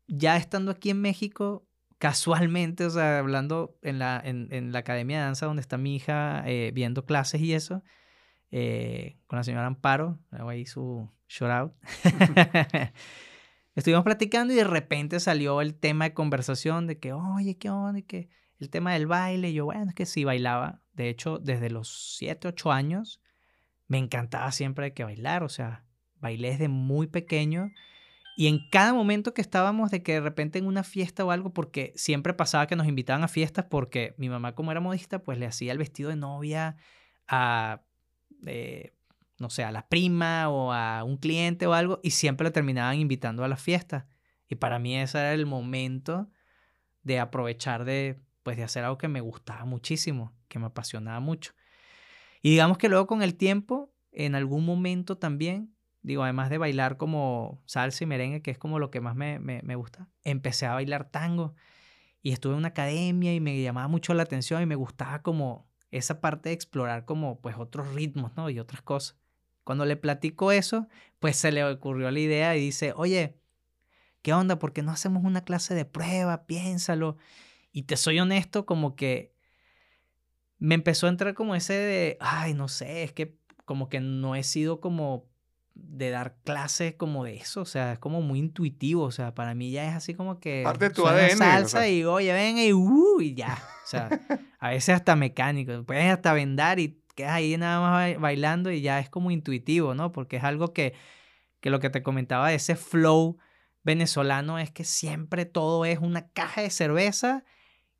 ya 0.06 0.36
estando 0.36 0.72
aquí 0.72 0.90
en 0.90 1.00
México, 1.00 1.67
casualmente, 1.98 2.84
o 2.84 2.90
sea, 2.90 3.18
hablando 3.18 3.76
en 3.82 3.98
la, 3.98 4.20
en, 4.24 4.72
la 4.72 4.78
academia 4.78 5.18
de 5.18 5.24
danza 5.24 5.46
donde 5.46 5.60
está 5.60 5.76
mi 5.76 5.96
hija 5.96 6.42
eh, 6.46 6.70
viendo 6.72 7.04
clases 7.04 7.40
y 7.40 7.54
eso, 7.54 7.82
eh, 8.50 9.18
con 9.26 9.36
la 9.36 9.44
señora 9.44 9.66
Amparo, 9.66 10.18
hago 10.30 10.48
ahí 10.48 10.64
su 10.64 11.10
shout 11.28 11.50
out. 11.50 11.72
Estuvimos 13.78 14.02
platicando 14.02 14.52
y 14.52 14.56
de 14.56 14.64
repente 14.64 15.20
salió 15.20 15.60
el 15.60 15.74
tema 15.74 16.06
de 16.06 16.12
conversación 16.12 16.88
de 16.88 16.98
que, 16.98 17.12
oye, 17.12 17.58
¿qué 17.58 17.70
onda? 17.70 18.00
Y 18.00 18.02
que 18.02 18.28
el 18.58 18.70
tema 18.70 18.92
del 18.92 19.06
baile. 19.06 19.50
Y 19.50 19.54
yo, 19.54 19.66
bueno, 19.66 19.84
es 19.88 19.94
que 19.94 20.04
sí 20.04 20.24
bailaba. 20.24 20.82
De 20.94 21.08
hecho, 21.08 21.38
desde 21.38 21.70
los 21.70 22.16
7, 22.16 22.48
8 22.48 22.72
años 22.72 23.20
me 23.86 23.98
encantaba 23.98 24.50
siempre 24.50 24.92
que 24.94 25.04
bailar. 25.04 25.44
O 25.44 25.48
sea, 25.48 25.84
bailé 26.16 26.50
desde 26.50 26.66
muy 26.66 27.06
pequeño. 27.06 27.70
Y 28.38 28.46
en 28.46 28.68
cada 28.70 28.94
momento 28.94 29.34
que 29.34 29.40
estábamos 29.40 29.90
de 29.90 30.04
que 30.04 30.12
de 30.12 30.20
repente 30.20 30.60
en 30.60 30.66
una 30.66 30.84
fiesta 30.84 31.24
o 31.24 31.32
algo, 31.32 31.52
porque 31.52 31.92
siempre 31.96 32.34
pasaba 32.34 32.68
que 32.68 32.76
nos 32.76 32.86
invitaban 32.86 33.24
a 33.24 33.28
fiestas 33.28 33.64
porque 33.68 34.14
mi 34.16 34.28
mamá 34.28 34.54
como 34.54 34.70
era 34.70 34.78
modista, 34.78 35.24
pues 35.24 35.38
le 35.38 35.46
hacía 35.46 35.72
el 35.72 35.78
vestido 35.78 36.10
de 36.10 36.14
novia 36.14 36.76
a 37.26 37.82
eh, 38.46 38.94
no 39.38 39.50
sé, 39.50 39.64
a 39.64 39.72
la 39.72 39.88
prima 39.88 40.50
o 40.50 40.72
a 40.72 41.02
un 41.02 41.16
cliente 41.16 41.66
o 41.66 41.72
algo, 41.72 41.98
y 42.04 42.12
siempre 42.12 42.44
lo 42.44 42.52
terminaban 42.52 43.00
invitando 43.00 43.42
a 43.42 43.48
la 43.48 43.56
fiesta. 43.56 44.06
Y 44.48 44.54
para 44.54 44.78
mí 44.78 44.96
ese 44.96 45.18
era 45.18 45.34
el 45.34 45.44
momento 45.44 46.30
de 47.02 47.18
aprovechar 47.18 47.84
de, 47.84 48.20
pues, 48.44 48.56
de 48.56 48.62
hacer 48.62 48.84
algo 48.84 48.98
que 48.98 49.08
me 49.08 49.20
gustaba 49.20 49.64
muchísimo, 49.64 50.32
que 50.46 50.60
me 50.60 50.66
apasionaba 50.66 51.18
mucho. 51.18 51.54
Y 52.40 52.50
digamos 52.50 52.78
que 52.78 52.88
luego 52.88 53.08
con 53.08 53.20
el 53.20 53.34
tiempo, 53.34 53.92
en 54.12 54.36
algún 54.36 54.64
momento 54.64 55.18
también, 55.18 55.74
digo, 56.02 56.22
además 56.22 56.50
de 56.50 56.58
bailar 56.58 56.96
como 56.96 57.62
salsa 57.66 58.04
y 58.04 58.06
merengue, 58.06 58.42
que 58.42 58.50
es 58.50 58.58
como 58.58 58.78
lo 58.78 58.90
que 58.90 59.00
más 59.00 59.16
me, 59.16 59.38
me, 59.38 59.74
gusta, 59.76 60.08
empecé 60.24 60.66
a 60.66 60.74
bailar 60.74 61.10
tango. 61.10 61.54
Y 62.22 62.32
estuve 62.32 62.52
en 62.52 62.58
una 62.58 62.68
academia 62.68 63.34
y 63.34 63.40
me 63.40 63.60
llamaba 63.62 63.88
mucho 63.88 64.14
la 64.14 64.24
atención 64.24 64.62
y 64.62 64.66
me 64.66 64.74
gustaba 64.74 65.22
como 65.22 65.68
esa 65.90 66.20
parte 66.20 66.50
de 66.50 66.54
explorar 66.54 67.04
como 67.04 67.40
pues 67.40 67.56
otros 67.56 67.94
ritmos, 67.94 68.36
¿no? 68.36 68.50
Y 68.50 68.58
otras 68.58 68.82
cosas. 68.82 69.16
Cuando 69.64 69.84
le 69.84 69.96
platico 69.96 70.50
eso, 70.52 70.88
pues 71.18 71.36
se 71.36 71.52
le 71.52 71.64
ocurrió 71.64 72.10
la 72.10 72.18
idea 72.20 72.56
y 72.56 72.60
dice, 72.60 72.92
oye, 72.96 73.38
¿qué 74.22 74.32
onda? 74.32 74.58
¿Por 74.58 74.72
qué 74.72 74.82
no 74.82 74.92
hacemos 74.92 75.24
una 75.24 75.44
clase 75.44 75.74
de 75.74 75.84
prueba? 75.84 76.46
Piénsalo. 76.46 77.16
Y 77.72 77.82
te 77.82 77.96
soy 77.96 78.18
honesto, 78.18 78.66
como 78.66 78.96
que 78.96 79.34
me 80.58 80.74
empezó 80.74 81.06
a 81.06 81.10
entrar 81.10 81.34
como 81.34 81.54
ese 81.54 81.74
de, 81.74 82.16
ay, 82.20 82.54
no 82.54 82.68
sé, 82.68 83.04
es 83.04 83.12
que 83.12 83.36
como 83.64 83.88
que 83.88 84.00
no 84.00 84.34
he 84.34 84.42
sido 84.42 84.80
como 84.80 85.28
de 85.78 86.10
dar 86.10 86.36
clases 86.44 86.94
como 86.94 87.24
de 87.24 87.36
eso, 87.36 87.62
o 87.62 87.64
sea, 87.64 87.92
es 87.92 87.98
como 87.98 88.20
muy 88.20 88.38
intuitivo, 88.38 89.04
o 89.04 89.10
sea, 89.10 89.34
para 89.34 89.54
mí 89.54 89.70
ya 89.70 89.88
es 89.88 89.94
así 89.94 90.14
como 90.14 90.40
que 90.40 90.62
parte 90.64 90.88
de 90.88 90.94
tu 90.94 91.06
ADN, 91.06 91.36
salsa 91.36 91.88
y 91.88 92.04
oye, 92.04 92.32
venga 92.32 92.64
y 92.64 92.72
uh, 92.72 93.20
y 93.20 93.34
ya, 93.34 93.56
o 93.84 93.86
sea, 93.86 94.08
a 94.58 94.70
veces 94.70 94.96
hasta 94.96 95.16
mecánico, 95.16 95.84
puedes 95.84 96.10
hasta 96.12 96.32
vendar 96.32 96.78
y 96.80 97.00
quedas 97.14 97.32
ahí 97.32 97.56
nada 97.56 97.80
más 97.80 98.20
bailando 98.20 98.70
y 98.70 98.80
ya 98.80 98.98
es 98.98 99.08
como 99.08 99.30
intuitivo, 99.30 99.94
¿no? 99.94 100.12
Porque 100.12 100.36
es 100.36 100.44
algo 100.44 100.72
que, 100.72 100.94
que 101.60 101.70
lo 101.70 101.80
que 101.80 101.90
te 101.90 102.02
comentaba 102.02 102.48
de 102.48 102.56
ese 102.56 102.76
flow 102.76 103.38
venezolano 103.82 104.58
es 104.58 104.70
que 104.70 104.84
siempre 104.84 105.44
todo 105.44 105.84
es 105.84 105.98
una 105.98 106.28
caja 106.28 106.60
de 106.62 106.70
cerveza 106.70 107.44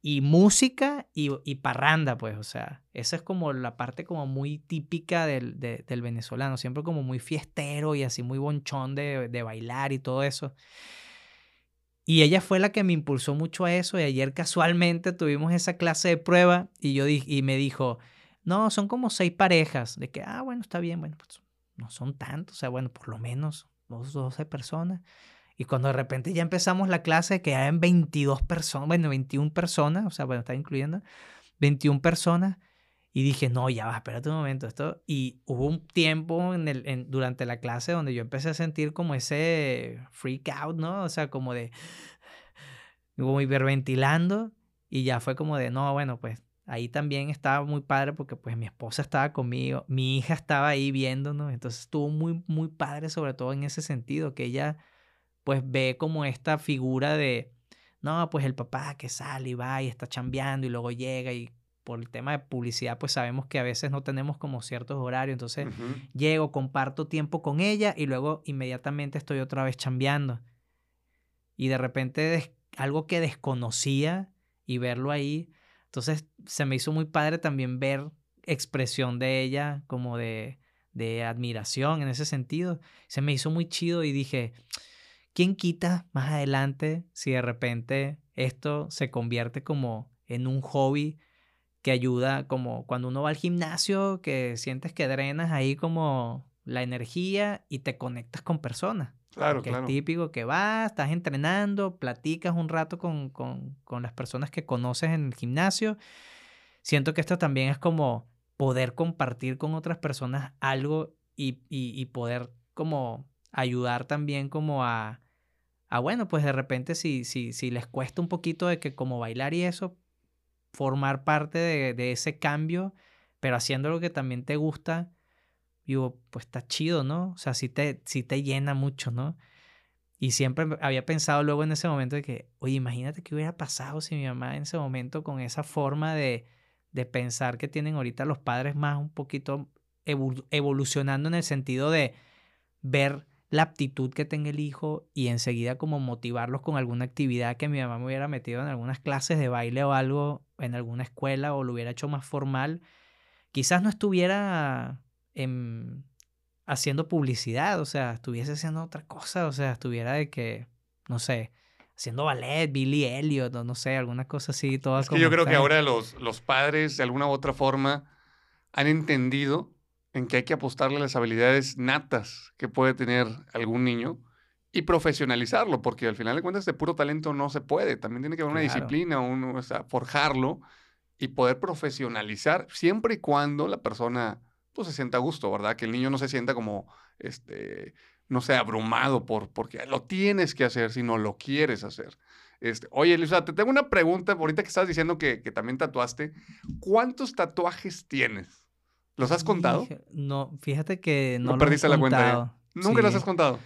y 0.01 0.21
música 0.21 1.09
y, 1.13 1.55
parranda, 1.57 2.17
pues, 2.17 2.39
o 2.39 2.45
sea, 2.45 2.83
esa 2.95 3.17
es 3.17 3.23
como 3.23 3.53
la 3.53 3.77
parte 3.77 4.05
como 4.05 4.27
muy 4.27 4.59
típica 4.59 5.27
del, 5.27 5.59
del 5.59 6.03
venezolano, 6.03 6.57
siempre 6.57 6.83
como 6.83 7.03
muy 7.03 7.19
fiestero 7.19 7.95
y 7.95 8.05
así 8.05 8.23
muy 8.23 8.39
bonchón 8.39 8.95
de, 8.95 9.29
de, 9.29 9.43
bailar 9.43 9.93
y 9.93 9.99
todo 9.99 10.23
eso. 10.23 10.55
Y 12.05 12.23
ella 12.23 12.41
fue 12.41 12.59
la 12.59 12.71
que 12.71 12.85
me 12.85 12.93
impulsó 12.93 13.35
mucho 13.35 13.65
a 13.65 13.75
eso 13.75 13.99
y 13.99 14.03
ayer 14.03 14.33
casualmente 14.33 15.13
tuvimos 15.13 15.53
esa 15.53 15.77
clase 15.77 16.09
de 16.09 16.17
prueba 16.17 16.69
y, 16.81 16.95
yo 16.95 17.07
y 17.09 17.43
me 17.43 17.57
dijo, 17.57 17.99
no, 18.45 18.71
son 18.71 18.89
como 18.89 19.11
seis 19.11 19.33
parejas, 19.33 19.99
de 19.99 20.11
que, 20.11 20.23
ah, 20.23 20.41
bueno, 20.43 20.63
está 20.63 20.81
bien, 20.81 21.01
bueno, 21.01 21.17
pues 21.19 21.43
no 21.77 21.91
son 21.91 22.17
tantos, 22.17 22.57
o 22.57 22.59
sea, 22.59 22.69
bueno, 22.71 22.91
por 22.91 23.09
lo 23.09 23.19
menos 23.19 23.69
dos, 23.89 24.13
doce 24.13 24.47
personas. 24.47 25.03
Y 25.59 25.65
cuando 25.65 25.89
de 25.89 25.95
repente 25.95 26.33
ya 26.33 26.43
empezamos 26.43 26.89
la 26.89 27.03
clase, 27.03 27.43
que 27.43 27.53
en 27.53 27.81
22 27.81 28.43
personas, 28.43 28.87
bueno, 28.89 29.09
21 29.09 29.53
personas, 29.53 30.07
o 30.07 30.11
sea, 30.11 30.25
bueno, 30.25 30.41
está 30.41 30.55
incluyendo 30.55 31.03
21 31.59 32.01
personas, 32.01 32.59
y 33.13 33.25
dije, 33.25 33.49
no, 33.49 33.69
ya 33.69 33.87
va, 33.87 33.97
espérate 33.97 34.29
un 34.29 34.37
momento, 34.37 34.69
esto. 34.69 35.03
Y 35.07 35.43
hubo 35.47 35.67
un 35.67 35.85
tiempo 35.89 36.55
en 36.55 36.69
el, 36.69 37.07
durante 37.11 37.47
la 37.47 37.59
clase 37.59 37.91
donde 37.91 38.15
yo 38.15 38.23
empecé 38.23 38.51
a 38.51 38.55
sentir 38.55 38.93
como 38.93 39.17
ese 39.17 39.99
freak 40.13 40.49
out, 40.51 40.77
¿no? 40.77 41.03
O 41.03 41.09
sea, 41.09 41.29
como 41.29 41.53
de, 41.55 41.73
como 43.17 43.41
hiperventilando, 43.41 44.53
y 44.89 45.03
ya 45.03 45.19
fue 45.19 45.35
como 45.35 45.57
de, 45.57 45.71
no, 45.71 45.93
bueno, 45.93 46.21
pues 46.21 46.41
ahí 46.67 46.89
también 46.89 47.31
estaba 47.31 47.65
muy 47.65 47.81
padre 47.81 48.13
porque 48.13 48.37
pues 48.37 48.57
mi 48.57 48.67
esposa 48.67 49.03
estaba 49.03 49.33
conmigo, 49.33 49.85
mi 49.89 50.19
hija 50.19 50.35
estaba 50.35 50.69
ahí 50.69 50.93
viéndonos, 50.93 51.53
entonces 51.53 51.81
estuvo 51.81 52.11
muy, 52.11 52.45
muy 52.47 52.69
padre 52.69 53.09
sobre 53.09 53.35
todo 53.35 53.53
en 53.53 53.65
ese 53.65 53.83
sentido, 53.83 54.35
que 54.35 54.45
ella 54.45 54.77
pues 55.49 55.63
ve 55.65 55.97
como 55.99 56.27
esta 56.27 56.59
figura 56.59 57.17
de, 57.17 57.55
no, 58.03 58.29
pues 58.29 58.45
el 58.45 58.55
papá 58.55 58.99
que 58.99 59.09
sale 59.09 59.49
y 59.49 59.55
va 59.55 59.83
y 59.83 59.89
está 59.89 60.07
chambeando 60.07 60.67
y 60.67 60.69
luego 60.69 60.91
llega 60.91 61.33
y 61.33 61.49
por 61.85 62.01
el 62.01 62.11
tema 62.11 62.33
de 62.33 62.41
publicidad, 62.41 62.99
pues 62.99 63.13
sabemos 63.13 63.47
que 63.47 63.59
a 63.59 63.63
veces 63.63 63.91
no 63.91 64.03
tenemos 64.03 64.37
como 64.37 64.61
ciertos 64.61 64.99
horarios, 64.99 65.33
entonces 65.33 65.67
llego, 66.13 66.53
comparto 66.53 67.07
tiempo 67.07 67.41
con 67.41 67.61
ella 67.61 67.95
y 67.97 68.05
luego 68.05 68.43
inmediatamente 68.45 69.17
estoy 69.17 69.39
otra 69.39 69.65
vez 69.65 69.79
chambeando. 69.79 70.43
Y 71.57 71.69
de 71.69 71.79
repente 71.79 72.55
algo 72.77 73.07
que 73.07 73.19
desconocía 73.19 74.29
y 74.67 74.77
verlo 74.77 75.11
ahí, 75.11 75.49
entonces 75.87 76.27
se 76.45 76.67
me 76.67 76.77
hizo 76.77 76.93
muy 76.93 77.07
padre 77.07 77.39
también 77.39 77.81
ver 77.81 78.11
expresión 78.43 79.19
de 79.19 79.41
ella 79.41 79.83
como 79.87 80.19
de, 80.19 80.59
de 80.93 81.25
admiración 81.25 82.03
en 82.03 82.09
ese 82.09 82.27
sentido. 82.27 82.81
Se 83.07 83.23
me 83.23 83.33
hizo 83.33 83.51
muy 83.51 83.67
chido 83.67 84.05
y 84.05 84.13
dije, 84.13 84.53
¿quién 85.39 85.55
quita 85.55 86.09
más 86.11 86.33
adelante 86.33 87.05
si 87.13 87.31
de 87.31 87.41
repente 87.41 88.19
esto 88.35 88.91
se 88.91 89.13
convierte 89.13 89.63
como 89.63 90.11
en 90.27 90.49
un 90.49 90.61
hobby 90.63 91.21
que 91.81 91.93
ayuda 91.93 92.49
como 92.49 92.87
cuando 92.87 93.07
uno 93.07 93.23
va 93.23 93.29
al 93.29 93.37
gimnasio, 93.37 94.21
que 94.21 94.57
sientes 94.57 94.93
que 94.93 95.07
drenas 95.07 95.53
ahí 95.53 95.77
como 95.77 96.51
la 96.65 96.83
energía 96.83 97.65
y 97.69 97.79
te 97.79 97.97
conectas 97.97 98.43
con 98.43 98.59
personas. 98.59 99.15
Claro, 99.33 99.63
que 99.63 99.71
claro. 99.71 99.85
es 99.85 99.87
típico 99.87 100.33
que 100.33 100.43
vas, 100.43 100.91
estás 100.91 101.13
entrenando, 101.13 101.99
platicas 101.99 102.57
un 102.57 102.69
rato 102.69 102.99
con, 102.99 103.31
con, 103.31 103.77
con 103.85 104.03
las 104.03 104.15
personas 104.15 104.51
que 104.51 104.67
conoces 104.67 105.11
en 105.11 105.27
el 105.27 105.35
gimnasio. 105.37 105.99
Siento 106.83 107.15
que 107.15 107.21
esto 107.21 107.39
también 107.39 107.69
es 107.69 107.79
como 107.79 108.29
poder 108.57 108.97
compartir 108.97 109.57
con 109.57 109.75
otras 109.75 109.99
personas 109.99 110.53
algo 110.59 111.15
y, 111.37 111.61
y, 111.69 111.93
y 111.95 112.07
poder 112.07 112.51
como 112.75 113.29
ayudar 113.53 114.05
también 114.05 114.49
como 114.49 114.85
a, 114.85 115.21
a 115.89 116.01
bueno, 116.01 116.29
pues 116.29 116.45
de 116.45 116.53
repente 116.53 116.95
si, 116.95 117.25
si, 117.25 117.53
si 117.53 117.71
les 117.71 117.87
cuesta 117.87 118.21
un 118.23 118.29
poquito 118.29 118.67
de 118.67 118.79
que 118.79 118.95
como 118.95 119.19
bailar 119.19 119.55
y 119.55 119.63
eso, 119.63 119.97
formar 120.73 121.25
parte 121.25 121.59
de, 121.59 121.95
de 121.95 122.13
ese 122.13 122.39
cambio, 122.39 122.95
pero 123.41 123.57
haciendo 123.57 123.91
lo 123.91 124.01
que 124.01 124.11
también 124.11 124.45
te 124.45 124.57
gusta, 124.57 125.11
digo, 125.85 126.21
pues 126.31 126.45
está 126.47 126.67
chido, 126.67 127.05
¿no? 127.05 127.31
O 127.31 127.39
sea, 127.39 127.55
sí 127.55 127.69
te, 127.69 128.03
sí 128.05 128.23
te 128.23 128.43
llena 128.43 128.75
mucho, 128.75 129.11
¿no? 129.11 129.37
Y 130.19 130.33
siempre 130.33 130.67
había 130.81 131.07
pensado 131.07 131.43
luego 131.45 131.63
en 131.63 131.73
ese 131.73 131.89
momento 131.89 132.17
de 132.17 132.23
que, 132.23 132.51
oye, 132.59 132.75
imagínate 132.75 133.23
qué 133.23 133.35
hubiera 133.35 133.57
pasado 133.57 134.01
si 134.01 134.17
mi 134.17 134.27
mamá 134.27 134.57
en 134.57 134.65
ese 134.65 134.77
momento 134.77 135.23
con 135.23 135.41
esa 135.41 135.63
forma 135.63 136.15
de, 136.15 136.47
de 136.91 137.07
pensar 137.07 137.57
que 137.57 137.69
tienen 137.69 137.95
ahorita 137.95 138.25
los 138.25 138.39
padres 138.39 138.75
más 138.75 138.99
un 138.99 139.11
poquito 139.11 139.71
evol 140.05 140.45
evolucionando 140.51 141.29
en 141.29 141.37
el 141.37 141.45
sentido 141.45 141.91
de 141.91 142.15
ver 142.83 143.28
la 143.51 143.63
aptitud 143.63 144.13
que 144.13 144.25
tenga 144.25 144.51
el 144.51 144.61
hijo 144.61 145.09
y 145.15 145.29
enseguida 145.29 145.79
como 145.79 146.01
motivarlos 146.01 146.61
con 146.61 146.77
alguna 146.77 147.07
actividad 147.07 147.57
que 147.57 147.69
mi 147.69 147.81
mamá 147.81 147.99
me 147.99 148.07
hubiera 148.07 148.29
metido 148.29 148.61
en 148.61 148.69
algunas 148.69 149.01
clases 149.01 149.39
de 149.39 149.49
baile 149.49 149.85
o 149.85 149.93
algo 149.93 150.45
en 150.59 150.75
alguna 150.75 151.05
escuela 151.05 151.55
o 151.55 151.65
lo 151.65 151.73
hubiera 151.73 151.91
hecho 151.91 152.09
más 152.09 152.27
formal, 152.27 152.83
quizás 153.53 153.83
no 153.83 153.89
estuviera 153.89 155.01
en, 155.35 156.05
haciendo 156.67 157.09
publicidad, 157.09 157.81
o 157.81 157.87
sea, 157.87 158.13
estuviese 158.13 158.53
haciendo 158.53 158.83
otra 158.83 159.07
cosa, 159.07 159.47
o 159.47 159.53
sea, 159.53 159.73
estuviera 159.73 160.13
de 160.13 160.29
que, 160.29 160.67
no 161.09 161.19
sé, 161.19 161.53
haciendo 161.97 162.25
ballet, 162.25 162.71
Billy 162.71 163.05
Elliot, 163.05 163.55
o 163.57 163.65
no 163.65 163.75
sé, 163.75 163.97
alguna 163.97 164.29
cosa 164.29 164.53
así, 164.53 164.79
todas 164.79 165.07
Es 165.07 165.11
que 165.11 165.19
yo 165.19 165.31
creo 165.31 165.47
que 165.47 165.55
ahora 165.55 165.81
los, 165.81 166.15
los 166.21 166.43
padres, 166.43 166.99
de 166.99 167.05
alguna 167.05 167.27
u 167.27 167.31
otra 167.31 167.55
forma, 167.55 168.05
han 168.73 168.87
entendido 168.87 169.73
en 170.19 170.27
que 170.27 170.37
hay 170.39 170.43
que 170.45 170.55
apostarle 170.55 170.99
a 170.99 171.01
las 171.01 171.17
habilidades 171.17 171.79
natas 171.79 172.53
que 172.57 172.69
puede 172.69 172.95
tener 172.95 173.27
algún 173.53 173.85
niño 173.85 174.19
y 174.73 174.83
profesionalizarlo, 174.83 175.81
porque 175.81 176.07
al 176.07 176.17
final 176.17 176.37
de 176.37 176.43
cuentas 176.43 176.65
de 176.65 176.75
puro 176.75 176.95
talento 176.95 177.33
no 177.33 177.49
se 177.49 177.61
puede, 177.63 177.97
también 177.97 178.23
tiene 178.23 178.37
que 178.37 178.43
haber 178.43 178.53
una 178.53 178.61
Claro. 178.61 178.75
disciplina, 178.75 179.21
un, 179.21 179.45
o 179.57 179.63
sea, 179.63 179.85
forjarlo 179.85 180.61
y 181.19 181.29
poder 181.29 181.59
profesionalizar 181.59 182.67
siempre 182.71 183.15
y 183.15 183.19
cuando 183.19 183.67
la 183.69 183.83
persona 183.83 184.41
pues 184.73 184.89
se 184.89 184.95
sienta 184.95 185.17
a 185.19 185.21
gusto, 185.21 185.51
¿verdad? 185.51 185.75
Que 185.75 185.87
el 185.87 185.93
niño 185.93 186.11
no 186.11 186.19
se 186.19 186.29
sienta 186.29 186.55
como, 186.55 186.87
este, 187.19 187.95
no 188.29 188.41
sé, 188.41 188.55
abrumado 188.55 189.27
por, 189.27 189.49
porque 189.51 189.85
lo 189.87 190.03
tienes 190.03 190.55
que 190.55 190.65
hacer 190.65 190.93
si 190.93 191.03
no 191.03 191.19
lo 191.19 191.37
quieres 191.37 191.83
hacer. 191.83 192.17
Este, 192.61 192.87
oye, 192.91 193.15
Elisa, 193.15 193.45
te 193.45 193.53
tengo 193.53 193.71
una 193.71 193.89
pregunta, 193.89 194.33
ahorita 194.33 194.63
que 194.63 194.69
estás 194.69 194.87
diciendo 194.87 195.19
que, 195.19 195.43
que 195.43 195.51
también 195.51 195.79
tatuaste, 195.79 196.33
¿cuántos 196.79 197.33
tatuajes 197.33 198.07
tienes? 198.07 198.68
¿Los 199.19 199.31
has 199.33 199.45
contado? 199.45 199.87
No, 200.13 200.57
fíjate 200.61 201.01
que 201.01 201.39
no 201.41 201.51
¿O 201.51 201.53
los 201.55 201.57
he 201.57 201.65
perdiste 201.67 201.89
la 201.89 201.99
cuenta 201.99 202.19
ya? 202.19 202.33
contado. 202.35 202.55
Nunca 202.75 203.03
los 203.03 203.11
Sí. 203.13 203.17
has 203.19 203.25
contado. 203.25 203.59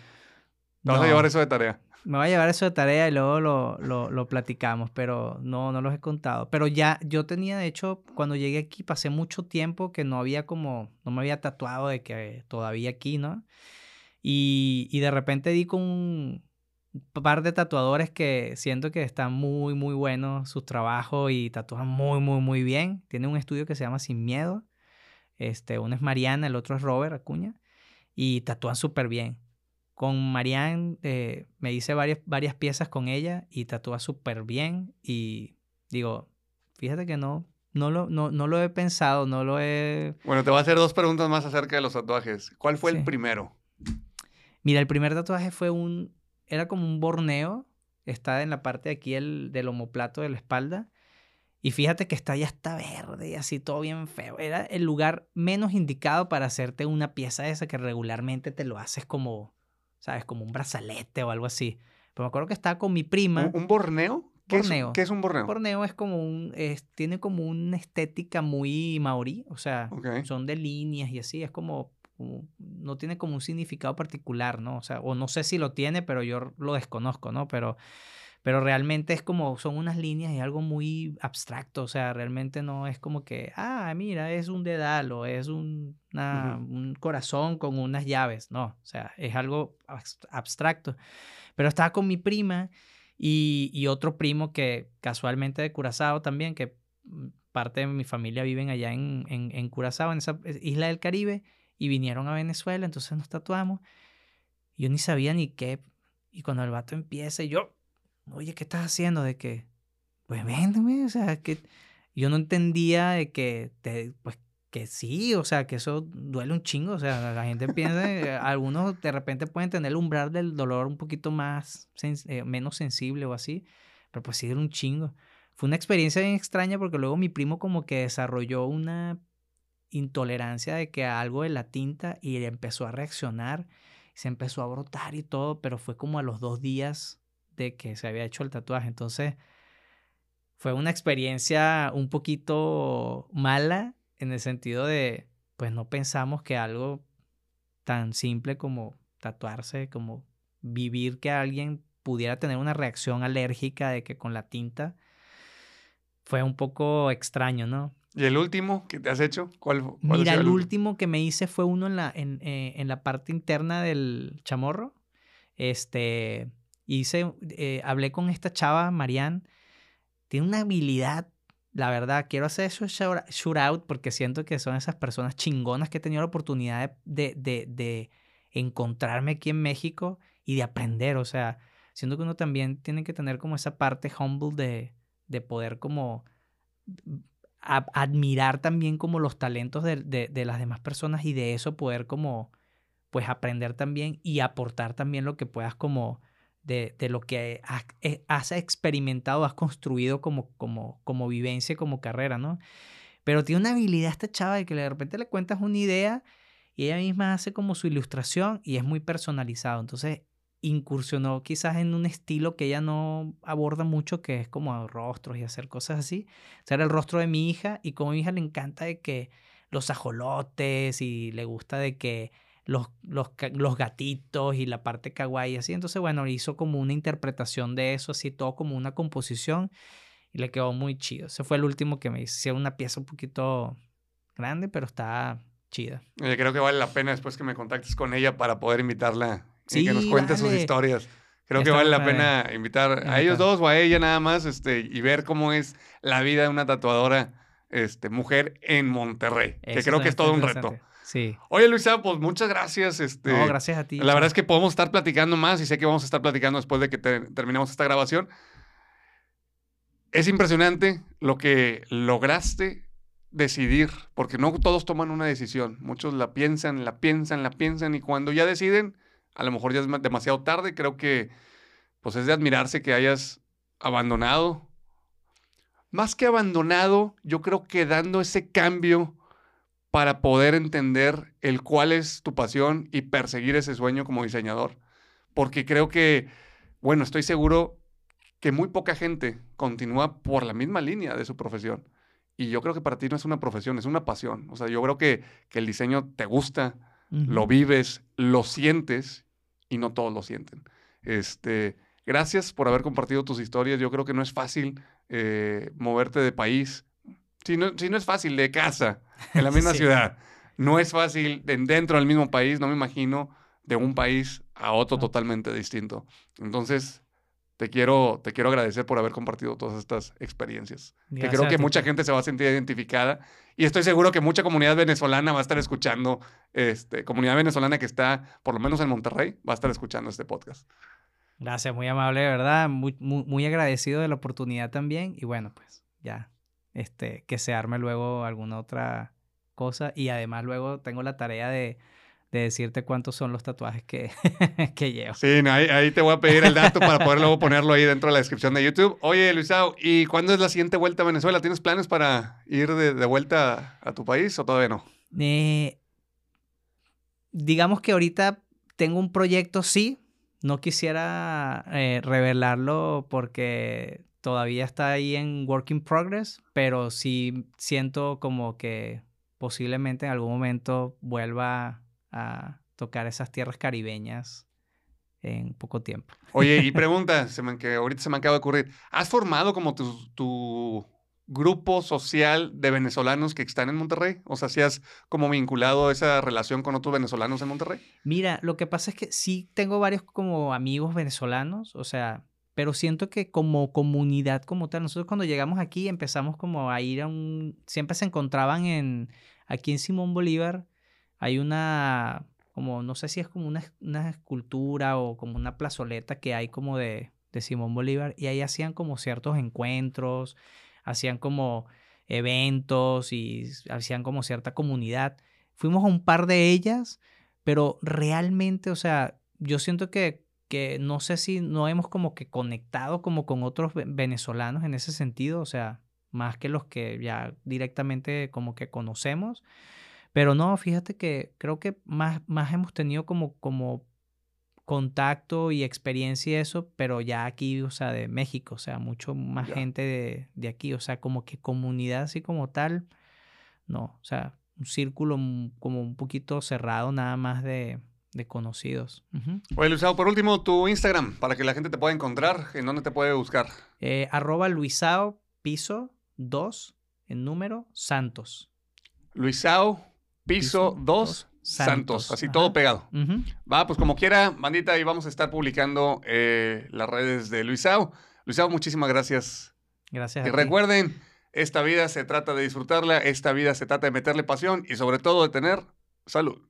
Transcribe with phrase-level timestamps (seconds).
[0.82, 1.09] Te vas a No.
[1.09, 1.80] llevar eso de tarea.
[2.05, 5.70] Me voy a llevar eso de tarea y luego lo, lo, lo platicamos, pero no,
[5.70, 6.50] no los he contado.
[6.50, 10.44] Pero ya, yo tenía, de hecho, cuando llegué aquí, pasé mucho tiempo que no había
[10.44, 13.44] como, no me había tatuado de que todavía aquí, ¿no?
[14.20, 16.42] Y, y de repente di con un
[17.12, 22.20] par de tatuadores que siento que están muy, muy buenos sus trabajos y tatúan muy,
[22.20, 23.05] muy, muy bien.
[23.09, 24.64] Tienen un estudio que se llama Sin Miedo.
[25.49, 27.55] Este, uno es Mariana, el otro es Robert Acuña.
[28.14, 29.38] Y tatúan súper bien.
[29.95, 34.95] Con Marianne eh, me hice varias, varias piezas con ella y tatúa súper bien.
[35.03, 35.57] Y
[35.90, 36.28] digo,
[36.78, 40.14] fíjate que no, no, lo, no, no lo he pensado, no lo he...
[40.24, 42.51] Bueno, te voy a hacer dos preguntas más acerca de los tatuajes.
[42.59, 42.99] ¿Cuál fue Sí.
[42.99, 43.57] el primero?
[44.62, 46.14] Mira, el primer tatuaje fue un,
[46.47, 47.66] era como un borneo,
[48.05, 50.88] está en la parte de aquí el, del omoplato de la espalda.
[51.62, 54.38] Y fíjate que está ya está verde y así todo bien feo.
[54.38, 59.06] Era el lugar menos indicado para hacerte una pieza esa que regularmente te lo haces
[59.06, 59.54] como,
[60.00, 60.24] ¿sabes?
[60.24, 61.78] Como un brazalete o algo así.
[62.14, 63.46] Pero me acuerdo que estaba con mi prima.
[63.54, 64.28] ¿Un, un borneo?
[64.48, 64.92] ¿Qué es- Borneo.
[64.92, 65.46] ¿Qué es un borneo?
[65.46, 70.24] Borneo es como un, es- tiene como una estética muy maorí, o sea, Ok.
[70.24, 74.78] son de líneas y así, es como, como- no tiene como un significado particular, ¿no?
[74.78, 77.46] O sea, o no sé si lo tiene, pero yo lo desconozco, ¿no?
[77.46, 77.76] Pero,
[78.43, 82.86] pero realmente es como, son unas líneas y algo muy abstracto, o sea, realmente no
[82.86, 87.78] es como que, ah, mira, es un dedal o es un, una- un corazón con
[87.78, 90.97] unas llaves, no, o sea, es algo abs- abstracto.
[91.55, 92.70] Pero estaba con mi prima
[93.16, 98.43] y, y otro primo que casualmente de Curazao también, que mm, parte de mi familia
[98.43, 101.43] viven allá en, en, en Curazao, en esa isla del Caribe,
[101.78, 103.80] y vinieron a Venezuela, entonces nos tatuamos.
[104.76, 105.80] Yo ni sabía ni qué.
[106.30, 107.74] Y cuando el vato empieza, yo,
[108.30, 109.22] oye, ¿qué estás haciendo?
[109.22, 109.66] De que,
[110.26, 111.58] pues véndeme, o sea, que
[112.14, 114.38] yo no entendía de que, te, pues
[114.70, 118.36] que sí, o sea, que eso duele un chingo, o sea, la gente piensa, eh,
[118.36, 123.26] algunos de repente pueden tener el umbral del dolor un poquito más, eh, menos sensible
[123.26, 123.64] o así,
[124.10, 125.14] pero pues sí duele un chingo.
[125.54, 129.20] Fue una experiencia bien extraña porque luego mi primo como que desarrolló una
[129.90, 133.68] intolerancia de que algo de la tinta y empezó a reaccionar,
[134.14, 137.21] se empezó a brotar y todo, pero fue como a los dos días
[137.57, 139.34] de que se había hecho el tatuaje, entonces
[140.57, 145.26] fue una experiencia un poquito mala en el sentido de,
[145.57, 147.05] pues no pensamos que algo
[147.84, 150.24] tan simple como tatuarse, como
[150.61, 154.94] vivir que alguien pudiera tener una reacción alérgica de que con la tinta
[156.24, 157.94] fue un poco extraño, ¿no?
[158.14, 159.50] ¿Y el último que te has hecho?
[159.59, 162.74] ¿Cuál, cuál Mira, sido el último que me hice fue uno en la, en, eh,
[162.76, 164.94] en la parte interna del chamorro.
[165.57, 166.50] Este,
[166.87, 169.43] hice, eh, hablé con esta chava, Marianne.
[170.28, 171.28] Tiene una habilidad
[171.74, 175.89] la verdad, quiero hacer eso shout shout out porque siento que son esas personas chingonas
[175.89, 178.11] que he tenido la oportunidad de, de, de
[178.51, 181.16] encontrarme aquí en México y de aprender.
[181.16, 181.59] O sea,
[181.95, 184.95] siento que uno también tiene que tener como esa parte humble de,
[185.28, 186.24] de poder como
[187.61, 192.07] admirar también como los talentos de, de- de las demás personas y de eso poder
[192.07, 192.51] como
[193.11, 196.20] pues aprender también y aportar también lo que puedas como
[196.62, 202.38] de, lo que has, eh, has experimentado, has construido como, como, como vivencia, como carrera,
[202.38, 202.58] ¿no?
[203.24, 206.22] Pero tiene una habilidad esta chava de que de repente le cuentas una idea
[206.74, 209.80] y ella misma hace como su ilustración y es muy personalizado.
[209.80, 210.22] Entonces
[210.60, 215.42] incursionó quizás en un estilo que ella no aborda mucho, que es como rostros y
[215.42, 216.26] hacer cosas así.
[216.70, 219.00] O era el rostro de mi hija y como a mi hija le encanta de
[219.00, 219.30] que
[219.70, 222.32] los ajolotes y le gusta de que
[222.72, 225.72] los, los, los gatitos y la parte kawaii así.
[225.72, 229.70] Entonces, bueno, hizo como una interpretación de eso, así todo como una composición
[230.32, 231.26] y le quedó muy chido.
[231.26, 232.40] Ese fue el último que me hice.
[232.40, 233.76] Sí, una pieza un poquito
[234.34, 236.02] grande, pero está chida.
[236.16, 239.84] Creo que vale la pena después que me contactes con ella para poder invitarla y
[239.84, 241.08] que nos Sí, cuente sus historias.
[241.46, 244.80] Creo que vale la pena invitar a ellos dos o a ella nada más este,
[244.80, 247.34] y ver cómo es la vida de una tatuadora
[247.68, 250.78] este, mujer en Monterrey, que creo que es todo un reto.
[251.12, 251.36] Sí.
[251.50, 252.98] Oye, Luisa, pues muchas gracias.
[253.00, 253.98] Este, No, gracias a ti.
[253.98, 256.58] La verdad es que podemos estar platicando más y sé que vamos a estar platicando
[256.58, 258.30] después de que te- terminemos esta grabación.
[260.12, 262.86] Es impresionante lo que lograste
[263.30, 265.76] decidir, porque no todos toman una decisión.
[265.80, 268.96] Muchos la piensan, la piensan, la piensan y cuando ya deciden,
[269.34, 270.74] a lo mejor ya es ma- demasiado tarde.
[270.74, 271.30] Creo que
[272.00, 273.40] pues es de admirarse que hayas
[273.80, 274.68] abandonado.
[275.90, 279.14] Más que abandonado, yo creo que dando ese cambio
[279.93, 284.78] para poder entender el cuál es tu pasión y perseguir ese sueño como diseñador.
[285.34, 286.28] Porque creo que,
[286.80, 287.78] bueno, estoy seguro
[288.40, 291.86] que muy poca gente continúa por la misma línea de su profesión.
[292.38, 294.49] Y yo creo que para ti no es una profesión, es una pasión.
[294.51, 296.74] O sea, yo creo que, que el diseño te gusta,
[297.11, 299.26] lo vives, lo sientes
[299.68, 300.64] y no todos lo sienten.
[301.03, 301.76] Este,
[302.07, 303.78] gracias por haber compartido tus historias.
[303.78, 304.80] Yo creo que no es fácil
[305.11, 306.86] eh, moverte de país.
[307.45, 309.01] Si no, si no es fácil, de casa,
[309.34, 309.78] en la misma Sí.
[309.78, 310.18] ciudad.
[310.57, 313.30] No es fácil de- dentro del mismo país, no me imagino
[313.64, 315.01] de un país a otro Ah.
[315.01, 316.07] totalmente distinto.
[316.38, 317.03] Entonces,
[317.57, 320.95] te quiero, te quiero agradecer por haber compartido todas estas experiencias.
[321.14, 323.20] que creo que mucha gente se va a sentir identificada
[323.57, 326.20] y estoy seguro que mucha comunidad venezolana va a estar escuchando,
[326.55, 330.24] este, comunidad venezolana que está, por lo menos en Monterrey, va a estar escuchando este
[330.24, 330.68] podcast.
[331.38, 332.68] Gracias, muy amable, de verdad.
[332.68, 335.14] Muy, muy, muy agradecido de la oportunidad también.
[335.16, 336.30] Y bueno, pues ya,
[336.74, 339.12] este, que se arme luego alguna otra
[339.54, 339.92] cosa.
[339.94, 341.78] Y además luego tengo la tarea de,
[342.32, 344.10] de decirte cuántos son los tatuajes que,
[344.74, 345.14] que llevo.
[345.14, 347.84] Sí, no, ahí, ahí te voy a pedir el dato para poder luego ponerlo ahí
[347.84, 348.98] dentro de la descripción de YouTube.
[349.02, 351.40] Oye, Luisao, ¿y cuándo es la siguiente vuelta a Venezuela?
[351.40, 354.84] ¿Tienes planes para ir de, de vuelta a tu país o todavía no?
[355.18, 355.78] Eh,
[357.32, 358.42] digamos que ahorita
[358.76, 359.98] tengo un proyecto, sí.
[360.42, 368.18] No quisiera eh, revelarlo porque todavía está ahí en work in progress, pero sí siento
[368.20, 369.02] como que
[369.36, 374.46] posiblemente en algún momento vuelva a tocar esas tierras caribeñas
[375.22, 376.14] en poco tiempo.
[376.32, 378.70] Oye, y pregunta, se me- que ahorita se me acaba de ocurrir.
[378.90, 380.86] ¿Has formado como tu, tu
[381.26, 384.20] grupo social de venezolanos que están en Monterrey?
[384.24, 387.80] O sea, si has como vinculado esa relación con otros venezolanos en Monterrey?
[388.04, 392.24] Mira, lo que pasa es que sí tengo varios como amigos venezolanos, o sea,
[392.55, 397.03] pero siento que como comunidad como tal, nosotros cuando llegamos aquí empezamos como a ir
[397.03, 399.09] a un, siempre se encontraban en,
[399.46, 400.66] aquí en Simón Bolívar,
[401.18, 406.20] hay una, como, no sé si es como una, una escultura o como una plazoleta
[406.20, 410.37] que hay como de, de Simón Bolívar y ahí hacían como ciertos encuentros,
[410.84, 411.66] hacían como
[412.08, 415.16] eventos y hacían como cierta comunidad.
[415.54, 417.00] Fuimos a un par de ellas
[417.45, 420.21] pero realmente, o sea, yo siento que,
[420.53, 424.74] que no sé si no hemos como que conectado como con otros ve- venezolanos en
[424.74, 425.80] ese sentido, o sea,
[426.11, 429.42] más que los que ya directamente como que conocemos.
[430.12, 433.87] Pero no, fíjate que creo que más, más hemos tenido como, como
[434.66, 439.14] contacto y experiencia y eso, pero ya aquí, o sea, de México, o sea, mucho
[439.14, 442.87] más gente de, de aquí, o sea, como que comunidad así como tal,
[443.66, 447.80] no, o sea, un círculo m- como un poquito cerrado nada más de,
[448.13, 449.05] de conocidos.
[449.57, 452.83] Oye, Luisao, por último, tu Instagram, para que la gente te pueda encontrar, ¿en dónde
[452.83, 453.47] te puede buscar?
[453.80, 456.75] Eh, arroba Luisao piso 2
[457.09, 458.51] en número Santos.
[459.14, 459.76] Luisao,
[460.26, 461.67] piso Piso 2, dos, Santos,
[462.05, 462.13] Santos.
[462.13, 462.33] así Ajá.
[462.33, 462.89] todo pegado.
[463.51, 467.93] Va, pues como quiera, bandita, ahí vamos a estar publicando eh, las redes de Luisao.
[468.25, 469.55] Luisao, muchísimas gracias.
[469.91, 470.25] Gracias.
[470.25, 470.37] Y a ti.
[470.37, 471.01] recuerden,
[471.33, 474.99] Esta vida se trata de disfrutarla, esta vida se trata de meterle pasión y sobre
[474.99, 475.64] todo de tener
[476.07, 476.43] salud.